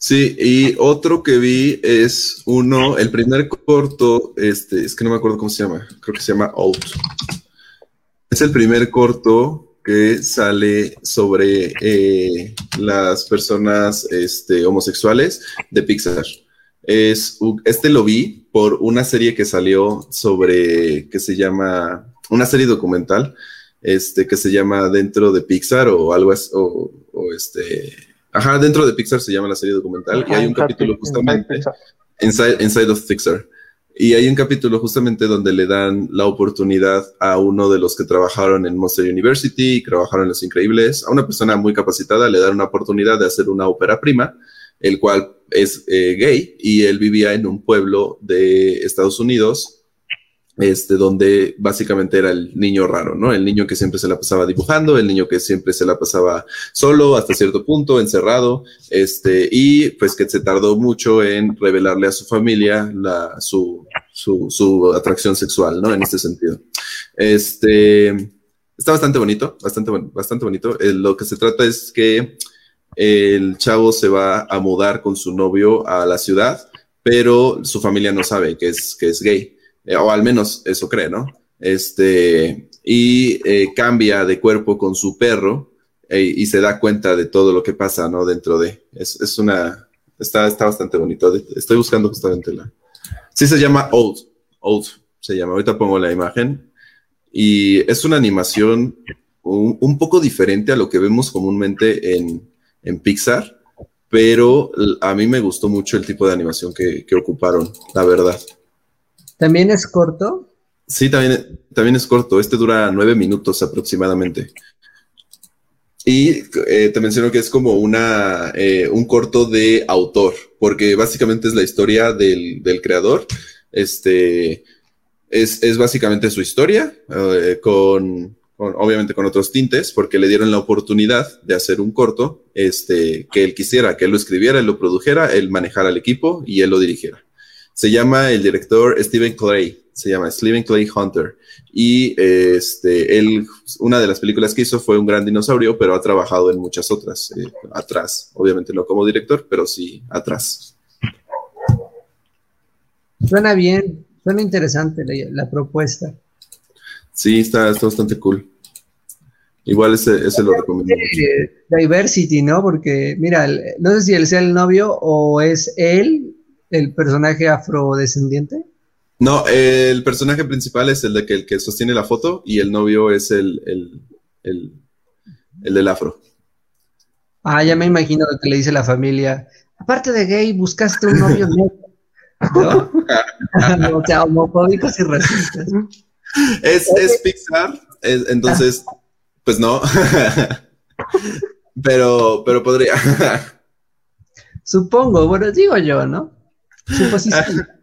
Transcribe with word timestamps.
Sí, 0.02 0.34
y 0.40 0.76
otro 0.80 1.24
que 1.24 1.40
vi 1.40 1.82
es 1.84 2.42
uno, 2.46 2.98
el 2.98 3.12
primer 3.12 3.50
corto, 3.50 4.34
este, 4.38 4.86
es 4.86 4.96
que 4.96 5.04
no 5.04 5.10
me 5.10 5.18
acuerdo 5.18 5.38
cómo 5.38 5.50
se 5.50 5.64
llama, 5.64 5.86
creo 6.00 6.16
que 6.16 6.22
se 6.22 6.32
llama 6.32 6.54
Out. 6.56 6.86
Es 8.30 8.40
el 8.40 8.52
primer 8.52 8.90
corto 8.90 9.78
que 9.84 10.24
sale 10.24 10.96
sobre 11.04 11.74
eh, 11.82 12.56
las 12.80 13.26
personas 13.26 14.06
este, 14.10 14.66
homosexuales 14.66 15.44
de 15.70 15.84
Pixar. 15.84 16.26
Es, 16.82 17.38
este 17.66 17.90
lo 17.90 18.06
vi 18.06 18.48
por 18.54 18.76
una 18.76 19.04
serie 19.04 19.36
que 19.36 19.44
salió 19.44 20.08
sobre, 20.12 21.10
que 21.10 21.20
se 21.20 21.36
llama, 21.36 22.14
una 22.30 22.46
serie 22.46 22.68
documental, 22.68 23.36
este, 23.82 24.28
que 24.28 24.38
se 24.38 24.50
llama 24.50 24.88
Dentro 24.88 25.34
de 25.34 25.42
Pixar 25.42 25.90
o 25.90 26.14
algo 26.14 26.32
así, 26.32 26.52
o, 26.54 26.90
este, 27.36 28.09
ajá, 28.32 28.60
Dentro 28.60 28.86
de 28.86 28.94
Pixar 28.94 29.20
se 29.22 29.32
llama 29.32 29.48
la 29.48 29.56
serie 29.56 29.76
documental 29.76 30.26
y 30.28 30.34
hay 30.34 30.46
un 30.46 30.54
capítulo 30.54 30.98
justamente, 31.00 31.60
Inside, 32.22 32.58
Inside 32.62 32.92
of 32.92 33.06
Pixar. 33.06 33.46
Y 34.02 34.14
hay 34.14 34.30
un 34.30 34.36
capítulo 34.36 34.80
justamente 34.80 35.28
donde 35.28 35.52
le 35.52 35.68
dan 35.68 36.08
la 36.12 36.26
oportunidad 36.26 37.06
a 37.20 37.38
uno 37.38 37.70
de 37.70 37.80
los 37.80 37.98
que 37.98 38.06
trabajaron 38.06 38.66
en 38.66 38.78
Monster 38.78 39.12
University 39.12 39.76
y 39.76 39.84
trabajaron 39.84 40.24
en 40.24 40.30
Los 40.30 40.42
Increíbles, 40.42 41.06
a 41.06 41.12
una 41.12 41.26
persona 41.26 41.58
muy 41.58 41.74
capacitada, 41.74 42.30
le 42.30 42.40
dan 42.40 42.54
una 42.54 42.64
oportunidad 42.64 43.20
de 43.20 43.26
hacer 43.26 43.50
una 43.50 43.68
ópera 43.68 44.00
prima, 44.00 44.38
el 44.80 45.00
cual 45.00 45.36
es 45.52 45.84
eh, 45.88 46.16
gay 46.18 46.56
y 46.60 46.84
él 46.84 46.98
vivía 46.98 47.34
en 47.34 47.46
un 47.46 47.62
pueblo 47.62 48.20
de 48.22 48.78
Estados 48.78 49.20
Unidos 49.20 49.79
este, 50.60 50.96
donde 50.96 51.56
básicamente 51.58 52.18
era 52.18 52.32
el 52.32 52.52
niño 52.54 52.86
raro, 52.86 53.16
¿no? 53.16 53.34
El 53.34 53.46
niño 53.46 53.66
que 53.66 53.78
siempre 53.78 53.98
se 53.98 54.10
la 54.10 54.18
pasaba 54.18 54.46
dibujando, 54.46 54.98
el 54.98 55.08
niño 55.08 55.28
que 55.28 55.40
siempre 55.40 55.72
se 55.72 55.86
la 55.86 55.98
pasaba 55.98 56.46
solo 56.74 57.16
hasta 57.16 57.34
cierto 57.34 57.66
punto, 57.66 58.02
encerrado, 58.02 58.66
este, 58.90 59.48
y 59.50 59.92
pues 59.92 60.16
que 60.18 60.28
se 60.28 60.42
tardó 60.42 60.76
mucho 60.76 61.24
en 61.24 61.56
revelarle 61.56 62.08
a 62.08 62.12
su 62.12 62.26
familia 62.26 62.92
la, 62.94 63.40
su, 63.40 63.88
su, 64.12 64.48
su 64.50 64.94
atracción 64.94 65.34
sexual, 65.36 65.82
¿no? 65.82 65.94
En 65.94 66.04
este 66.04 66.20
sentido. 66.20 66.60
Este, 67.16 68.10
está 68.78 68.92
bastante 68.92 69.18
bonito, 69.18 69.58
bastante, 69.62 69.92
bastante 70.14 70.44
bonito. 70.44 70.78
Eh, 70.82 70.92
lo 70.92 71.16
que 71.16 71.24
se 71.24 71.38
trata 71.38 71.64
es 71.64 71.90
que 71.94 72.38
el 72.98 73.58
chavo 73.58 73.94
se 73.94 74.10
va 74.10 74.42
a 74.42 74.60
mudar 74.60 75.02
con 75.02 75.16
su 75.16 75.34
novio 75.34 75.88
a 75.88 76.06
la 76.06 76.18
ciudad, 76.18 76.70
pero 77.02 77.64
su 77.64 77.80
familia 77.80 78.12
no 78.12 78.26
sabe 78.26 78.58
que 78.58 78.68
es, 78.68 78.98
que 79.00 79.08
es 79.08 79.22
gay. 79.22 79.56
Eh, 79.86 79.96
o 79.96 80.12
al 80.12 80.24
menos 80.24 80.62
eso 80.66 80.88
cree, 80.88 81.10
¿no? 81.10 81.28
Este, 81.60 82.70
y 82.84 83.42
eh, 83.48 83.74
cambia 83.76 84.26
de 84.26 84.40
cuerpo 84.40 84.78
con 84.78 84.96
su 84.96 85.18
perro 85.18 85.74
eh, 86.08 86.22
y 86.22 86.46
se 86.46 86.62
da 86.62 86.80
cuenta 86.80 87.16
de 87.16 87.26
todo 87.26 87.54
lo 87.54 87.64
que 87.64 87.74
pasa, 87.74 88.10
¿no? 88.10 88.26
Dentro 88.26 88.58
de, 88.60 88.88
es, 88.94 89.20
es 89.20 89.38
una, 89.38 89.88
está, 90.18 90.48
está 90.48 90.66
bastante 90.66 90.98
bonito. 90.98 91.34
Estoy 91.56 91.78
buscando 91.78 92.10
justamente 92.10 92.54
la, 92.54 92.72
sí 93.34 93.48
se 93.48 93.60
llama 93.60 93.90
Old, 93.92 94.18
Old 94.60 94.86
se 95.20 95.36
llama, 95.36 95.54
ahorita 95.54 95.78
pongo 95.78 96.00
la 96.00 96.12
imagen 96.12 96.72
y 97.32 97.80
es 97.90 98.04
una 98.06 98.18
animación 98.18 98.98
un, 99.44 99.98
poco 99.98 100.20
diferente 100.20 100.72
a 100.72 100.76
lo 100.76 100.90
que 100.90 101.00
vemos 101.00 101.32
comúnmente 101.32 102.16
en, 102.16 102.48
en, 102.84 103.00
Pixar, 103.00 103.60
pero 104.08 104.72
a 105.02 105.16
mí 105.16 105.28
me 105.28 105.40
gustó 105.40 105.70
mucho 105.70 105.98
el 105.98 106.06
tipo 106.06 106.28
de 106.28 106.34
animación 106.34 106.74
que, 106.74 107.06
que 107.06 107.16
ocuparon, 107.16 107.72
la 107.94 108.06
verdad. 108.06 108.40
¿También 109.40 109.72
es 109.72 109.88
corto? 109.88 110.54
Sí, 110.86 111.10
también, 111.10 111.60
también 111.74 111.96
es 111.96 112.06
corto. 112.06 112.40
Este 112.40 112.58
dura 112.58 112.92
nueve 112.92 113.16
minutos 113.16 113.64
aproximadamente. 113.64 114.52
Y 116.04 116.44
eh, 116.68 116.90
te 116.94 117.00
menciono 117.00 117.32
que 117.32 117.40
es 117.40 117.50
como 117.50 117.74
una, 117.74 118.52
eh, 118.56 118.90
un 118.92 119.06
corto 119.06 119.46
de 119.46 119.86
autor, 119.88 120.34
porque 120.60 120.96
básicamente 120.96 121.48
es 121.48 121.54
la 121.54 121.64
historia 121.64 122.12
del, 122.12 122.62
creador. 122.84 123.26
Este, 123.72 124.66
es, 125.30 125.78
básicamente 125.78 126.30
su 126.32 126.42
historia, 126.42 126.94
eh, 127.10 127.60
con, 127.62 128.36
obviamente 128.58 129.14
con 129.14 129.26
otros 129.26 129.54
tintes, 129.54 129.94
porque 129.94 130.20
le 130.20 130.28
dieron 130.28 130.52
la 130.52 130.58
oportunidad 130.58 131.42
de 131.44 131.56
hacer 131.56 131.80
un 131.80 131.92
corto 131.92 132.44
este, 132.54 133.28
que 133.32 133.46
él 133.46 133.54
quisiera, 133.54 133.96
que 133.96 134.06
él 134.06 134.12
lo 134.12 134.18
escribiera, 134.18 134.60
él 134.60 134.66
lo 134.66 134.80
produjera, 134.80 135.32
él 135.32 135.50
manejara 135.50 135.90
el 135.90 135.98
equipo 135.98 136.44
y 136.46 136.62
él 136.62 136.72
lo 136.72 136.80
dirigiera. 136.80 137.24
Se 137.80 137.90
llama 137.90 138.30
el 138.30 138.44
director 138.44 139.02
Stephen 139.02 139.38
Clay, 139.38 139.82
se 139.94 140.10
llama 140.10 140.30
Stephen 140.30 140.64
Clay 140.64 140.86
Hunter. 140.94 141.38
Y 141.72 142.14
este, 142.22 143.18
él, 143.18 143.48
una 143.80 144.02
de 144.02 144.08
las 144.08 144.20
películas 144.20 144.54
que 144.54 144.64
hizo 144.64 144.82
fue 144.82 145.00
Un 145.00 145.06
Gran 145.06 145.24
Dinosaurio, 145.24 145.78
pero 145.78 145.96
ha 145.96 146.02
trabajado 146.02 146.52
en 146.52 146.60
muchas 146.60 146.92
otras, 146.92 147.32
eh, 147.38 147.50
atrás. 147.72 148.32
Obviamente 148.34 148.74
no 148.74 148.86
como 148.86 149.06
director, 149.06 149.48
pero 149.50 149.66
sí 149.66 150.04
atrás. 150.10 150.76
Suena 153.26 153.54
bien, 153.54 154.06
suena 154.26 154.42
interesante 154.42 155.06
la, 155.32 155.50
propuesta. 155.50 156.14
Sí, 157.14 157.40
está, 157.40 157.72
bastante 157.72 158.20
cool. 158.20 158.46
Igual 159.64 159.94
ese, 159.94 160.28
ese 160.28 160.44
lo 160.44 160.52
recomiendo. 160.52 160.94
Diversity, 161.70 162.42
¿no? 162.42 162.62
Porque, 162.62 163.16
mira, 163.18 163.48
no 163.80 163.92
sé 163.92 164.02
si 164.02 164.14
él 164.16 164.28
sea 164.28 164.40
el 164.40 164.54
novio 164.54 164.98
o 165.00 165.40
es 165.40 165.74
él 165.78 166.36
el 166.70 166.94
personaje 166.94 167.48
afrodescendiente? 167.48 168.66
No, 169.20 169.46
el 169.48 170.04
personaje 170.04 170.46
principal 170.46 170.90
es 170.90 171.04
el 171.04 171.14
de 171.14 171.26
que 171.26 171.34
el 171.34 171.46
que 171.46 171.60
sostiene 171.60 171.94
la 171.94 172.06
foto 172.06 172.42
y 172.46 172.60
el 172.60 172.72
novio 172.72 173.12
es 173.12 173.32
el, 173.32 173.62
el, 173.66 174.02
el, 174.44 174.74
el 175.64 175.74
del 175.74 175.88
afro. 175.88 176.22
Ah, 177.44 177.64
ya 177.64 177.76
me 177.76 177.86
imagino 177.86 178.26
lo 178.32 178.40
que 178.40 178.50
le 178.50 178.58
dice 178.58 178.72
la 178.72 178.84
familia. 178.84 179.48
Aparte 179.78 180.12
de 180.12 180.26
gay, 180.26 180.54
buscaste 180.54 181.08
un 181.08 181.20
novio 181.20 181.48
negro. 181.56 181.76
¿No? 182.56 182.92
o 183.98 184.04
sea, 184.06 184.24
homofóbicos 184.24 184.98
y 185.00 185.04
racistas. 185.04 185.68
Es, 186.62 186.88
es 186.96 187.18
Pixar, 187.24 187.78
entonces, 188.02 188.86
pues 189.44 189.60
no. 189.60 189.82
pero, 191.84 192.44
pero 192.46 192.64
podría. 192.64 192.94
Supongo, 194.64 195.28
bueno, 195.28 195.52
digo 195.52 195.78
yo, 195.78 196.06
¿no? 196.06 196.39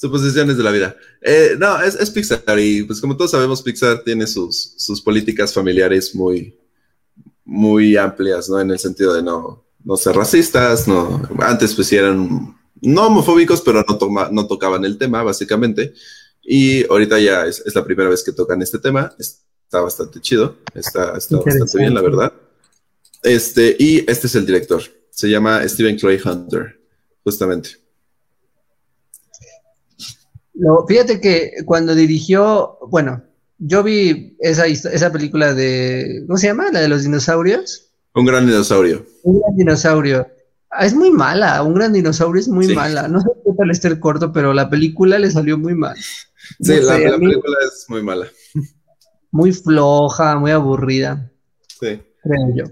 Suposiciones 0.00 0.56
de 0.56 0.62
la 0.62 0.70
vida. 0.70 0.96
Eh, 1.22 1.56
no, 1.58 1.80
es, 1.80 2.10
Pixar 2.10 2.58
y 2.58 2.82
pues 2.82 3.00
como 3.00 3.16
todos 3.16 3.30
sabemos, 3.30 3.62
Pixar 3.62 4.02
tiene 4.02 4.26
sus, 4.26 4.74
sus 4.76 5.00
políticas 5.00 5.52
familiares 5.52 6.14
muy, 6.14 6.56
muy 7.44 7.96
amplias, 7.96 8.48
¿no? 8.48 8.60
En 8.60 8.70
el 8.70 8.78
sentido 8.78 9.14
de 9.14 9.22
no, 9.22 9.64
no 9.84 9.96
ser 9.96 10.16
racistas, 10.16 10.88
no, 10.88 11.22
antes 11.40 11.74
pues 11.74 11.92
eran 11.92 12.56
no 12.80 13.06
homofóbicos, 13.06 13.60
pero 13.60 13.84
no, 13.88 13.98
toma, 13.98 14.28
no 14.30 14.46
tocaban 14.46 14.84
el 14.84 14.98
tema, 14.98 15.22
básicamente. 15.22 15.94
Y 16.42 16.84
ahorita 16.90 17.18
ya 17.18 17.46
es, 17.46 17.62
la 17.74 17.84
primera 17.84 18.08
vez 18.08 18.22
que 18.22 18.32
tocan 18.32 18.62
este 18.62 18.78
tema. 18.78 19.12
Está 19.18 19.80
bastante 19.80 20.20
chido, 20.20 20.56
está, 20.74 21.16
está 21.16 21.36
bastante 21.36 21.78
bien, 21.78 21.94
la 21.94 22.00
verdad. 22.00 22.32
Este, 23.22 23.76
y 23.78 23.98
este 24.10 24.28
es 24.28 24.34
el 24.34 24.46
director. 24.46 24.82
Se 25.10 25.28
llama 25.28 25.66
Steven 25.68 25.98
Clay 25.98 26.20
Hunter, 26.24 26.80
justamente 27.24 27.87
fíjate 30.86 31.20
que 31.20 31.52
cuando 31.64 31.94
dirigió, 31.94 32.78
bueno, 32.88 33.22
yo 33.58 33.82
vi 33.82 34.36
esa, 34.40 34.66
esa 34.66 35.12
película 35.12 35.54
de, 35.54 36.24
¿cómo 36.26 36.38
se 36.38 36.46
llama? 36.46 36.70
La 36.72 36.80
de 36.80 36.88
los 36.88 37.02
dinosaurios. 37.02 37.90
Un 38.14 38.26
gran 38.26 38.46
dinosaurio. 38.46 39.04
Un 39.22 39.40
gran 39.40 39.56
dinosaurio. 39.56 40.26
Ah, 40.70 40.86
es 40.86 40.94
muy 40.94 41.10
mala, 41.10 41.62
un 41.62 41.74
gran 41.74 41.92
dinosaurio 41.92 42.40
es 42.40 42.48
muy 42.48 42.74
mala. 42.74 43.08
No 43.08 43.20
sé 43.20 43.28
qué 43.44 43.52
tal 43.56 43.70
está 43.70 43.88
el 43.88 44.00
corto, 44.00 44.32
pero 44.32 44.52
la 44.52 44.68
película 44.68 45.18
le 45.18 45.30
salió 45.30 45.58
muy 45.58 45.74
mal. 45.74 45.96
Sí, 46.60 46.80
la, 46.80 46.96
película 46.96 47.58
es 47.66 47.84
muy 47.88 48.02
mala. 48.02 48.26
Muy 49.30 49.52
floja, 49.52 50.38
muy 50.38 50.50
aburrida. 50.50 51.30
Sí. 51.78 52.00
Creo 52.22 52.54
yo. 52.54 52.64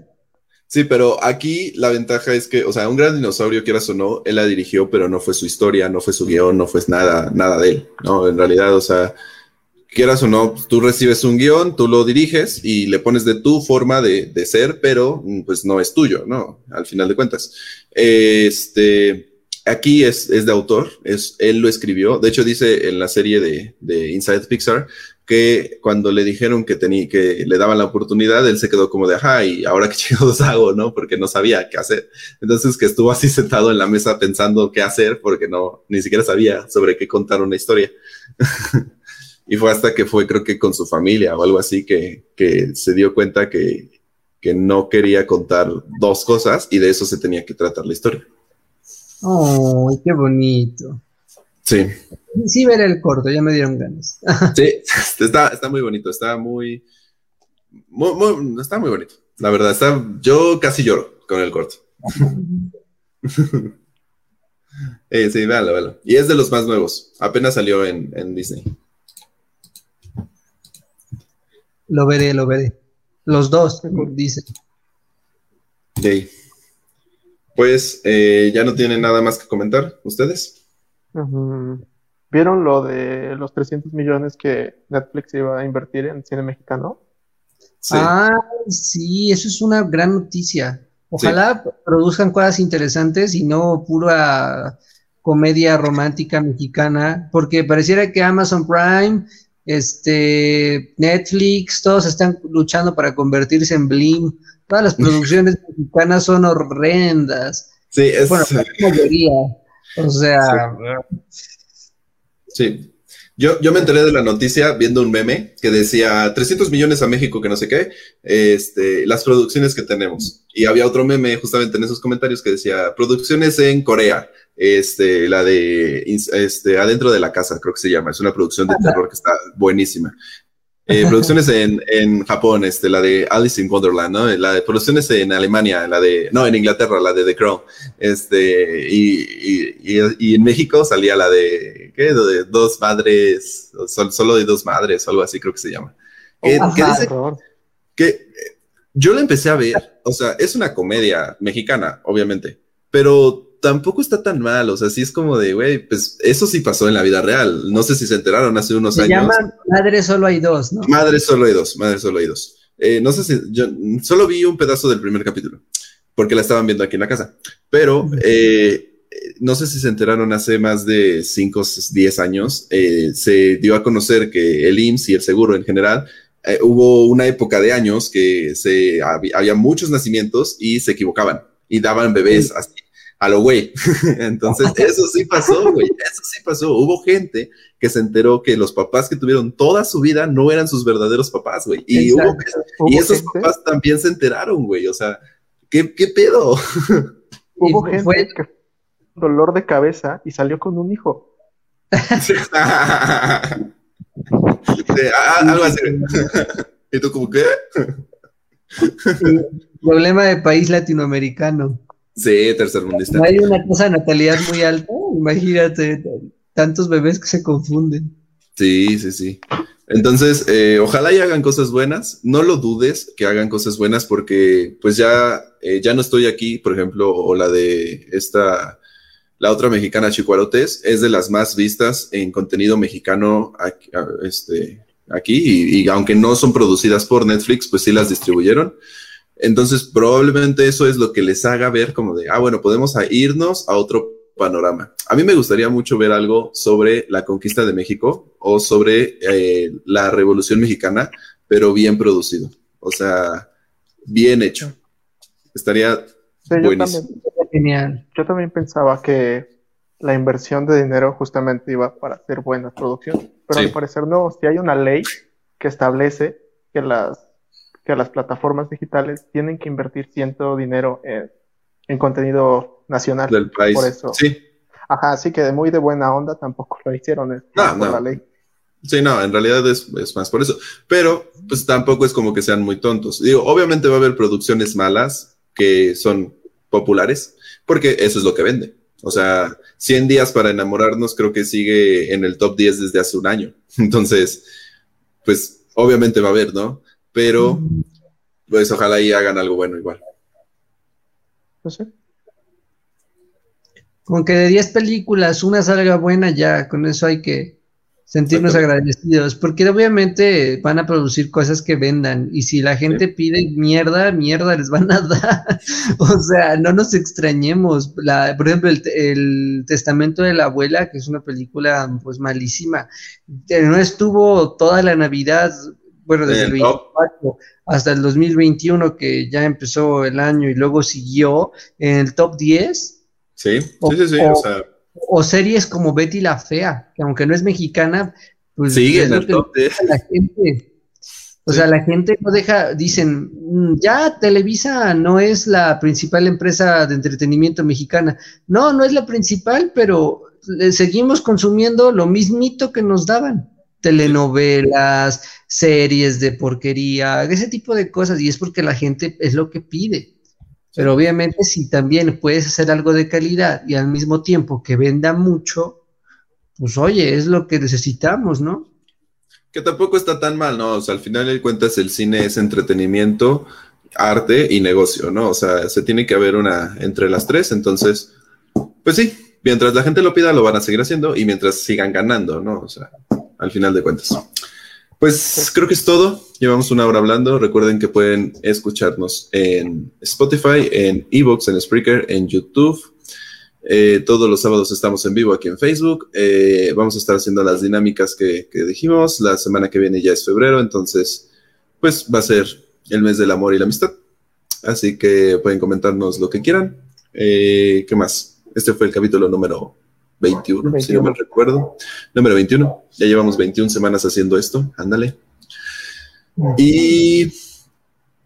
Sí, 0.69 0.83
pero 0.83 1.23
aquí 1.23 1.71
la 1.75 1.89
ventaja 1.89 2.33
es 2.33 2.47
que, 2.47 2.65
o 2.65 2.73
sea, 2.73 2.89
un 2.89 2.97
gran 2.97 3.15
dinosaurio, 3.15 3.63
quieras 3.63 3.89
o 3.89 3.93
no, 3.93 4.21
él 4.25 4.35
la 4.35 4.45
dirigió, 4.45 4.89
pero 4.89 5.07
no 5.07 5.21
fue 5.21 5.33
su 5.33 5.45
historia, 5.45 5.87
no 5.87 6.01
fue 6.01 6.11
su 6.11 6.25
guion, 6.25 6.57
no 6.57 6.67
fue 6.67 6.81
nada, 6.87 7.31
nada 7.33 7.57
de 7.57 7.69
él, 7.69 7.89
¿no? 8.03 8.27
En 8.27 8.37
realidad, 8.37 8.75
o 8.75 8.81
sea, 8.81 9.15
quieras 9.87 10.21
o 10.23 10.27
no, 10.27 10.53
tú 10.67 10.81
recibes 10.81 11.23
un 11.23 11.37
guion, 11.37 11.77
tú 11.77 11.87
lo 11.87 12.03
diriges 12.03 12.65
y 12.65 12.87
le 12.87 12.99
pones 12.99 13.23
de 13.23 13.35
tu 13.35 13.61
forma 13.61 14.01
de, 14.01 14.25
de 14.25 14.45
ser, 14.45 14.81
pero 14.81 15.21
mm, 15.23 15.43
pues 15.43 15.63
no 15.63 15.79
es 15.79 15.93
tuyo, 15.93 16.25
¿no? 16.27 16.59
Al 16.69 16.85
final 16.85 17.07
de 17.07 17.15
cuentas. 17.15 17.53
Este, 17.91 19.29
aquí 19.63 20.03
es, 20.03 20.29
es 20.29 20.45
de 20.45 20.51
autor, 20.51 20.91
es, 21.05 21.35
él 21.39 21.59
lo 21.59 21.69
escribió, 21.69 22.19
de 22.19 22.27
hecho 22.27 22.43
dice 22.43 22.89
en 22.89 22.99
la 22.99 23.07
serie 23.07 23.39
de, 23.39 23.75
de 23.79 24.11
Inside 24.11 24.47
Pixar 24.47 24.87
que 25.27 25.79
cuando 25.81 26.09
le 26.13 26.23
dijeron 26.23 26.63
que, 26.63 26.75
tenía, 26.75 27.07
que 27.09 27.43
le 27.45 27.57
daban 27.57 27.77
la 27.77 27.83
oportunidad, 27.83 28.47
él 28.47 28.57
se 28.57 28.69
quedó 28.69 28.89
como 28.89 29.09
de, 29.09 29.15
ajá, 29.15 29.43
y 29.43 29.65
ahora 29.65 29.89
qué 29.89 29.95
chingados 29.97 30.39
hago, 30.39 30.71
¿no? 30.71 30.93
Porque 30.93 31.17
no 31.17 31.27
sabía 31.27 31.67
qué 31.69 31.77
hacer. 31.77 32.09
Entonces 32.41 32.77
que 32.77 32.85
estuvo 32.85 33.11
así 33.11 33.27
sentado 33.29 33.69
en 33.69 33.77
la 33.77 33.87
mesa 33.87 34.17
pensando 34.17 34.71
qué 34.71 34.81
hacer 34.81 35.19
porque 35.21 35.49
no, 35.49 35.83
ni 35.89 36.01
siquiera 36.01 36.23
sabía 36.23 36.69
sobre 36.69 36.95
qué 36.95 37.07
contar 37.09 37.41
una 37.41 37.57
historia. 37.57 37.91
y 39.47 39.57
fue 39.57 39.69
hasta 39.69 39.93
que 39.93 40.05
fue, 40.05 40.25
creo 40.25 40.45
que 40.45 40.57
con 40.57 40.73
su 40.73 40.85
familia 40.87 41.35
o 41.35 41.43
algo 41.43 41.59
así, 41.59 41.85
que, 41.85 42.31
que 42.33 42.73
se 42.73 42.93
dio 42.93 43.13
cuenta 43.13 43.49
que, 43.49 44.01
que 44.39 44.53
no 44.53 44.87
quería 44.87 45.27
contar 45.27 45.69
dos 45.99 46.23
cosas 46.23 46.69
y 46.71 46.79
de 46.79 46.89
eso 46.89 47.05
se 47.05 47.17
tenía 47.17 47.45
que 47.45 47.53
tratar 47.53 47.85
la 47.85 47.91
historia. 47.91 48.25
¡Oh, 49.21 49.99
qué 50.05 50.13
bonito! 50.13 51.01
Sí. 51.67 51.85
Sí, 52.45 52.65
ver 52.65 52.79
el 52.79 53.01
corto, 53.01 53.29
ya 53.29 53.41
me 53.41 53.51
dieron 53.51 53.77
ganas. 53.77 54.21
sí, 54.55 54.81
está, 55.19 55.49
está 55.49 55.67
muy 55.67 55.81
bonito, 55.81 56.09
está 56.09 56.37
muy... 56.37 56.81
está 58.61 58.79
muy 58.79 58.89
bonito. 58.89 59.15
La 59.39 59.49
verdad, 59.49 59.71
está, 59.71 60.01
yo 60.21 60.61
casi 60.61 60.83
lloro 60.83 61.19
con 61.27 61.41
el 61.41 61.51
corto. 61.51 61.75
eh, 65.09 65.29
sí, 65.29 65.45
véalo, 65.45 65.73
véalo. 65.73 65.99
Y 66.05 66.15
es 66.15 66.29
de 66.29 66.35
los 66.35 66.49
más 66.51 66.65
nuevos. 66.65 67.11
Apenas 67.19 67.55
salió 67.55 67.85
en, 67.85 68.13
en 68.15 68.33
Disney. 68.33 68.63
Lo 71.89 72.07
veré, 72.07 72.33
lo 72.33 72.47
veré. 72.47 72.79
Los 73.25 73.49
dos, 73.49 73.81
dice. 74.11 74.41
Sí. 76.01 76.29
Pues 77.57 77.99
eh, 78.05 78.53
ya 78.55 78.63
no 78.63 78.73
tienen 78.73 79.01
nada 79.01 79.21
más 79.21 79.37
que 79.37 79.49
comentar, 79.49 79.99
¿ustedes? 80.05 80.56
¿Vieron 82.29 82.63
lo 82.63 82.83
de 82.83 83.35
los 83.35 83.53
300 83.53 83.93
millones 83.93 84.35
que 84.35 84.83
Netflix 84.89 85.33
iba 85.33 85.59
a 85.59 85.65
invertir 85.65 86.05
en 86.07 86.25
cine 86.25 86.41
mexicano? 86.41 87.01
Sí. 87.79 87.95
Ah, 87.97 88.29
sí, 88.67 89.31
eso 89.31 89.47
es 89.47 89.61
una 89.61 89.83
gran 89.83 90.13
noticia. 90.13 90.87
Ojalá 91.09 91.63
produzcan 91.85 92.31
cosas 92.31 92.59
interesantes 92.59 93.33
y 93.33 93.45
no 93.45 93.85
pura 93.87 94.77
comedia 95.21 95.77
romántica 95.77 96.41
mexicana, 96.41 97.29
porque 97.31 97.63
pareciera 97.63 98.11
que 98.11 98.21
Amazon 98.21 98.67
Prime, 98.67 99.25
este, 99.65 100.93
Netflix, 100.97 101.81
todos 101.81 102.05
están 102.05 102.39
luchando 102.49 102.93
para 102.93 103.15
convertirse 103.15 103.73
en 103.73 103.87
Blim. 103.87 104.33
Todas 104.67 104.83
las 104.83 104.95
producciones 104.95 105.57
mexicanas 105.69 106.25
son 106.25 106.43
horrendas. 106.43 107.71
Sí, 107.89 108.03
es. 108.03 108.27
Bueno, 108.27 108.45
la 108.51 108.89
mayoría. 108.89 109.31
O 109.97 110.09
sea. 110.09 110.77
Sí. 112.47 112.93
Yo, 113.39 113.61
yo 113.61 113.71
me 113.71 113.79
enteré 113.79 114.03
de 114.03 114.11
la 114.11 114.23
noticia 114.23 114.73
viendo 114.73 115.03
un 115.03 115.11
meme 115.11 115.53
que 115.61 115.69
decía 115.69 116.33
300 116.33 116.71
millones 116.71 117.03
a 117.03 117.07
México, 117.07 117.39
que 117.39 117.49
no 117.49 117.55
sé 117.55 117.67
qué, 117.67 117.91
este, 118.23 119.05
las 119.05 119.23
producciones 119.23 119.75
que 119.75 119.83
tenemos. 119.83 120.43
Y 120.55 120.65
había 120.65 120.87
otro 120.87 121.05
meme 121.05 121.35
justamente 121.35 121.77
en 121.77 121.83
esos 121.83 121.99
comentarios 121.99 122.41
que 122.41 122.49
decía 122.49 122.95
producciones 122.95 123.59
en 123.59 123.83
Corea, 123.83 124.27
este, 124.55 125.29
la 125.29 125.43
de 125.43 126.03
este, 126.07 126.79
Adentro 126.79 127.11
de 127.11 127.19
la 127.19 127.31
Casa, 127.31 127.59
creo 127.61 127.75
que 127.75 127.81
se 127.81 127.91
llama. 127.91 128.09
Es 128.09 128.19
una 128.19 128.33
producción 128.33 128.67
de 128.67 128.75
terror 128.81 129.07
que 129.07 129.13
está 129.13 129.31
buenísima. 129.55 130.15
Eh, 130.87 131.05
producciones 131.09 131.49
en, 131.49 131.81
en, 131.87 132.25
Japón, 132.25 132.63
este, 132.63 132.89
la 132.89 133.01
de 133.01 133.27
Alice 133.29 133.61
in 133.61 133.69
Wonderland, 133.69 134.13
¿no? 134.13 134.25
La 134.37 134.53
de 134.53 134.61
producciones 134.61 135.09
en 135.11 135.33
Alemania, 135.33 135.87
la 135.87 135.99
de, 135.99 136.29
no, 136.31 136.47
en 136.47 136.55
Inglaterra, 136.55 136.99
la 136.99 137.13
de 137.13 137.25
The 137.25 137.35
Crown, 137.35 137.61
este, 137.99 138.87
y, 138.89 139.75
y, 139.81 139.99
y, 140.19 140.35
en 140.35 140.43
México 140.43 140.85
salía 140.85 141.15
la 141.15 141.29
de, 141.29 141.91
¿qué? 141.95 142.13
De 142.13 142.45
dos 142.45 142.79
madres, 142.79 143.71
solo 144.09 144.35
de 144.35 144.45
dos 144.45 144.65
madres, 144.65 145.07
o 145.07 145.11
algo 145.11 145.23
así 145.23 145.39
creo 145.39 145.53
que 145.53 145.59
se 145.59 145.71
llama. 145.71 145.93
Que, 146.41 146.59
que, 146.75 146.83
dice, 146.83 147.09
que 147.95 148.27
yo 148.93 149.13
la 149.13 149.21
empecé 149.21 149.49
a 149.49 149.55
ver, 149.55 149.99
o 150.03 150.11
sea, 150.11 150.35
es 150.39 150.55
una 150.55 150.73
comedia 150.73 151.35
mexicana, 151.39 152.01
obviamente, 152.05 152.59
pero 152.89 153.46
tampoco 153.67 153.99
está 153.99 154.23
tan 154.23 154.39
mal, 154.39 154.69
o 154.69 154.77
sea, 154.77 154.89
sí 154.89 155.01
es 155.01 155.11
como 155.11 155.37
de, 155.37 155.53
güey, 155.53 155.85
pues 155.89 156.17
eso 156.21 156.47
sí 156.47 156.61
pasó 156.61 156.87
en 156.87 156.93
la 156.93 157.03
vida 157.03 157.21
real. 157.21 157.69
No 157.69 157.83
sé 157.83 157.95
si 157.95 158.07
se 158.07 158.15
enteraron 158.15 158.57
hace 158.57 158.73
unos 158.75 158.97
años. 158.97 159.07
Se 159.07 159.13
llama 159.13 159.55
Madre 159.67 160.01
Solo 160.01 160.25
hay 160.25 160.39
dos, 160.39 160.71
¿no? 160.71 160.83
Madre 160.87 161.19
Solo 161.19 161.47
hay 161.47 161.51
dos, 161.51 161.75
Madre 161.75 161.99
Solo 161.99 162.19
hay 162.19 162.27
dos. 162.27 162.55
Eh, 162.77 163.01
no 163.01 163.11
sé 163.11 163.25
si, 163.25 163.41
yo 163.51 163.67
solo 164.03 164.25
vi 164.25 164.45
un 164.45 164.55
pedazo 164.55 164.87
del 164.87 165.01
primer 165.01 165.21
capítulo, 165.25 165.61
porque 166.15 166.33
la 166.33 166.39
estaban 166.39 166.65
viendo 166.65 166.81
aquí 166.81 166.95
en 166.95 167.01
la 167.01 167.09
casa, 167.09 167.35
pero 167.69 168.09
eh, 168.23 169.03
no 169.41 169.53
sé 169.53 169.67
si 169.67 169.81
se 169.81 169.89
enteraron 169.89 170.31
hace 170.31 170.57
más 170.59 170.85
de 170.85 171.25
5 171.25 171.59
o 171.59 171.63
10 171.91 172.19
años, 172.19 172.67
eh, 172.69 173.11
se 173.13 173.57
dio 173.57 173.75
a 173.75 173.83
conocer 173.83 174.29
que 174.29 174.69
el 174.69 174.79
IMSS 174.79 175.09
y 175.09 175.13
el 175.15 175.21
seguro 175.21 175.57
en 175.57 175.65
general 175.65 176.05
hubo 176.61 177.07
una 177.07 177.27
época 177.27 177.59
de 177.59 177.73
años 177.73 178.09
que 178.09 178.55
se, 178.55 179.01
había, 179.01 179.53
muchos 179.55 179.89
nacimientos 179.89 180.55
y 180.57 180.79
se 180.79 180.93
equivocaban 180.93 181.41
y 181.67 181.81
daban 181.81 182.13
bebés 182.13 182.53
así 182.53 182.71
a 183.19 183.29
lo 183.29 183.41
güey. 183.41 183.73
Entonces, 184.19 184.71
eso 184.77 185.07
sí 185.07 185.25
pasó, 185.25 185.71
güey, 185.71 185.87
eso 185.87 186.21
sí 186.23 186.41
pasó. 186.43 186.73
Hubo 186.73 187.03
gente 187.03 187.49
que 187.79 187.89
se 187.89 187.99
enteró 187.99 188.41
que 188.41 188.57
los 188.57 188.73
papás 188.73 189.09
que 189.09 189.15
tuvieron 189.15 189.51
toda 189.51 189.83
su 189.83 189.99
vida 190.01 190.27
no 190.27 190.51
eran 190.51 190.67
sus 190.67 190.83
verdaderos 190.83 191.31
papás, 191.31 191.65
güey. 191.65 191.83
Y, 191.87 192.13
y 192.87 192.97
esos 192.97 193.23
papás 193.33 193.63
también 193.63 193.99
se 193.99 194.07
enteraron, 194.07 194.65
güey. 194.65 194.87
O 194.87 194.93
sea, 194.93 195.19
¿qué, 195.69 195.93
qué 195.93 196.07
pedo? 196.07 196.55
Hubo 197.55 197.83
gente 197.83 198.03
fue... 198.03 198.27
que 198.35 198.57
dolor 199.15 199.53
de 199.53 199.65
cabeza 199.65 200.21
y 200.25 200.31
salió 200.31 200.59
con 200.59 200.77
un 200.77 200.91
hijo. 200.91 201.35
Ah, 202.53 203.01
algo 205.41 205.63
así. 205.63 205.81
¿Y 206.91 206.99
tú 206.99 207.11
como 207.11 207.29
qué? 207.29 207.43
Problema 209.81 210.25
de 210.25 210.37
país 210.37 210.69
latinoamericano. 210.69 211.79
Sí, 212.17 212.55
tercermundista. 212.57 213.21
Hay 213.23 213.37
una 213.37 213.63
cosa 213.65 213.85
de 213.85 213.91
natalidad 213.91 214.39
muy 214.49 214.63
alta, 214.63 214.91
imagínate, 215.15 216.03
tantos 216.53 216.89
bebés 216.89 217.19
que 217.19 217.27
se 217.27 217.43
confunden. 217.43 218.11
Sí, 218.55 218.97
sí, 218.97 219.11
sí. 219.11 219.39
Entonces, 219.87 220.45
eh, 220.47 220.79
ojalá 220.81 221.13
y 221.13 221.19
hagan 221.19 221.43
cosas 221.43 221.69
buenas. 221.69 222.19
No 222.23 222.41
lo 222.41 222.57
dudes 222.57 223.13
que 223.15 223.27
hagan 223.27 223.49
cosas 223.49 223.77
buenas 223.77 224.05
porque 224.05 224.75
pues 224.81 224.97
ya, 224.97 225.43
eh, 225.61 225.79
ya 225.81 225.93
no 225.93 226.01
estoy 226.01 226.25
aquí, 226.25 226.57
por 226.57 226.73
ejemplo, 226.73 227.15
o 227.15 227.35
la 227.35 227.49
de 227.49 228.07
esta, 228.11 228.79
la 229.37 229.51
otra 229.51 229.69
mexicana 229.69 230.09
Chicuarotes, 230.09 230.81
es 230.83 231.01
de 231.01 231.09
las 231.09 231.29
más 231.29 231.55
vistas 231.55 232.09
en 232.11 232.31
contenido 232.31 232.77
mexicano 232.77 233.53
aquí, 233.59 233.91
este, 234.23 234.83
aquí 235.09 235.35
y 235.81 235.87
aunque 235.87 236.15
no 236.15 236.35
son 236.35 236.51
producidas 236.51 237.05
por 237.05 237.27
Netflix, 237.27 237.67
pues 237.67 237.83
sí 237.83 237.91
las 237.91 238.09
distribuyeron. 238.09 238.73
Entonces, 239.39 239.83
probablemente 239.93 240.67
eso 240.67 240.87
es 240.87 240.97
lo 240.97 241.13
que 241.13 241.21
les 241.21 241.45
haga 241.45 241.69
ver 241.69 241.93
como 241.93 242.15
de, 242.15 242.29
ah, 242.29 242.39
bueno, 242.39 242.61
podemos 242.61 242.95
irnos 243.09 243.67
a 243.69 243.75
otro 243.75 244.09
panorama. 244.35 244.93
A 245.07 245.15
mí 245.15 245.23
me 245.23 245.35
gustaría 245.35 245.69
mucho 245.69 245.97
ver 245.97 246.11
algo 246.11 246.51
sobre 246.53 247.05
la 247.09 247.25
conquista 247.25 247.65
de 247.65 247.73
México 247.73 248.35
o 248.39 248.59
sobre 248.59 249.17
eh, 249.21 249.71
la 249.85 250.11
Revolución 250.11 250.59
Mexicana, 250.59 251.09
pero 251.47 251.73
bien 251.73 251.97
producido. 251.97 252.49
O 252.79 252.91
sea, 252.91 253.49
bien 254.05 254.41
hecho. 254.41 254.71
Estaría 255.53 256.05
buenísimo. 256.49 257.09
Yo 257.09 257.21
también, 257.21 257.49
Genial. 257.51 258.07
Yo 258.15 258.25
también 258.25 258.51
pensaba 258.51 259.01
que 259.01 259.57
la 259.99 260.13
inversión 260.13 260.65
de 260.65 260.83
dinero 260.83 261.13
justamente 261.13 261.71
iba 261.71 261.95
para 261.95 262.15
hacer 262.15 262.41
buena 262.41 262.71
producción, 262.71 263.31
pero 263.47 263.61
al 263.61 263.71
parecer 263.71 264.03
no. 264.05 264.29
Si 264.29 264.45
hay 264.45 264.57
una 264.57 264.75
ley 264.75 265.03
que 265.57 265.67
establece 265.67 266.37
que 266.73 266.81
las 266.81 267.26
que 267.87 267.95
las 267.95 268.09
plataformas 268.09 268.69
digitales 268.69 269.25
tienen 269.31 269.57
que 269.57 269.69
invertir 269.69 270.09
cierto 270.13 270.57
dinero 270.57 271.01
en, 271.87 271.97
contenido 271.97 272.83
nacional. 272.89 273.29
Del 273.29 273.49
país. 273.49 273.75
Por 273.75 273.87
eso. 273.87 274.13
Sí. 274.13 274.37
Ajá, 274.89 275.13
así 275.13 275.31
que 275.31 275.41
de 275.41 275.53
muy 275.53 275.71
de 275.71 275.77
buena 275.77 276.13
onda 276.13 276.35
tampoco 276.35 276.79
lo 276.83 276.93
hicieron. 276.93 277.31
Es 277.31 277.43
no, 277.55 277.77
no. 277.77 277.91
La 277.91 278.01
ley. 278.01 278.21
Sí, 278.83 279.01
no, 279.01 279.21
en 279.21 279.31
realidad 279.31 279.65
es, 279.69 279.89
más 280.15 280.29
por 280.29 280.41
eso. 280.41 280.57
Pero, 280.87 281.31
pues 281.47 281.65
tampoco 281.65 282.05
es 282.05 282.11
como 282.11 282.33
que 282.33 282.41
sean 282.41 282.61
muy 282.61 282.75
tontos. 282.75 283.21
Digo, 283.21 283.43
obviamente 283.43 283.87
va 283.87 283.95
a 283.95 283.97
haber 283.99 284.17
producciones 284.17 284.75
malas 284.75 285.37
que 285.55 285.95
son 285.95 286.35
populares, 286.69 287.37
porque 287.65 287.95
eso 287.99 288.19
es 288.19 288.25
lo 288.25 288.35
que 288.35 288.43
vende. 288.43 288.75
O 289.01 289.11
sea, 289.11 289.57
100 289.77 290.09
días 290.09 290.33
para 290.33 290.49
enamorarnos 290.49 291.15
creo 291.15 291.31
que 291.31 291.45
sigue 291.45 292.13
en 292.13 292.25
el 292.25 292.37
top 292.37 292.57
10 292.57 292.81
desde 292.81 292.99
hace 292.99 293.17
un 293.17 293.27
año. 293.27 293.53
Entonces, 293.77 294.43
pues 295.23 295.63
obviamente 295.73 296.19
va 296.19 296.27
a 296.27 296.31
haber, 296.31 296.53
¿no? 296.53 296.81
Pero 297.17 297.59
pues 298.47 298.71
ojalá 298.71 299.01
y 299.01 299.11
hagan 299.11 299.39
algo 299.39 299.55
bueno 299.55 299.75
igual. 299.75 299.99
No 301.63 301.71
sé. 301.71 301.87
Con 304.03 304.23
que 304.23 304.33
de 304.33 304.47
10 304.49 304.67
películas 304.67 305.43
una 305.43 305.63
salga 305.63 305.97
buena 305.97 306.29
ya, 306.29 306.69
con 306.69 306.85
eso 306.85 307.07
hay 307.07 307.23
que 307.23 307.57
sentirnos 308.05 308.53
agradecidos, 308.53 309.33
porque 309.33 309.67
obviamente 309.67 310.61
van 310.63 310.77
a 310.77 310.85
producir 310.85 311.31
cosas 311.31 311.63
que 311.63 311.75
vendan 311.75 312.29
y 312.31 312.43
si 312.43 312.61
la 312.61 312.77
gente 312.77 313.07
pide 313.07 313.49
mierda, 313.49 314.11
mierda 314.11 314.55
les 314.55 314.69
van 314.69 314.91
a 314.91 315.01
dar. 315.09 315.59
o 315.97 316.21
sea, 316.21 316.55
no 316.55 316.71
nos 316.71 316.93
extrañemos. 316.93 317.95
La, 317.97 318.37
por 318.37 318.47
ejemplo, 318.47 318.69
el, 318.69 319.63
Testamento 319.65 320.21
de 320.21 320.35
la 320.35 320.45
Abuela, 320.45 320.91
que 320.91 320.99
es 320.99 321.07
una 321.07 321.23
película 321.23 321.99
pues 322.03 322.19
malísima, 322.19 322.87
no 323.25 323.77
estuvo 323.77 324.55
toda 324.55 324.83
la 324.83 324.95
Navidad 324.95 325.51
bueno, 326.07 326.25
desde 326.25 326.45
el 326.45 326.51
24 326.53 327.37
hasta 327.65 327.91
el 327.91 328.01
2021 328.01 328.95
que 328.95 329.29
ya 329.29 329.43
empezó 329.43 330.05
el 330.05 330.21
año 330.21 330.49
y 330.49 330.55
luego 330.55 330.81
siguió 330.81 331.51
en 331.77 331.97
el 331.97 332.15
top 332.15 332.37
10. 332.37 333.03
Sí, 333.35 333.61
sí, 333.61 333.69
sí, 333.91 334.07
sí, 334.07 334.17
o, 335.09 335.21
series 335.21 335.67
como 335.67 335.93
Betty 335.93 336.21
la 336.21 336.39
Fea, 336.39 336.91
que 336.95 337.03
aunque 337.03 337.27
no 337.27 337.35
es 337.35 337.43
mexicana, 337.43 338.15
pues 338.55 338.73
sigue 338.73 339.03
en 339.03 339.13
el 339.13 339.27
top 339.27 339.53
10. 339.53 339.83
La 339.83 339.99
gente. 339.99 340.73
O 341.43 341.53
sea, 341.53 341.67
la 341.67 341.83
gente 341.83 342.17
no 342.21 342.31
deja, 342.31 342.73
dicen, 342.73 343.29
mm, 343.33 343.79
ya 343.81 344.17
Televisa 344.19 344.93
no 344.93 345.19
es 345.19 345.45
la 345.45 345.79
principal 345.79 346.25
empresa 346.25 346.87
de 346.87 346.95
entretenimiento 346.95 347.63
mexicana. 347.63 348.17
No, 348.47 348.73
no 348.73 348.83
es 348.83 348.93
la 348.93 349.05
principal, 349.05 349.71
pero 349.75 350.23
seguimos 350.71 351.21
consumiendo 351.21 351.91
lo 351.91 352.05
mismito 352.05 352.71
que 352.71 352.81
nos 352.81 353.05
daban. 353.05 353.49
Telenovelas, 353.81 355.21
series 355.47 356.19
de 356.19 356.33
porquería, 356.33 357.23
ese 357.23 357.47
tipo 357.47 357.75
de 357.75 357.91
cosas, 357.91 358.19
y 358.19 358.27
es 358.27 358.37
porque 358.37 358.63
la 358.63 358.75
gente 358.75 359.17
es 359.19 359.33
lo 359.33 359.49
que 359.49 359.61
pide. 359.61 360.15
Pero 360.75 360.93
obviamente 360.93 361.43
si 361.43 361.69
también 361.69 362.19
puedes 362.19 362.45
hacer 362.45 362.69
algo 362.69 362.93
de 362.93 363.09
calidad 363.09 363.63
y 363.67 363.75
al 363.75 363.87
mismo 363.87 364.21
tiempo 364.21 364.61
que 364.61 364.75
venda 364.75 365.13
mucho, 365.13 365.85
pues 366.57 366.77
oye, 366.77 367.15
es 367.15 367.25
lo 367.25 367.47
que 367.47 367.59
necesitamos, 367.59 368.41
¿no? 368.41 368.71
Que 369.51 369.61
tampoco 369.61 369.97
está 369.97 370.19
tan 370.19 370.37
mal, 370.37 370.57
¿no? 370.57 370.73
O 370.73 370.81
sea, 370.81 370.93
al 370.93 370.99
final 370.99 371.25
de 371.25 371.41
cuentas 371.41 371.77
el 371.77 371.89
cine 371.89 372.25
es 372.25 372.37
entretenimiento, 372.37 373.47
arte 373.95 374.53
y 374.53 374.61
negocio, 374.61 375.09
¿no? 375.09 375.29
O 375.29 375.33
sea, 375.33 375.69
se 375.69 375.81
tiene 375.81 376.05
que 376.05 376.13
haber 376.13 376.35
una 376.35 376.77
entre 376.79 377.09
las 377.09 377.25
tres, 377.25 377.51
entonces, 377.51 378.13
pues 378.83 378.95
sí, 378.95 379.17
mientras 379.43 379.73
la 379.73 379.83
gente 379.83 380.01
lo 380.01 380.13
pida, 380.13 380.33
lo 380.33 380.43
van 380.43 380.57
a 380.57 380.61
seguir 380.61 380.81
haciendo 380.81 381.15
y 381.15 381.25
mientras 381.25 381.55
sigan 381.55 381.91
ganando, 381.91 382.41
¿no? 382.41 382.59
O 382.59 382.69
sea, 382.69 382.91
al 383.37 383.51
final 383.51 383.73
de 383.73 383.83
cuentas. 383.83 384.17
Pues 384.99 385.51
creo 385.53 385.67
que 385.67 385.75
es 385.75 385.85
todo. 385.85 386.23
Llevamos 386.39 386.71
una 386.71 386.85
hora 386.87 386.99
hablando. 386.99 387.37
Recuerden 387.37 387.77
que 387.77 387.87
pueden 387.87 388.33
escucharnos 388.41 389.29
en 389.31 389.91
Spotify, 390.01 390.69
en 390.71 391.07
Evox, 391.11 391.47
en 391.49 391.61
Spreaker, 391.61 392.05
en 392.09 392.27
YouTube. 392.27 392.81
Eh, 393.69 394.01
todos 394.05 394.29
los 394.29 394.41
sábados 394.41 394.71
estamos 394.71 395.05
en 395.05 395.13
vivo 395.13 395.33
aquí 395.33 395.49
en 395.49 395.57
Facebook. 395.57 396.09
Eh, 396.13 396.73
vamos 396.75 396.95
a 396.95 396.97
estar 396.97 397.15
haciendo 397.15 397.43
las 397.43 397.61
dinámicas 397.61 398.15
que, 398.15 398.47
dijimos. 398.65 399.19
La 399.19 399.37
semana 399.37 399.69
que 399.69 399.77
viene 399.77 400.01
ya 400.01 400.13
es 400.13 400.25
febrero, 400.25 400.59
entonces, 400.59 401.29
pues 401.79 402.07
va 402.13 402.19
a 402.19 402.23
ser 402.23 402.47
el 402.89 403.01
mes 403.01 403.17
del 403.17 403.29
amor 403.29 403.53
y 403.53 403.59
la 403.59 403.65
amistad. 403.65 403.91
Así 404.63 404.97
que 404.97 405.37
pueden 405.43 405.59
comentarnos 405.59 406.19
lo 406.19 406.29
que 406.29 406.41
quieran. 406.41 406.77
Eh, 407.13 407.85
¿Qué 407.87 407.95
más? 407.95 408.41
Este 408.55 408.73
fue 408.73 408.87
el 408.87 408.93
capítulo 408.93 409.29
número 409.29 409.75
21, 410.19 410.79
si 410.79 410.93
no 410.93 411.03
me 411.03 411.13
recuerdo. 411.13 411.77
Número 412.13 412.35
21. 412.35 412.83
Ya 412.97 413.05
llevamos 413.05 413.37
21 413.37 413.69
semanas 413.69 414.03
haciendo 414.05 414.37
esto. 414.37 414.71
Ándale. 414.77 415.15
Y, 416.57 417.31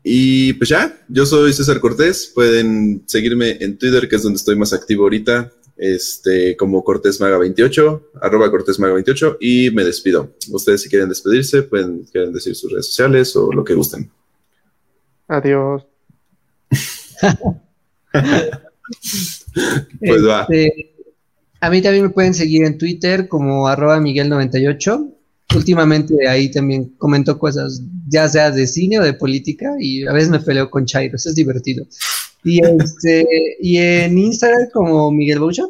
y 0.03 0.53
pues 0.53 0.69
ya, 0.69 0.97
yo 1.07 1.25
soy 1.25 1.53
César 1.53 1.79
Cortés. 1.79 2.31
Pueden 2.33 3.03
seguirme 3.05 3.57
en 3.59 3.77
Twitter, 3.77 4.07
que 4.07 4.15
es 4.15 4.23
donde 4.23 4.37
estoy 4.37 4.55
más 4.55 4.73
activo 4.73 5.03
ahorita. 5.03 5.51
Este, 5.77 6.55
como 6.57 6.83
Cortés 6.83 7.19
Maga 7.19 7.39
28, 7.39 8.11
arroba 8.21 8.51
Cortés 8.51 8.77
Maga 8.77 8.93
28, 8.93 9.37
y 9.39 9.71
me 9.71 9.83
despido. 9.83 10.35
Ustedes, 10.51 10.83
si 10.83 10.89
quieren 10.89 11.09
despedirse, 11.09 11.63
pueden 11.63 12.03
quieren 12.03 12.31
decir 12.31 12.55
sus 12.55 12.71
redes 12.71 12.85
sociales 12.85 13.35
o 13.35 13.51
lo 13.51 13.63
que 13.63 13.73
gusten. 13.73 14.11
Adiós. 15.27 15.83
pues 19.99 20.23
va. 20.23 20.47
A 21.62 21.70
mí 21.70 21.82
también 21.82 22.05
me 22.05 22.09
pueden 22.09 22.34
seguir 22.34 22.66
en 22.66 22.78
Twitter 22.78 23.28
como 23.28 23.68
arroba 23.68 23.99
Miguel98. 23.99 25.14
Últimamente 25.55 26.28
ahí 26.28 26.49
también 26.49 26.93
comento 26.97 27.38
cosas, 27.38 27.82
ya 28.07 28.28
sea 28.28 28.51
de 28.51 28.66
cine 28.66 28.99
o 28.99 29.03
de 29.03 29.14
política, 29.14 29.70
y 29.80 30.07
a 30.07 30.14
veces 30.14 30.30
me 30.30 30.39
peleo 30.39 30.70
con 30.70 30.86
Chairo, 30.86 31.16
eso 31.18 31.30
es 31.30 31.36
divertido. 31.36 31.86
Y, 32.43 32.66
este, 32.66 33.26
y 33.62 33.78
en 33.78 34.18
Instagram 34.18 34.70
como 34.74 35.12
Miguel 35.12 35.39
Boucha. 35.39 35.64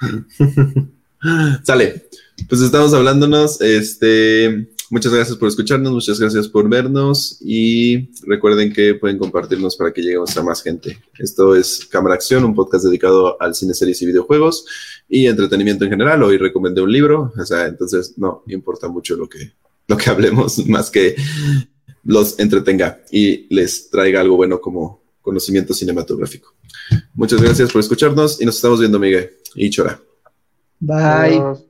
Sale. 1.62 2.06
Pues 2.48 2.60
estamos 2.62 2.94
hablándonos. 2.94 3.60
Este, 3.60 4.68
Muchas 4.90 5.14
gracias 5.14 5.38
por 5.38 5.46
escucharnos, 5.46 5.92
muchas 5.92 6.18
gracias 6.18 6.48
por 6.48 6.68
vernos 6.68 7.38
y 7.40 8.10
recuerden 8.26 8.72
que 8.72 8.96
pueden 8.96 9.18
compartirnos 9.18 9.76
para 9.76 9.92
que 9.92 10.02
lleguemos 10.02 10.36
a 10.36 10.42
más 10.42 10.64
gente. 10.64 10.98
Esto 11.16 11.54
es 11.54 11.86
Cámara 11.86 12.16
Acción, 12.16 12.44
un 12.44 12.56
podcast 12.56 12.84
dedicado 12.84 13.40
al 13.40 13.54
cine, 13.54 13.72
series 13.72 14.02
y 14.02 14.06
videojuegos 14.06 14.66
y 15.08 15.28
entretenimiento 15.28 15.84
en 15.84 15.90
general. 15.90 16.24
Hoy 16.24 16.38
recomendé 16.38 16.80
un 16.80 16.90
libro, 16.90 17.32
o 17.38 17.44
sea, 17.44 17.66
entonces 17.66 18.14
no 18.16 18.42
importa 18.48 18.88
mucho 18.88 19.14
lo 19.14 19.28
que, 19.28 19.52
lo 19.86 19.96
que 19.96 20.10
hablemos, 20.10 20.58
más 20.66 20.90
que 20.90 21.14
los 22.02 22.40
entretenga 22.40 23.00
y 23.12 23.46
les 23.54 23.90
traiga 23.90 24.20
algo 24.20 24.34
bueno 24.34 24.60
como 24.60 25.04
conocimiento 25.22 25.72
cinematográfico. 25.72 26.52
Muchas 27.14 27.40
gracias 27.40 27.70
por 27.70 27.78
escucharnos 27.78 28.42
y 28.42 28.44
nos 28.44 28.56
estamos 28.56 28.80
viendo, 28.80 28.98
Miguel 28.98 29.30
y 29.54 29.70
Chora. 29.70 30.00
Bye. 30.80 31.69